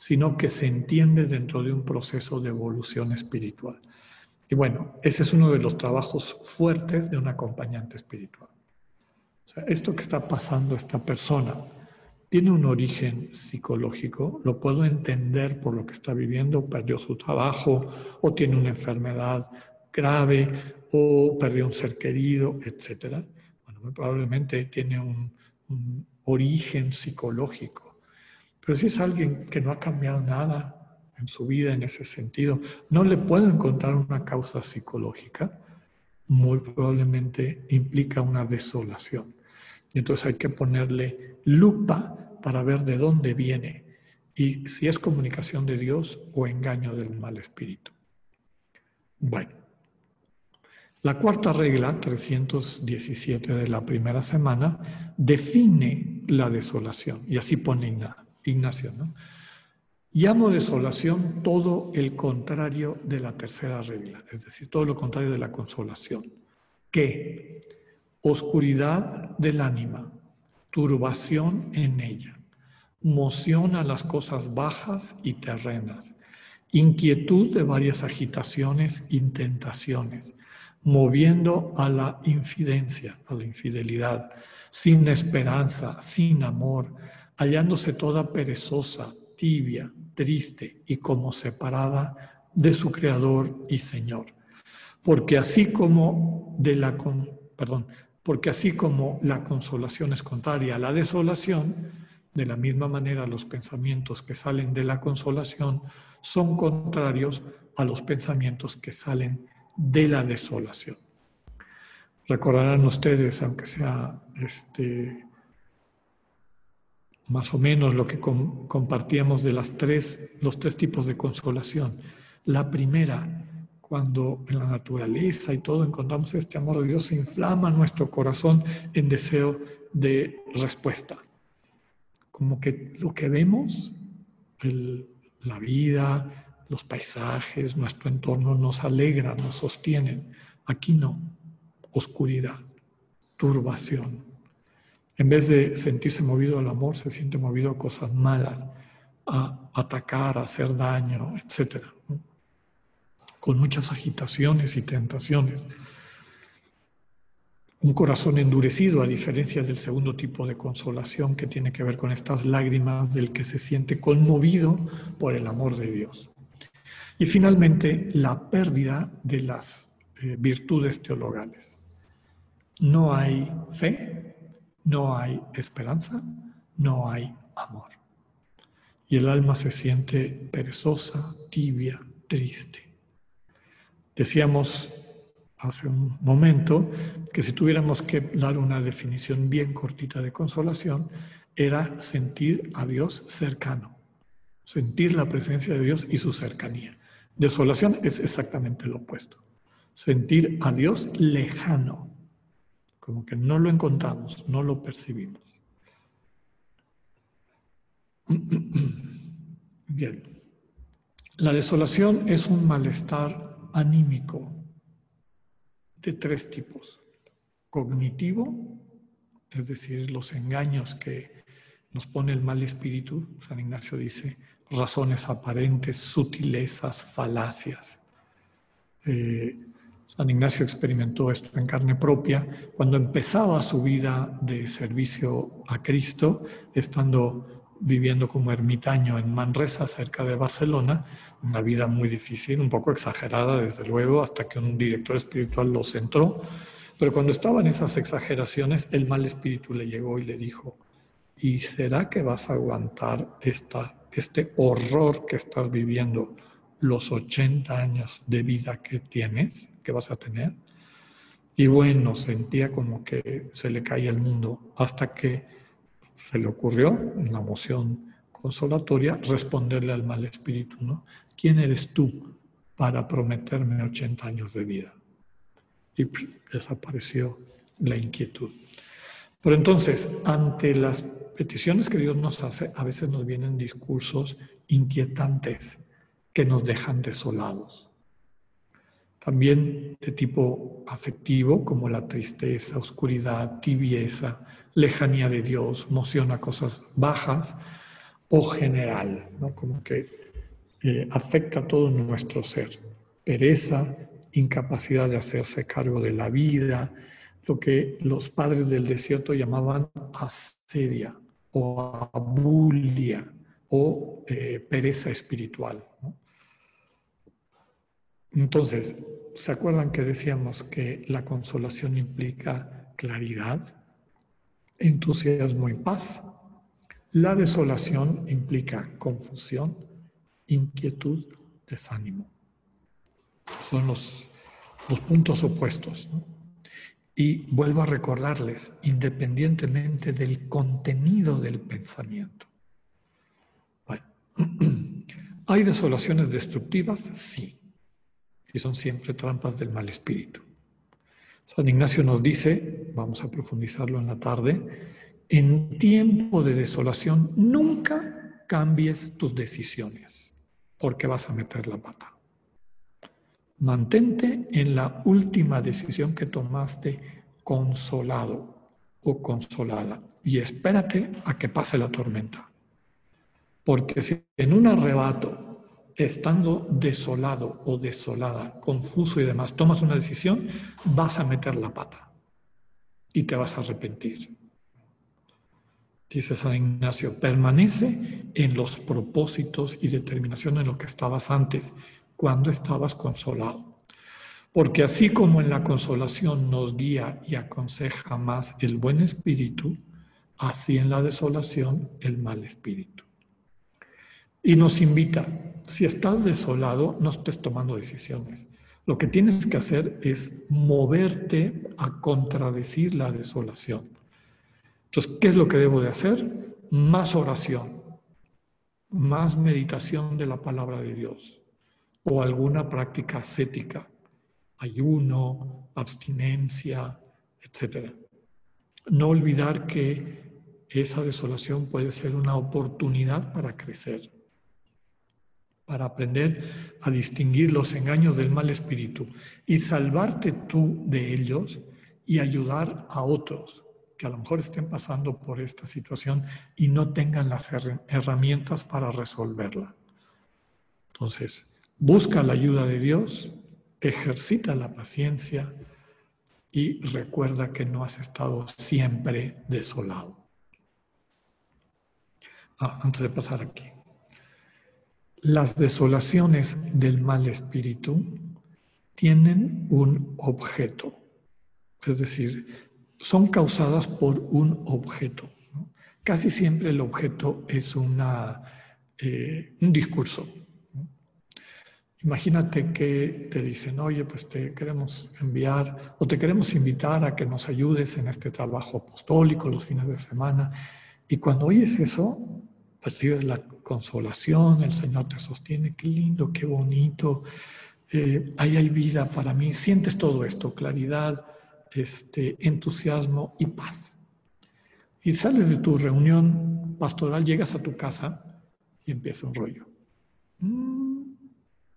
sino 0.06 0.36
que 0.36 0.50
se 0.50 0.66
entiende 0.66 1.24
dentro 1.24 1.62
de 1.62 1.72
un 1.72 1.82
proceso 1.82 2.38
de 2.38 2.50
evolución 2.50 3.12
espiritual. 3.12 3.80
Y 4.50 4.54
bueno, 4.54 5.00
ese 5.02 5.22
es 5.22 5.32
uno 5.32 5.50
de 5.50 5.58
los 5.58 5.78
trabajos 5.78 6.36
fuertes 6.42 7.10
de 7.10 7.16
un 7.16 7.26
acompañante 7.26 7.96
espiritual. 7.96 8.50
Esto 9.66 9.96
que 9.96 10.02
está 10.02 10.28
pasando 10.28 10.74
esta 10.74 11.02
persona, 11.02 11.56
tiene 12.28 12.50
un 12.50 12.66
origen 12.66 13.34
psicológico, 13.34 14.42
lo 14.44 14.60
puedo 14.60 14.84
entender 14.84 15.58
por 15.58 15.72
lo 15.72 15.86
que 15.86 15.94
está 15.94 16.12
viviendo, 16.12 16.68
perdió 16.68 16.98
su 16.98 17.16
trabajo 17.16 17.88
o 18.20 18.34
tiene 18.34 18.58
una 18.58 18.68
enfermedad 18.68 19.48
grave 19.90 20.52
o 20.92 21.38
perdió 21.38 21.64
un 21.64 21.72
ser 21.72 21.96
querido, 21.96 22.58
etc. 22.62 23.24
Bueno, 23.64 23.94
probablemente 23.94 24.66
tiene 24.66 25.00
un 25.00 25.32
origen 26.24 26.92
psicológico. 26.92 27.93
Pero 28.64 28.76
si 28.76 28.86
es 28.86 28.98
alguien 28.98 29.46
que 29.46 29.60
no 29.60 29.70
ha 29.70 29.78
cambiado 29.78 30.20
nada 30.20 30.98
en 31.18 31.28
su 31.28 31.46
vida 31.46 31.72
en 31.72 31.82
ese 31.82 32.04
sentido, 32.04 32.60
no 32.90 33.04
le 33.04 33.16
puedo 33.16 33.48
encontrar 33.48 33.94
una 33.94 34.24
causa 34.24 34.62
psicológica, 34.62 35.60
muy 36.26 36.60
probablemente 36.60 37.66
implica 37.70 38.22
una 38.22 38.44
desolación. 38.44 39.34
Y 39.92 39.98
entonces 39.98 40.26
hay 40.26 40.34
que 40.34 40.48
ponerle 40.48 41.38
lupa 41.44 42.38
para 42.42 42.62
ver 42.62 42.84
de 42.84 42.96
dónde 42.96 43.34
viene 43.34 43.84
y 44.34 44.66
si 44.66 44.88
es 44.88 44.98
comunicación 44.98 45.66
de 45.66 45.78
Dios 45.78 46.18
o 46.32 46.46
engaño 46.46 46.94
del 46.96 47.10
mal 47.10 47.36
espíritu. 47.36 47.92
Bueno, 49.20 49.52
la 51.02 51.18
cuarta 51.18 51.52
regla, 51.52 52.00
317 52.00 53.54
de 53.54 53.68
la 53.68 53.84
primera 53.84 54.22
semana, 54.22 55.14
define 55.16 56.22
la 56.26 56.50
desolación 56.50 57.22
y 57.28 57.36
así 57.36 57.56
pone 57.56 57.88
Ignacio. 58.44 58.92
¿no? 58.92 59.14
Llamo 60.12 60.50
desolación 60.50 61.42
todo 61.42 61.90
el 61.94 62.14
contrario 62.14 62.98
de 63.02 63.18
la 63.18 63.32
tercera 63.32 63.82
regla, 63.82 64.22
es 64.30 64.44
decir, 64.44 64.70
todo 64.70 64.84
lo 64.84 64.94
contrario 64.94 65.30
de 65.30 65.38
la 65.38 65.50
consolación. 65.50 66.32
¿Qué? 66.90 67.60
Oscuridad 68.20 69.36
del 69.38 69.60
ánima, 69.60 70.12
turbación 70.70 71.70
en 71.74 71.98
ella, 71.98 72.38
moción 73.02 73.74
a 73.74 73.82
las 73.82 74.04
cosas 74.04 74.54
bajas 74.54 75.16
y 75.24 75.34
terrenas, 75.34 76.14
inquietud 76.70 77.52
de 77.52 77.64
varias 77.64 78.04
agitaciones, 78.04 79.04
intentaciones, 79.10 80.34
moviendo 80.84 81.74
a 81.76 81.88
la 81.88 82.20
infidencia, 82.24 83.18
a 83.26 83.34
la 83.34 83.44
infidelidad, 83.44 84.30
sin 84.70 85.08
esperanza, 85.08 85.98
sin 85.98 86.44
amor, 86.44 86.94
hallándose 87.36 87.92
toda 87.92 88.32
perezosa, 88.32 89.14
tibia, 89.36 89.92
triste 90.14 90.82
y 90.86 90.96
como 90.96 91.32
separada 91.32 92.48
de 92.54 92.72
su 92.72 92.90
Creador 92.90 93.66
y 93.68 93.78
Señor. 93.78 94.26
Porque 95.02 95.36
así 95.36 95.72
como 95.72 96.54
de 96.58 96.76
la 96.76 96.96
perdón, 97.56 97.86
porque 98.22 98.50
así 98.50 98.72
como 98.72 99.20
la 99.22 99.44
consolación 99.44 100.12
es 100.12 100.22
contraria 100.22 100.76
a 100.76 100.78
la 100.78 100.92
desolación, 100.92 101.92
de 102.32 102.46
la 102.46 102.56
misma 102.56 102.88
manera 102.88 103.26
los 103.26 103.44
pensamientos 103.44 104.22
que 104.22 104.34
salen 104.34 104.74
de 104.74 104.84
la 104.84 105.00
consolación 105.00 105.82
son 106.20 106.56
contrarios 106.56 107.42
a 107.76 107.84
los 107.84 108.02
pensamientos 108.02 108.76
que 108.76 108.92
salen 108.92 109.46
de 109.76 110.08
la 110.08 110.24
desolación. 110.24 110.98
Recordarán 112.26 112.84
ustedes, 112.84 113.42
aunque 113.42 113.66
sea 113.66 114.22
este, 114.40 115.23
más 117.28 117.54
o 117.54 117.58
menos 117.58 117.94
lo 117.94 118.06
que 118.06 118.20
compartíamos 118.20 119.42
de 119.42 119.52
las 119.52 119.76
tres, 119.76 120.32
los 120.40 120.58
tres 120.58 120.76
tipos 120.76 121.06
de 121.06 121.16
consolación. 121.16 121.98
La 122.44 122.70
primera, 122.70 123.46
cuando 123.80 124.44
en 124.48 124.58
la 124.58 124.66
naturaleza 124.66 125.52
y 125.52 125.58
todo 125.58 125.84
encontramos 125.84 126.34
este 126.34 126.58
amor 126.58 126.80
de 126.80 126.88
Dios, 126.88 127.04
se 127.04 127.16
inflama 127.16 127.70
nuestro 127.70 128.10
corazón 128.10 128.62
en 128.92 129.08
deseo 129.08 129.58
de 129.92 130.42
respuesta. 130.54 131.16
Como 132.30 132.60
que 132.60 132.92
lo 132.98 133.14
que 133.14 133.28
vemos, 133.28 133.92
la 135.42 135.58
vida, 135.58 136.44
los 136.68 136.84
paisajes, 136.84 137.76
nuestro 137.76 138.10
entorno 138.10 138.54
nos 138.54 138.84
alegra, 138.84 139.34
nos 139.34 139.56
sostienen. 139.56 140.32
Aquí 140.66 140.92
no, 140.92 141.20
oscuridad, 141.92 142.58
turbación. 143.36 144.33
En 145.16 145.28
vez 145.28 145.48
de 145.48 145.76
sentirse 145.76 146.22
movido 146.22 146.58
al 146.58 146.68
amor, 146.68 146.96
se 146.96 147.10
siente 147.10 147.38
movido 147.38 147.70
a 147.70 147.78
cosas 147.78 148.12
malas, 148.12 148.66
a 149.26 149.70
atacar, 149.72 150.38
a 150.38 150.42
hacer 150.42 150.76
daño, 150.76 151.34
etc. 151.36 151.84
Con 153.38 153.58
muchas 153.58 153.92
agitaciones 153.92 154.76
y 154.76 154.82
tentaciones. 154.82 155.66
Un 157.80 157.92
corazón 157.92 158.38
endurecido, 158.38 159.02
a 159.02 159.06
diferencia 159.06 159.62
del 159.62 159.76
segundo 159.76 160.16
tipo 160.16 160.46
de 160.46 160.56
consolación 160.56 161.36
que 161.36 161.46
tiene 161.46 161.70
que 161.70 161.84
ver 161.84 161.96
con 161.96 162.10
estas 162.10 162.44
lágrimas 162.44 163.12
del 163.12 163.30
que 163.30 163.44
se 163.44 163.58
siente 163.58 164.00
conmovido 164.00 164.78
por 165.18 165.34
el 165.34 165.46
amor 165.46 165.76
de 165.76 165.90
Dios. 165.90 166.30
Y 167.18 167.26
finalmente, 167.26 168.08
la 168.14 168.50
pérdida 168.50 169.12
de 169.22 169.40
las 169.40 169.92
eh, 170.22 170.36
virtudes 170.38 171.02
teologales. 171.02 171.76
No 172.80 173.14
hay 173.14 173.52
fe, 173.72 174.33
no 174.84 175.16
hay 175.16 175.40
esperanza, 175.54 176.22
no 176.76 177.10
hay 177.10 177.34
amor. 177.56 177.90
Y 179.06 179.16
el 179.16 179.28
alma 179.28 179.54
se 179.54 179.70
siente 179.70 180.28
perezosa, 180.28 181.34
tibia, 181.50 182.00
triste. 182.28 182.84
Decíamos 184.14 184.90
hace 185.58 185.88
un 185.88 186.18
momento 186.20 186.90
que 187.32 187.42
si 187.42 187.52
tuviéramos 187.52 188.02
que 188.02 188.20
dar 188.20 188.58
una 188.58 188.80
definición 188.80 189.48
bien 189.48 189.72
cortita 189.72 190.20
de 190.20 190.32
consolación, 190.32 191.08
era 191.56 191.98
sentir 192.00 192.70
a 192.74 192.84
Dios 192.84 193.24
cercano, 193.28 193.96
sentir 194.64 195.14
la 195.14 195.28
presencia 195.28 195.74
de 195.74 195.80
Dios 195.80 196.06
y 196.08 196.18
su 196.18 196.32
cercanía. 196.32 196.98
Desolación 197.36 197.98
es 198.02 198.20
exactamente 198.20 198.86
lo 198.86 198.96
opuesto. 198.96 199.38
Sentir 199.92 200.58
a 200.60 200.72
Dios 200.72 201.10
lejano, 201.18 202.13
como 203.04 203.26
que 203.26 203.36
no 203.36 203.58
lo 203.58 203.68
encontramos, 203.68 204.48
no 204.48 204.62
lo 204.62 204.82
percibimos. 204.82 205.42
Bien, 209.86 210.22
la 211.36 211.52
desolación 211.52 212.30
es 212.30 212.46
un 212.46 212.66
malestar 212.66 213.58
anímico 213.74 214.54
de 215.96 216.14
tres 216.14 216.48
tipos. 216.48 217.02
Cognitivo, 217.68 218.80
es 219.50 219.68
decir, 219.68 220.10
los 220.10 220.32
engaños 220.32 220.94
que 220.94 221.44
nos 221.90 222.06
pone 222.06 222.32
el 222.32 222.40
mal 222.40 222.62
espíritu, 222.62 223.36
San 223.46 223.60
Ignacio 223.60 223.98
dice, 223.98 224.38
razones 224.70 225.28
aparentes, 225.28 225.98
sutilezas, 225.98 227.04
falacias. 227.04 228.00
Eh, 229.04 229.58
San 230.06 230.28
Ignacio 230.30 230.64
experimentó 230.64 231.30
esto 231.30 231.58
en 231.58 231.66
carne 231.66 231.94
propia 231.94 232.46
cuando 232.76 232.96
empezaba 232.96 233.60
su 233.62 233.82
vida 233.82 234.38
de 234.40 234.66
servicio 234.66 235.62
a 235.66 235.82
Cristo, 235.82 236.42
estando 236.74 237.64
viviendo 237.80 238.28
como 238.28 238.52
ermitaño 238.52 239.18
en 239.18 239.34
Manresa, 239.34 239.86
cerca 239.86 240.24
de 240.24 240.36
Barcelona, 240.36 241.04
una 241.42 241.60
vida 241.60 241.86
muy 241.86 242.08
difícil, 242.08 242.60
un 242.60 242.68
poco 242.68 242.92
exagerada 242.92 243.60
desde 243.60 243.86
luego, 243.86 244.22
hasta 244.22 244.44
que 244.48 244.58
un 244.58 244.78
director 244.78 245.16
espiritual 245.16 245.72
lo 245.72 245.82
centró. 245.82 246.40
Pero 246.98 247.12
cuando 247.12 247.32
estaba 247.32 247.60
en 247.60 247.66
esas 247.66 247.96
exageraciones, 247.96 248.88
el 248.92 249.08
mal 249.08 249.24
espíritu 249.24 249.74
le 249.74 249.86
llegó 249.86 250.18
y 250.18 250.24
le 250.24 250.36
dijo, 250.36 250.78
¿y 251.36 251.60
será 251.60 252.08
que 252.08 252.22
vas 252.22 252.48
a 252.48 252.54
aguantar 252.54 253.38
esta 253.40 253.94
este 254.16 254.52
horror 254.56 255.26
que 255.26 255.36
estás 255.36 255.70
viviendo, 255.70 256.34
los 256.80 257.10
80 257.12 257.76
años 257.76 258.22
de 258.26 258.42
vida 258.42 258.82
que 258.82 259.00
tienes, 259.00 259.68
que 259.84 259.92
vas 259.92 260.10
a 260.10 260.16
tener. 260.16 260.54
Y 261.54 261.68
bueno, 261.68 262.16
sentía 262.16 262.72
como 262.72 263.04
que 263.04 263.50
se 263.52 263.70
le 263.70 263.84
caía 263.84 264.10
el 264.10 264.20
mundo 264.20 264.72
hasta 264.76 265.14
que 265.14 265.44
se 266.14 266.38
le 266.38 266.46
ocurrió, 266.46 266.88
en 267.16 267.32
la 267.32 267.40
moción 267.40 268.12
consolatoria, 268.32 269.20
responderle 269.22 269.92
al 269.92 270.02
mal 270.02 270.24
espíritu, 270.24 270.78
¿no? 270.80 271.04
¿Quién 271.36 271.58
eres 271.58 271.90
tú 271.90 272.36
para 272.76 273.06
prometerme 273.06 273.82
80 273.82 274.26
años 274.26 274.52
de 274.52 274.64
vida? 274.64 274.94
Y 275.96 276.06
desapareció 276.52 277.38
la 277.78 277.96
inquietud. 277.96 278.50
Pero 279.40 279.56
entonces, 279.56 280.08
ante 280.24 280.74
las 280.74 281.02
peticiones 281.02 281.88
que 281.88 281.98
Dios 281.98 282.16
nos 282.16 282.42
hace, 282.42 282.72
a 282.74 282.82
veces 282.84 283.08
nos 283.08 283.26
vienen 283.26 283.58
discursos 283.58 284.38
inquietantes 284.68 285.78
que 286.32 286.44
nos 286.44 286.64
dejan 286.64 287.02
desolados. 287.02 287.90
También 289.24 289.96
de 290.00 290.12
tipo 290.12 290.84
afectivo, 290.86 291.64
como 291.64 291.88
la 291.88 292.06
tristeza, 292.06 292.78
oscuridad, 292.78 293.60
tibieza, 293.60 294.40
lejanía 294.74 295.28
de 295.28 295.42
Dios, 295.42 295.90
moción 295.90 296.30
a 296.30 296.40
cosas 296.40 296.82
bajas, 296.94 297.56
o 298.28 298.42
general, 298.42 299.28
¿no? 299.38 299.54
como 299.54 299.82
que 299.82 300.06
eh, 300.82 301.08
afecta 301.10 301.66
todo 301.66 301.88
nuestro 301.90 302.42
ser. 302.42 302.80
Pereza, 303.22 303.96
incapacidad 304.32 305.08
de 305.08 305.16
hacerse 305.16 305.64
cargo 305.64 306.00
de 306.00 306.12
la 306.12 306.28
vida, 306.28 306.92
lo 307.46 307.58
que 307.58 307.96
los 308.00 308.28
padres 308.28 308.68
del 308.68 308.86
desierto 308.86 309.32
llamaban 309.32 309.88
asedia, 310.14 311.14
o 311.52 312.10
abulia 312.12 313.24
o 313.68 314.24
eh, 314.26 314.60
pereza 314.60 315.10
espiritual. 315.10 315.84
Entonces, 318.34 318.96
¿se 319.34 319.52
acuerdan 319.52 319.90
que 319.90 320.02
decíamos 320.02 320.64
que 320.64 321.04
la 321.08 321.24
consolación 321.24 321.96
implica 321.96 322.92
claridad, 322.96 323.74
entusiasmo 324.78 325.68
y 325.68 325.74
paz? 325.74 326.22
La 327.12 327.34
desolación 327.34 328.24
implica 328.28 328.90
confusión, 328.98 329.76
inquietud, 330.46 331.24
desánimo. 331.66 332.28
Son 333.62 333.86
los, 333.86 334.28
puntos 335.06 335.44
opuestos. 335.44 336.08
Y 337.16 337.46
vuelvo 337.54 337.82
a 337.82 337.86
recordarles, 337.86 338.72
independientemente 338.82 340.12
del 340.12 340.48
contenido 340.48 341.38
del 341.38 341.60
pensamiento. 341.60 342.46
¿hay 345.46 345.62
desolaciones 345.62 346.30
destructivas? 346.30 347.00
Sí. 347.00 347.60
Y 348.54 348.58
son 348.58 348.74
siempre 348.74 349.12
trampas 349.12 349.58
del 349.58 349.68
mal 349.68 349.90
espíritu. 349.90 350.40
San 351.44 351.68
Ignacio 351.68 352.02
nos 352.02 352.22
dice, 352.22 352.90
vamos 352.94 353.22
a 353.22 353.30
profundizarlo 353.30 353.98
en 353.98 354.06
la 354.06 354.16
tarde, 354.16 354.62
en 355.28 355.78
tiempo 355.78 356.42
de 356.42 356.54
desolación 356.54 357.32
nunca 357.36 358.44
cambies 358.46 359.18
tus 359.18 359.34
decisiones, 359.34 360.32
porque 360.78 361.06
vas 361.06 361.28
a 361.28 361.34
meter 361.34 361.66
la 361.66 361.76
pata. 361.76 362.14
Mantente 363.58 364.48
en 364.52 364.74
la 364.74 365.02
última 365.04 365.60
decisión 365.60 366.14
que 366.14 366.26
tomaste 366.26 367.24
consolado 367.42 368.70
o 369.02 369.22
consolada 369.22 370.02
y 370.22 370.38
espérate 370.38 371.10
a 371.24 371.38
que 371.38 371.48
pase 371.48 371.76
la 371.76 371.90
tormenta. 371.90 372.50
Porque 373.62 374.02
si 374.02 374.22
en 374.36 374.52
un 374.52 374.66
arrebato, 374.66 375.53
estando 375.96 376.66
desolado 376.70 377.62
o 377.64 377.78
desolada, 377.78 378.60
confuso 378.60 379.20
y 379.20 379.24
demás, 379.24 379.54
tomas 379.54 379.82
una 379.82 379.94
decisión, 379.94 380.48
vas 380.84 381.18
a 381.18 381.24
meter 381.24 381.56
la 381.56 381.72
pata 381.72 382.12
y 383.12 383.22
te 383.24 383.36
vas 383.36 383.56
a 383.56 383.60
arrepentir. 383.60 384.36
Dice 386.10 386.36
San 386.36 386.54
Ignacio, 386.54 387.18
permanece 387.18 388.26
en 388.34 388.54
los 388.54 388.78
propósitos 388.78 389.76
y 389.80 389.88
determinación 389.88 390.58
en 390.58 390.66
lo 390.66 390.78
que 390.78 390.86
estabas 390.86 391.30
antes 391.30 391.74
cuando 392.16 392.50
estabas 392.50 392.94
consolado. 392.94 393.82
Porque 394.52 394.84
así 394.84 395.10
como 395.10 395.40
en 395.40 395.50
la 395.50 395.64
consolación 395.64 396.50
nos 396.50 396.76
guía 396.76 397.20
y 397.26 397.34
aconseja 397.34 398.16
más 398.16 398.54
el 398.60 398.76
buen 398.76 399.00
espíritu, 399.00 399.76
así 400.38 400.78
en 400.78 400.90
la 400.90 401.02
desolación 401.02 401.90
el 402.00 402.18
mal 402.18 402.44
espíritu. 402.44 403.02
Y 404.40 404.54
nos 404.54 404.80
invita, 404.80 405.26
si 405.66 405.84
estás 405.84 406.24
desolado, 406.24 406.96
no 407.00 407.10
estés 407.10 407.40
tomando 407.40 407.76
decisiones. 407.76 408.46
Lo 408.86 408.98
que 408.98 409.06
tienes 409.06 409.46
que 409.46 409.56
hacer 409.56 409.98
es 410.02 410.44
moverte 410.50 411.62
a 411.78 412.00
contradecir 412.00 412.94
la 412.94 413.10
desolación. 413.10 413.88
Entonces, 414.86 415.12
¿qué 415.20 415.28
es 415.28 415.36
lo 415.36 415.48
que 415.48 415.56
debo 415.56 415.80
de 415.80 415.88
hacer? 415.88 416.56
Más 416.70 417.14
oración, 417.14 417.82
más 418.90 419.36
meditación 419.36 420.18
de 420.18 420.26
la 420.26 420.40
palabra 420.40 420.80
de 420.80 420.94
Dios, 420.94 421.40
o 422.02 422.22
alguna 422.22 422.68
práctica 422.68 423.18
ascética, 423.18 423.88
ayuno, 424.58 425.70
abstinencia, 425.74 427.00
etc. 427.40 427.90
No 428.90 429.08
olvidar 429.08 429.66
que 429.66 430.24
esa 430.68 431.02
desolación 431.02 431.66
puede 431.66 431.90
ser 431.90 432.14
una 432.14 432.36
oportunidad 432.36 433.32
para 433.32 433.56
crecer, 433.56 434.10
para 435.64 435.86
aprender 435.86 436.78
a 436.82 436.90
distinguir 436.90 437.52
los 437.52 437.72
engaños 437.74 438.16
del 438.16 438.30
mal 438.30 438.50
espíritu 438.50 439.06
y 439.46 439.58
salvarte 439.58 440.32
tú 440.32 440.82
de 440.86 441.14
ellos 441.14 441.60
y 442.06 442.18
ayudar 442.18 442.86
a 442.90 443.02
otros 443.02 443.64
que 443.96 444.06
a 444.06 444.10
lo 444.10 444.18
mejor 444.18 444.40
estén 444.40 444.68
pasando 444.68 445.18
por 445.18 445.40
esta 445.40 445.66
situación 445.66 446.24
y 446.56 446.68
no 446.68 446.92
tengan 446.92 447.28
las 447.28 447.50
herramientas 447.88 448.64
para 448.64 448.90
resolverla. 448.90 449.74
Entonces, 450.92 451.46
busca 451.78 452.22
la 452.22 452.32
ayuda 452.32 452.66
de 452.66 452.78
Dios, 452.78 453.32
ejercita 453.80 454.54
la 454.54 454.74
paciencia 454.74 455.54
y 456.50 456.80
recuerda 456.82 457.52
que 457.52 457.64
no 457.64 457.84
has 457.84 457.98
estado 457.98 458.46
siempre 458.48 459.44
desolado. 459.48 460.28
Ah, 462.58 462.80
antes 462.82 463.02
de 463.02 463.10
pasar 463.10 463.42
aquí. 463.42 463.73
Las 465.24 465.56
desolaciones 465.56 466.78
del 466.78 467.00
mal 467.00 467.26
espíritu 467.28 468.04
tienen 468.94 469.66
un 469.70 470.12
objeto, 470.18 471.00
es 471.82 471.98
decir, 471.98 472.46
son 472.98 473.28
causadas 473.28 473.88
por 473.88 474.18
un 474.18 474.62
objeto. 474.66 475.30
Casi 476.02 476.28
siempre 476.28 476.68
el 476.68 476.82
objeto 476.82 477.46
es 477.48 477.74
una, 477.74 478.42
eh, 478.98 479.56
un 479.62 479.72
discurso. 479.72 480.28
Imagínate 482.02 482.70
que 482.74 483.30
te 483.32 483.40
dicen, 483.40 483.80
oye, 483.80 484.04
pues 484.04 484.28
te 484.28 484.52
queremos 484.52 485.08
enviar 485.22 485.96
o 485.98 486.06
te 486.06 486.18
queremos 486.18 486.52
invitar 486.52 487.02
a 487.02 487.16
que 487.16 487.24
nos 487.24 487.48
ayudes 487.48 487.96
en 487.96 488.08
este 488.08 488.30
trabajo 488.30 488.76
apostólico 488.76 489.48
los 489.48 489.64
fines 489.64 489.86
de 489.86 489.96
semana. 489.96 490.52
Y 491.08 491.16
cuando 491.16 491.46
oyes 491.46 491.80
eso, 491.80 492.18
percibes 492.84 493.24
la 493.24 493.38
consolación, 493.38 494.62
el 494.62 494.74
Señor 494.74 495.08
te 495.08 495.18
sostiene, 495.18 495.74
qué 495.74 495.88
lindo, 495.88 496.30
qué 496.30 496.44
bonito, 496.44 497.22
eh, 497.90 498.34
ahí 498.36 498.58
hay 498.58 498.68
vida 498.68 499.08
para 499.08 499.32
mí, 499.32 499.54
sientes 499.54 499.96
todo 499.96 500.22
esto, 500.22 500.54
claridad, 500.54 501.24
este, 501.72 502.36
entusiasmo 502.46 503.36
y 503.38 503.46
paz. 503.46 503.98
Y 505.02 505.14
sales 505.14 505.48
de 505.48 505.56
tu 505.56 505.78
reunión 505.78 506.76
pastoral, 506.78 507.24
llegas 507.24 507.54
a 507.54 507.62
tu 507.62 507.74
casa 507.74 508.22
y 508.84 508.92
empieza 508.92 509.26
un 509.28 509.34
rollo. 509.34 509.66
Mm, 510.40 511.14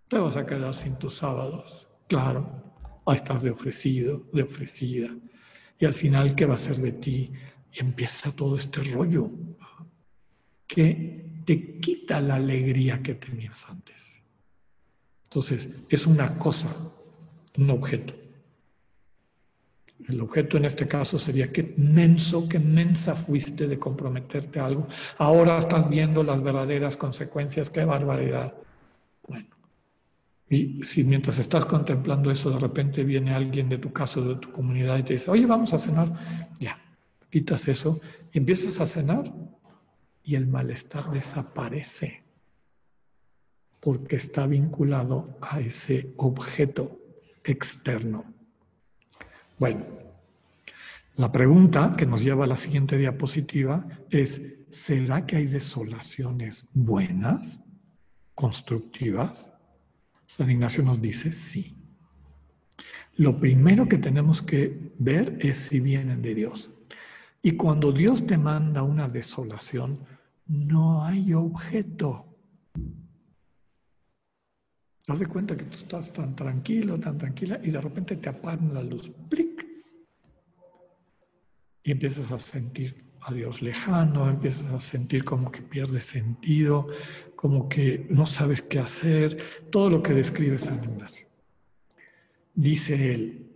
te 0.08 0.18
vas 0.18 0.36
a 0.36 0.44
quedar 0.44 0.74
sin 0.74 0.96
tus 0.96 1.14
sábados. 1.14 1.88
Claro, 2.06 2.74
ahí 3.06 3.16
estás 3.16 3.42
de 3.42 3.50
ofrecido, 3.50 4.26
de 4.30 4.42
ofrecida. 4.42 5.08
Y 5.78 5.86
al 5.86 5.94
final, 5.94 6.34
¿qué 6.34 6.44
va 6.44 6.56
a 6.56 6.58
ser 6.58 6.76
de 6.76 6.92
ti? 6.92 7.32
Y 7.72 7.80
empieza 7.80 8.30
todo 8.30 8.56
este 8.56 8.82
rollo 8.82 9.30
que 10.68 11.40
te 11.44 11.80
quita 11.80 12.20
la 12.20 12.36
alegría 12.36 13.02
que 13.02 13.14
tenías 13.14 13.68
antes. 13.68 14.22
Entonces, 15.24 15.68
es 15.88 16.06
una 16.06 16.38
cosa, 16.38 16.68
un 17.56 17.70
objeto. 17.70 18.14
El 20.06 20.20
objeto 20.20 20.56
en 20.56 20.66
este 20.66 20.86
caso 20.86 21.18
sería 21.18 21.50
qué 21.52 21.74
menso, 21.76 22.48
qué 22.48 22.58
mensa 22.58 23.14
fuiste 23.14 23.66
de 23.66 23.78
comprometerte 23.78 24.60
a 24.60 24.66
algo. 24.66 24.86
Ahora 25.18 25.58
estás 25.58 25.88
viendo 25.88 26.22
las 26.22 26.42
verdaderas 26.42 26.96
consecuencias, 26.96 27.68
qué 27.68 27.84
barbaridad. 27.84 28.54
Bueno, 29.26 29.48
y 30.48 30.82
si 30.84 31.04
mientras 31.04 31.38
estás 31.38 31.64
contemplando 31.64 32.30
eso, 32.30 32.50
de 32.50 32.58
repente 32.58 33.04
viene 33.04 33.34
alguien 33.34 33.68
de 33.68 33.78
tu 33.78 33.92
casa, 33.92 34.20
de 34.20 34.36
tu 34.36 34.50
comunidad 34.50 34.98
y 34.98 35.02
te 35.02 35.14
dice, 35.14 35.30
oye, 35.30 35.44
vamos 35.44 35.74
a 35.74 35.78
cenar, 35.78 36.12
ya, 36.58 36.78
quitas 37.30 37.68
eso 37.68 38.00
y 38.32 38.38
empiezas 38.38 38.80
a 38.80 38.86
cenar 38.86 39.30
y 40.28 40.34
el 40.34 40.46
malestar 40.46 41.10
desaparece 41.10 42.22
porque 43.80 44.16
está 44.16 44.46
vinculado 44.46 45.38
a 45.40 45.58
ese 45.58 46.12
objeto 46.18 47.00
externo. 47.42 48.26
Bueno, 49.58 49.86
la 51.16 51.32
pregunta 51.32 51.94
que 51.96 52.04
nos 52.04 52.22
lleva 52.22 52.44
a 52.44 52.46
la 52.46 52.58
siguiente 52.58 52.98
diapositiva 52.98 53.88
es, 54.10 54.42
¿será 54.68 55.24
que 55.24 55.36
hay 55.36 55.46
desolaciones 55.46 56.68
buenas, 56.74 57.62
constructivas? 58.34 59.50
San 60.26 60.50
Ignacio 60.50 60.82
nos 60.82 61.00
dice 61.00 61.32
sí. 61.32 61.74
Lo 63.16 63.40
primero 63.40 63.88
que 63.88 63.96
tenemos 63.96 64.42
que 64.42 64.92
ver 64.98 65.38
es 65.40 65.56
si 65.56 65.80
vienen 65.80 66.20
de 66.20 66.34
Dios. 66.34 66.70
Y 67.40 67.52
cuando 67.52 67.92
Dios 67.92 68.26
te 68.26 68.36
manda 68.36 68.82
una 68.82 69.08
desolación, 69.08 70.17
no 70.48 71.04
hay 71.04 71.34
objeto. 71.34 72.24
Te 75.02 75.12
das 75.12 75.28
cuenta 75.28 75.56
que 75.56 75.64
tú 75.64 75.76
estás 75.76 76.12
tan 76.12 76.34
tranquilo, 76.34 76.98
tan 76.98 77.16
tranquila, 77.16 77.60
y 77.62 77.70
de 77.70 77.80
repente 77.80 78.16
te 78.16 78.28
apagan 78.28 78.74
la 78.74 78.82
luz. 78.82 79.10
¡Plic! 79.28 79.66
Y 81.82 81.92
empiezas 81.92 82.32
a 82.32 82.38
sentir 82.38 83.04
a 83.22 83.32
Dios 83.32 83.62
lejano, 83.62 84.28
empiezas 84.28 84.72
a 84.72 84.80
sentir 84.80 85.24
como 85.24 85.50
que 85.50 85.62
pierdes 85.62 86.04
sentido, 86.04 86.88
como 87.36 87.68
que 87.68 88.06
no 88.10 88.26
sabes 88.26 88.62
qué 88.62 88.78
hacer, 88.78 89.38
todo 89.70 89.88
lo 89.88 90.02
que 90.02 90.12
describe 90.12 90.58
San 90.58 90.82
Ignacio. 90.82 91.26
Dice 92.54 93.14
él, 93.14 93.52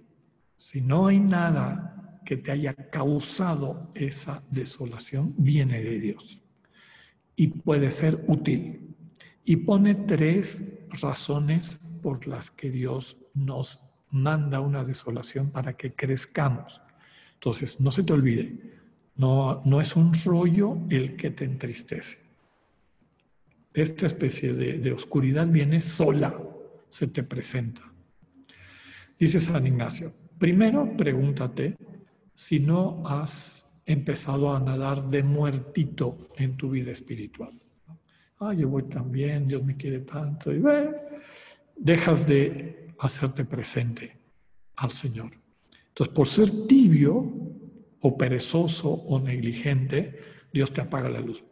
si 0.56 0.80
no 0.80 1.08
hay 1.08 1.20
nada 1.20 2.20
que 2.24 2.36
te 2.36 2.50
haya 2.50 2.74
causado 2.74 3.90
esa 3.94 4.42
desolación, 4.50 5.34
viene 5.36 5.82
de 5.82 5.98
Dios 5.98 6.42
y 7.42 7.48
puede 7.48 7.90
ser 7.90 8.22
útil. 8.28 8.94
Y 9.44 9.56
pone 9.56 9.96
tres 9.96 10.62
razones 10.90 11.76
por 12.00 12.28
las 12.28 12.52
que 12.52 12.70
Dios 12.70 13.16
nos 13.34 13.80
manda 14.12 14.60
una 14.60 14.84
desolación 14.84 15.50
para 15.50 15.76
que 15.76 15.92
crezcamos. 15.92 16.80
Entonces, 17.34 17.80
no 17.80 17.90
se 17.90 18.04
te 18.04 18.12
olvide, 18.12 18.78
no, 19.16 19.60
no 19.64 19.80
es 19.80 19.96
un 19.96 20.14
rollo 20.24 20.78
el 20.88 21.16
que 21.16 21.30
te 21.30 21.44
entristece. 21.44 22.20
Esta 23.74 24.06
especie 24.06 24.52
de, 24.52 24.78
de 24.78 24.92
oscuridad 24.92 25.48
viene 25.48 25.80
sola, 25.80 26.40
se 26.88 27.08
te 27.08 27.24
presenta. 27.24 27.82
Dice 29.18 29.40
San 29.40 29.66
Ignacio, 29.66 30.14
primero 30.38 30.96
pregúntate 30.96 31.76
si 32.34 32.60
no 32.60 33.02
has 33.04 33.71
empezado 33.86 34.54
a 34.54 34.60
nadar 34.60 35.08
de 35.08 35.22
muertito 35.22 36.28
en 36.36 36.56
tu 36.56 36.70
vida 36.70 36.92
espiritual 36.92 37.62
ah, 38.42 38.54
yo 38.54 38.68
voy 38.68 38.84
tan 38.84 39.10
bien, 39.10 39.48
Dios 39.48 39.64
me 39.64 39.76
quiere 39.76 40.00
tanto, 40.00 40.52
y 40.52 40.58
ve, 40.58 40.90
dejas 41.76 42.26
de 42.26 42.88
hacerte 42.98 43.44
presente 43.44 44.16
al 44.76 44.92
Señor. 44.92 45.30
Entonces, 45.88 46.14
por 46.14 46.26
ser 46.26 46.66
tibio 46.66 47.32
o 48.00 48.18
perezoso 48.18 48.90
o 48.90 49.20
negligente, 49.20 50.18
Dios 50.52 50.72
te 50.72 50.80
apaga 50.80 51.08
la 51.08 51.20
luz. 51.20 51.42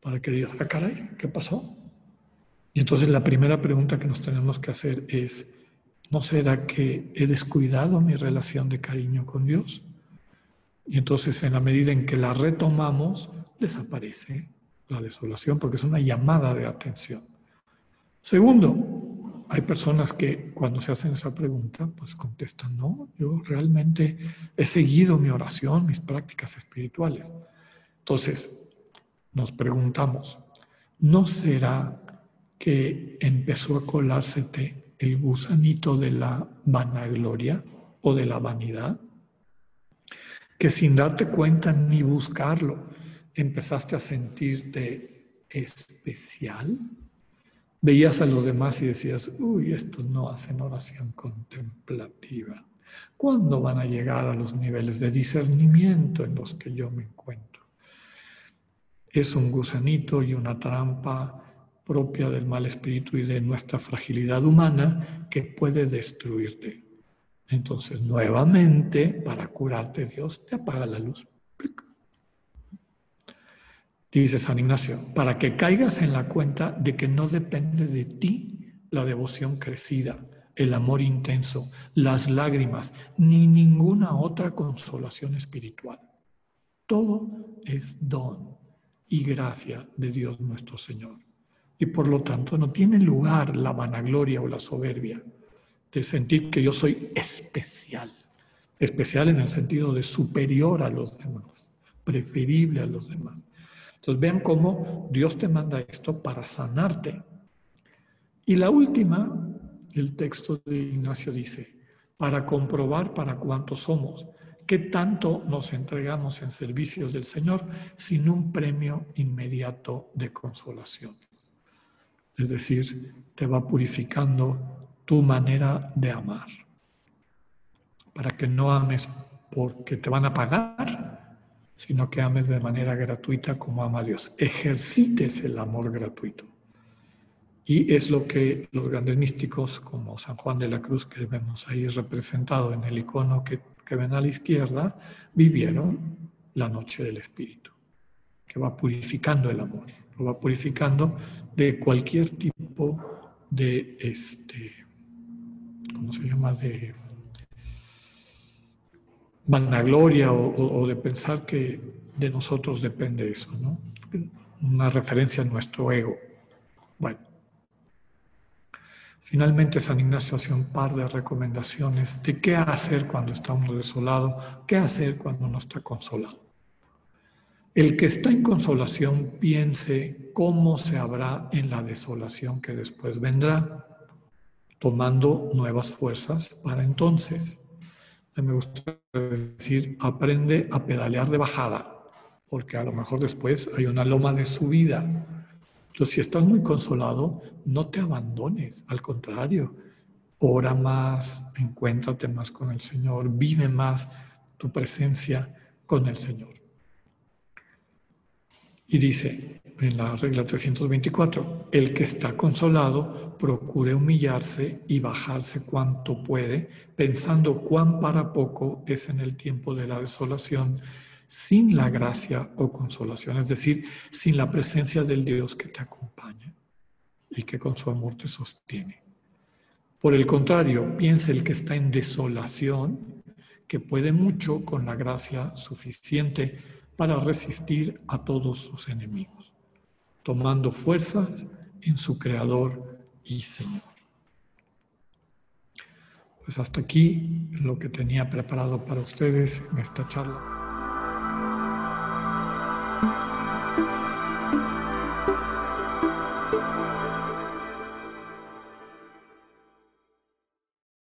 Para 0.00 0.20
que 0.20 0.30
digas, 0.30 0.52
ah, 0.58 0.66
caray, 0.66 1.10
¿qué 1.18 1.28
pasó? 1.28 1.76
Y 2.72 2.80
entonces 2.80 3.08
la 3.08 3.22
primera 3.22 3.60
pregunta 3.60 3.98
que 3.98 4.06
nos 4.06 4.22
tenemos 4.22 4.58
que 4.58 4.70
hacer 4.70 5.04
es, 5.08 5.52
¿no 6.10 6.22
será 6.22 6.66
que 6.66 7.12
he 7.14 7.26
descuidado 7.26 8.00
mi 8.00 8.14
relación 8.14 8.68
de 8.68 8.80
cariño 8.80 9.26
con 9.26 9.46
Dios? 9.46 9.82
Y 10.90 10.98
entonces 10.98 11.40
en 11.44 11.52
la 11.52 11.60
medida 11.60 11.92
en 11.92 12.04
que 12.04 12.16
la 12.16 12.32
retomamos, 12.32 13.30
desaparece 13.60 14.48
la 14.88 15.00
desolación 15.00 15.60
porque 15.60 15.76
es 15.76 15.84
una 15.84 16.00
llamada 16.00 16.52
de 16.52 16.66
atención. 16.66 17.22
Segundo, 18.20 19.30
hay 19.48 19.60
personas 19.60 20.12
que 20.12 20.50
cuando 20.52 20.80
se 20.80 20.90
hacen 20.90 21.12
esa 21.12 21.32
pregunta, 21.32 21.86
pues 21.86 22.16
contestan, 22.16 22.76
no, 22.76 23.08
yo 23.16 23.40
realmente 23.44 24.18
he 24.56 24.64
seguido 24.64 25.16
mi 25.16 25.30
oración, 25.30 25.86
mis 25.86 26.00
prácticas 26.00 26.56
espirituales. 26.56 27.32
Entonces, 28.00 28.58
nos 29.32 29.52
preguntamos, 29.52 30.40
¿no 30.98 31.24
será 31.24 32.02
que 32.58 33.16
empezó 33.20 33.76
a 33.76 33.86
colársete 33.86 34.94
el 34.98 35.18
gusanito 35.18 35.96
de 35.96 36.10
la 36.10 36.48
vanagloria 36.64 37.62
o 38.00 38.12
de 38.12 38.26
la 38.26 38.40
vanidad? 38.40 39.00
Que 40.60 40.68
sin 40.68 40.94
darte 40.94 41.26
cuenta 41.26 41.72
ni 41.72 42.02
buscarlo, 42.02 42.90
empezaste 43.34 43.96
a 43.96 43.98
sentirte 43.98 45.44
especial, 45.48 46.78
veías 47.80 48.20
a 48.20 48.26
los 48.26 48.44
demás 48.44 48.82
y 48.82 48.88
decías, 48.88 49.32
uy, 49.38 49.72
estos 49.72 50.04
no 50.04 50.28
hacen 50.28 50.60
oración 50.60 51.12
contemplativa. 51.12 52.62
¿Cuándo 53.16 53.62
van 53.62 53.78
a 53.78 53.86
llegar 53.86 54.26
a 54.26 54.34
los 54.34 54.54
niveles 54.54 55.00
de 55.00 55.10
discernimiento 55.10 56.24
en 56.24 56.34
los 56.34 56.52
que 56.52 56.74
yo 56.74 56.90
me 56.90 57.04
encuentro? 57.04 57.62
Es 59.08 59.34
un 59.34 59.50
gusanito 59.50 60.22
y 60.22 60.34
una 60.34 60.58
trampa 60.58 61.42
propia 61.86 62.28
del 62.28 62.44
mal 62.44 62.66
espíritu 62.66 63.16
y 63.16 63.22
de 63.22 63.40
nuestra 63.40 63.78
fragilidad 63.78 64.44
humana 64.44 65.26
que 65.30 65.42
puede 65.42 65.86
destruirte. 65.86 66.89
Entonces, 67.50 68.00
nuevamente, 68.00 69.08
para 69.08 69.48
curarte, 69.48 70.06
Dios 70.06 70.46
te 70.46 70.54
apaga 70.54 70.86
la 70.86 71.00
luz. 71.00 71.26
Dice 74.12 74.38
San 74.38 74.58
Ignacio, 74.58 75.12
para 75.14 75.36
que 75.36 75.56
caigas 75.56 76.00
en 76.00 76.12
la 76.12 76.28
cuenta 76.28 76.70
de 76.72 76.96
que 76.96 77.08
no 77.08 77.28
depende 77.28 77.86
de 77.86 78.04
ti 78.04 78.84
la 78.90 79.04
devoción 79.04 79.56
crecida, 79.56 80.24
el 80.54 80.74
amor 80.74 81.00
intenso, 81.00 81.70
las 81.94 82.30
lágrimas, 82.30 82.94
ni 83.18 83.48
ninguna 83.48 84.16
otra 84.16 84.52
consolación 84.52 85.34
espiritual. 85.34 86.00
Todo 86.86 87.60
es 87.64 87.96
don 88.00 88.58
y 89.08 89.24
gracia 89.24 89.88
de 89.96 90.10
Dios 90.12 90.40
nuestro 90.40 90.78
Señor. 90.78 91.18
Y 91.78 91.86
por 91.86 92.06
lo 92.06 92.22
tanto 92.22 92.56
no 92.58 92.70
tiene 92.70 92.98
lugar 92.98 93.56
la 93.56 93.72
vanagloria 93.72 94.40
o 94.40 94.46
la 94.46 94.60
soberbia 94.60 95.20
de 95.92 96.02
sentir 96.02 96.50
que 96.50 96.62
yo 96.62 96.72
soy 96.72 97.10
especial. 97.14 98.12
Especial 98.78 99.28
en 99.28 99.40
el 99.40 99.48
sentido 99.48 99.92
de 99.92 100.02
superior 100.02 100.82
a 100.82 100.88
los 100.88 101.18
demás, 101.18 101.70
preferible 102.04 102.80
a 102.80 102.86
los 102.86 103.08
demás. 103.08 103.44
Entonces 103.96 104.18
vean 104.18 104.40
cómo 104.40 105.08
Dios 105.12 105.36
te 105.36 105.48
manda 105.48 105.80
esto 105.80 106.22
para 106.22 106.44
sanarte. 106.44 107.22
Y 108.46 108.56
la 108.56 108.70
última, 108.70 109.48
el 109.92 110.16
texto 110.16 110.62
de 110.64 110.76
Ignacio 110.76 111.32
dice, 111.32 111.76
para 112.16 112.46
comprobar 112.46 113.12
para 113.12 113.36
cuánto 113.36 113.76
somos, 113.76 114.26
qué 114.66 114.78
tanto 114.78 115.42
nos 115.46 115.72
entregamos 115.72 116.40
en 116.42 116.50
servicios 116.50 117.12
del 117.12 117.24
Señor 117.24 117.66
sin 117.96 118.28
un 118.28 118.52
premio 118.52 119.06
inmediato 119.16 120.10
de 120.14 120.32
consolaciones. 120.32 121.50
Es 122.36 122.48
decir, 122.48 123.14
te 123.34 123.46
va 123.46 123.66
purificando 123.66 124.79
tu 125.10 125.22
manera 125.22 125.90
de 125.96 126.12
amar, 126.12 126.46
para 128.14 128.30
que 128.30 128.46
no 128.46 128.70
ames 128.70 129.08
porque 129.50 129.96
te 129.96 130.08
van 130.08 130.24
a 130.24 130.32
pagar, 130.32 131.36
sino 131.74 132.08
que 132.08 132.22
ames 132.22 132.46
de 132.46 132.60
manera 132.60 132.94
gratuita 132.94 133.58
como 133.58 133.82
ama 133.82 134.04
Dios. 134.04 134.32
Ejercites 134.38 135.40
el 135.40 135.58
amor 135.58 135.90
gratuito. 135.90 136.44
Y 137.64 137.92
es 137.92 138.08
lo 138.08 138.24
que 138.24 138.68
los 138.70 138.88
grandes 138.88 139.16
místicos, 139.16 139.80
como 139.80 140.16
San 140.16 140.36
Juan 140.36 140.60
de 140.60 140.68
la 140.68 140.80
Cruz, 140.80 141.06
que 141.06 141.26
vemos 141.26 141.66
ahí 141.66 141.88
representado 141.88 142.72
en 142.72 142.84
el 142.84 142.98
icono 142.98 143.42
que, 143.42 143.58
que 143.84 143.96
ven 143.96 144.12
a 144.12 144.20
la 144.20 144.28
izquierda, 144.28 144.96
vivieron 145.34 146.30
la 146.54 146.68
noche 146.68 147.02
del 147.02 147.16
Espíritu, 147.16 147.72
que 148.46 148.60
va 148.60 148.76
purificando 148.76 149.50
el 149.50 149.58
amor, 149.58 149.86
lo 150.16 150.26
va 150.26 150.38
purificando 150.38 151.16
de 151.56 151.80
cualquier 151.80 152.30
tipo 152.30 152.96
de, 153.50 153.98
este, 153.98 154.79
¿cómo 155.94 156.12
se 156.12 156.24
llama?, 156.24 156.52
de 156.54 156.94
vanagloria 159.50 160.32
o, 160.32 160.86
de 160.86 160.94
pensar 160.94 161.44
que 161.44 161.80
de 162.16 162.30
nosotros 162.30 162.80
depende 162.80 163.30
eso, 163.30 163.50
¿no? 163.58 163.80
Una 164.62 164.88
referencia 164.90 165.42
a 165.42 165.46
nuestro 165.46 165.90
ego. 165.90 166.16
Bueno, 166.98 167.18
finalmente 169.20 169.80
San 169.80 169.98
Ignacio 169.98 170.36
hace 170.36 170.54
un 170.54 170.66
par 170.66 170.94
de 170.94 171.08
recomendaciones 171.08 172.22
de 172.22 172.40
qué 172.40 172.54
hacer 172.54 173.08
cuando 173.08 173.32
está 173.32 173.52
uno 173.52 173.72
desolado, 173.72 174.64
qué 174.68 174.76
hacer 174.76 175.16
cuando 175.18 175.48
no 175.48 175.58
está 175.58 175.80
consolado. 175.80 176.50
El 177.74 177.96
que 177.96 178.06
está 178.06 178.30
en 178.30 178.42
consolación 178.42 179.36
piense 179.40 180.30
cómo 180.32 180.78
se 180.78 180.98
habrá 180.98 181.48
en 181.50 181.70
la 181.70 181.82
desolación 181.82 182.60
que 182.60 182.72
después 182.72 183.18
vendrá, 183.18 183.89
tomando 184.80 185.50
nuevas 185.54 185.92
fuerzas 185.92 186.48
para 186.64 186.82
entonces 186.82 187.60
me 188.42 188.52
gusta 188.52 188.98
decir, 189.12 189.96
aprende 190.00 190.68
a 190.70 190.84
pedalear 190.84 191.28
de 191.30 191.38
bajada, 191.38 192.04
porque 192.48 192.76
a 192.76 192.84
lo 192.84 192.92
mejor 192.92 193.20
después 193.20 193.70
hay 193.76 193.86
una 193.86 194.04
loma 194.04 194.32
de 194.32 194.44
subida. 194.44 195.04
Entonces, 195.88 196.14
si 196.14 196.20
estás 196.20 196.44
muy 196.44 196.62
consolado, 196.62 197.42
no 197.64 197.88
te 197.88 198.00
abandones, 198.00 198.84
al 198.88 199.02
contrario, 199.02 199.74
ora 200.38 200.74
más, 200.74 201.44
encuéntrate 201.56 202.28
más 202.28 202.50
con 202.50 202.70
el 202.70 202.80
Señor, 202.80 203.28
vive 203.30 203.68
más 203.68 204.08
tu 204.56 204.70
presencia 204.70 205.54
con 205.86 206.06
el 206.06 206.16
Señor. 206.16 206.54
Y 208.86 208.98
dice 208.98 209.59
en 209.80 209.96
la 209.96 210.14
regla 210.16 210.44
324, 210.44 211.68
el 211.72 211.94
que 211.94 212.04
está 212.04 212.36
consolado 212.36 213.36
procure 213.38 213.94
humillarse 213.94 214.82
y 214.88 215.00
bajarse 215.00 215.64
cuanto 215.64 216.22
puede, 216.22 216.68
pensando 216.94 217.60
cuán 217.62 218.00
para 218.00 218.32
poco 218.32 218.84
es 218.86 219.08
en 219.08 219.20
el 219.20 219.36
tiempo 219.36 219.74
de 219.74 219.86
la 219.86 220.00
desolación, 220.00 220.80
sin 221.26 221.76
la 221.76 221.88
gracia 221.90 222.50
o 222.56 222.72
consolación, 222.72 223.36
es 223.36 223.48
decir, 223.48 223.84
sin 224.10 224.36
la 224.36 224.50
presencia 224.50 225.04
del 225.04 225.24
Dios 225.24 225.54
que 225.54 225.68
te 225.68 225.80
acompaña 225.80 226.52
y 227.30 227.44
que 227.44 227.58
con 227.58 227.76
su 227.76 227.88
amor 227.88 228.16
te 228.16 228.28
sostiene. 228.28 229.02
Por 230.00 230.14
el 230.14 230.26
contrario, 230.26 230.96
piensa 230.96 231.30
el 231.30 231.44
que 231.44 231.52
está 231.52 231.76
en 231.76 231.90
desolación, 231.90 233.22
que 233.68 233.78
puede 233.78 234.12
mucho 234.12 234.64
con 234.64 234.86
la 234.86 234.96
gracia 234.96 235.54
suficiente 235.56 236.58
para 236.96 237.20
resistir 237.20 238.00
a 238.08 238.24
todos 238.24 238.58
sus 238.58 238.88
enemigos, 238.88 239.39
tomando 240.22 240.70
fuerzas 240.70 241.46
en 241.82 241.96
su 241.96 242.18
Creador 242.18 242.98
y 243.24 243.40
Señor. 243.40 243.82
Pues 246.44 246.58
hasta 246.58 246.80
aquí 246.80 247.48
lo 247.52 247.78
que 247.78 247.88
tenía 247.88 248.28
preparado 248.28 248.84
para 248.84 249.00
ustedes 249.00 249.62
en 249.72 249.78
esta 249.78 250.08
charla. 250.08 250.69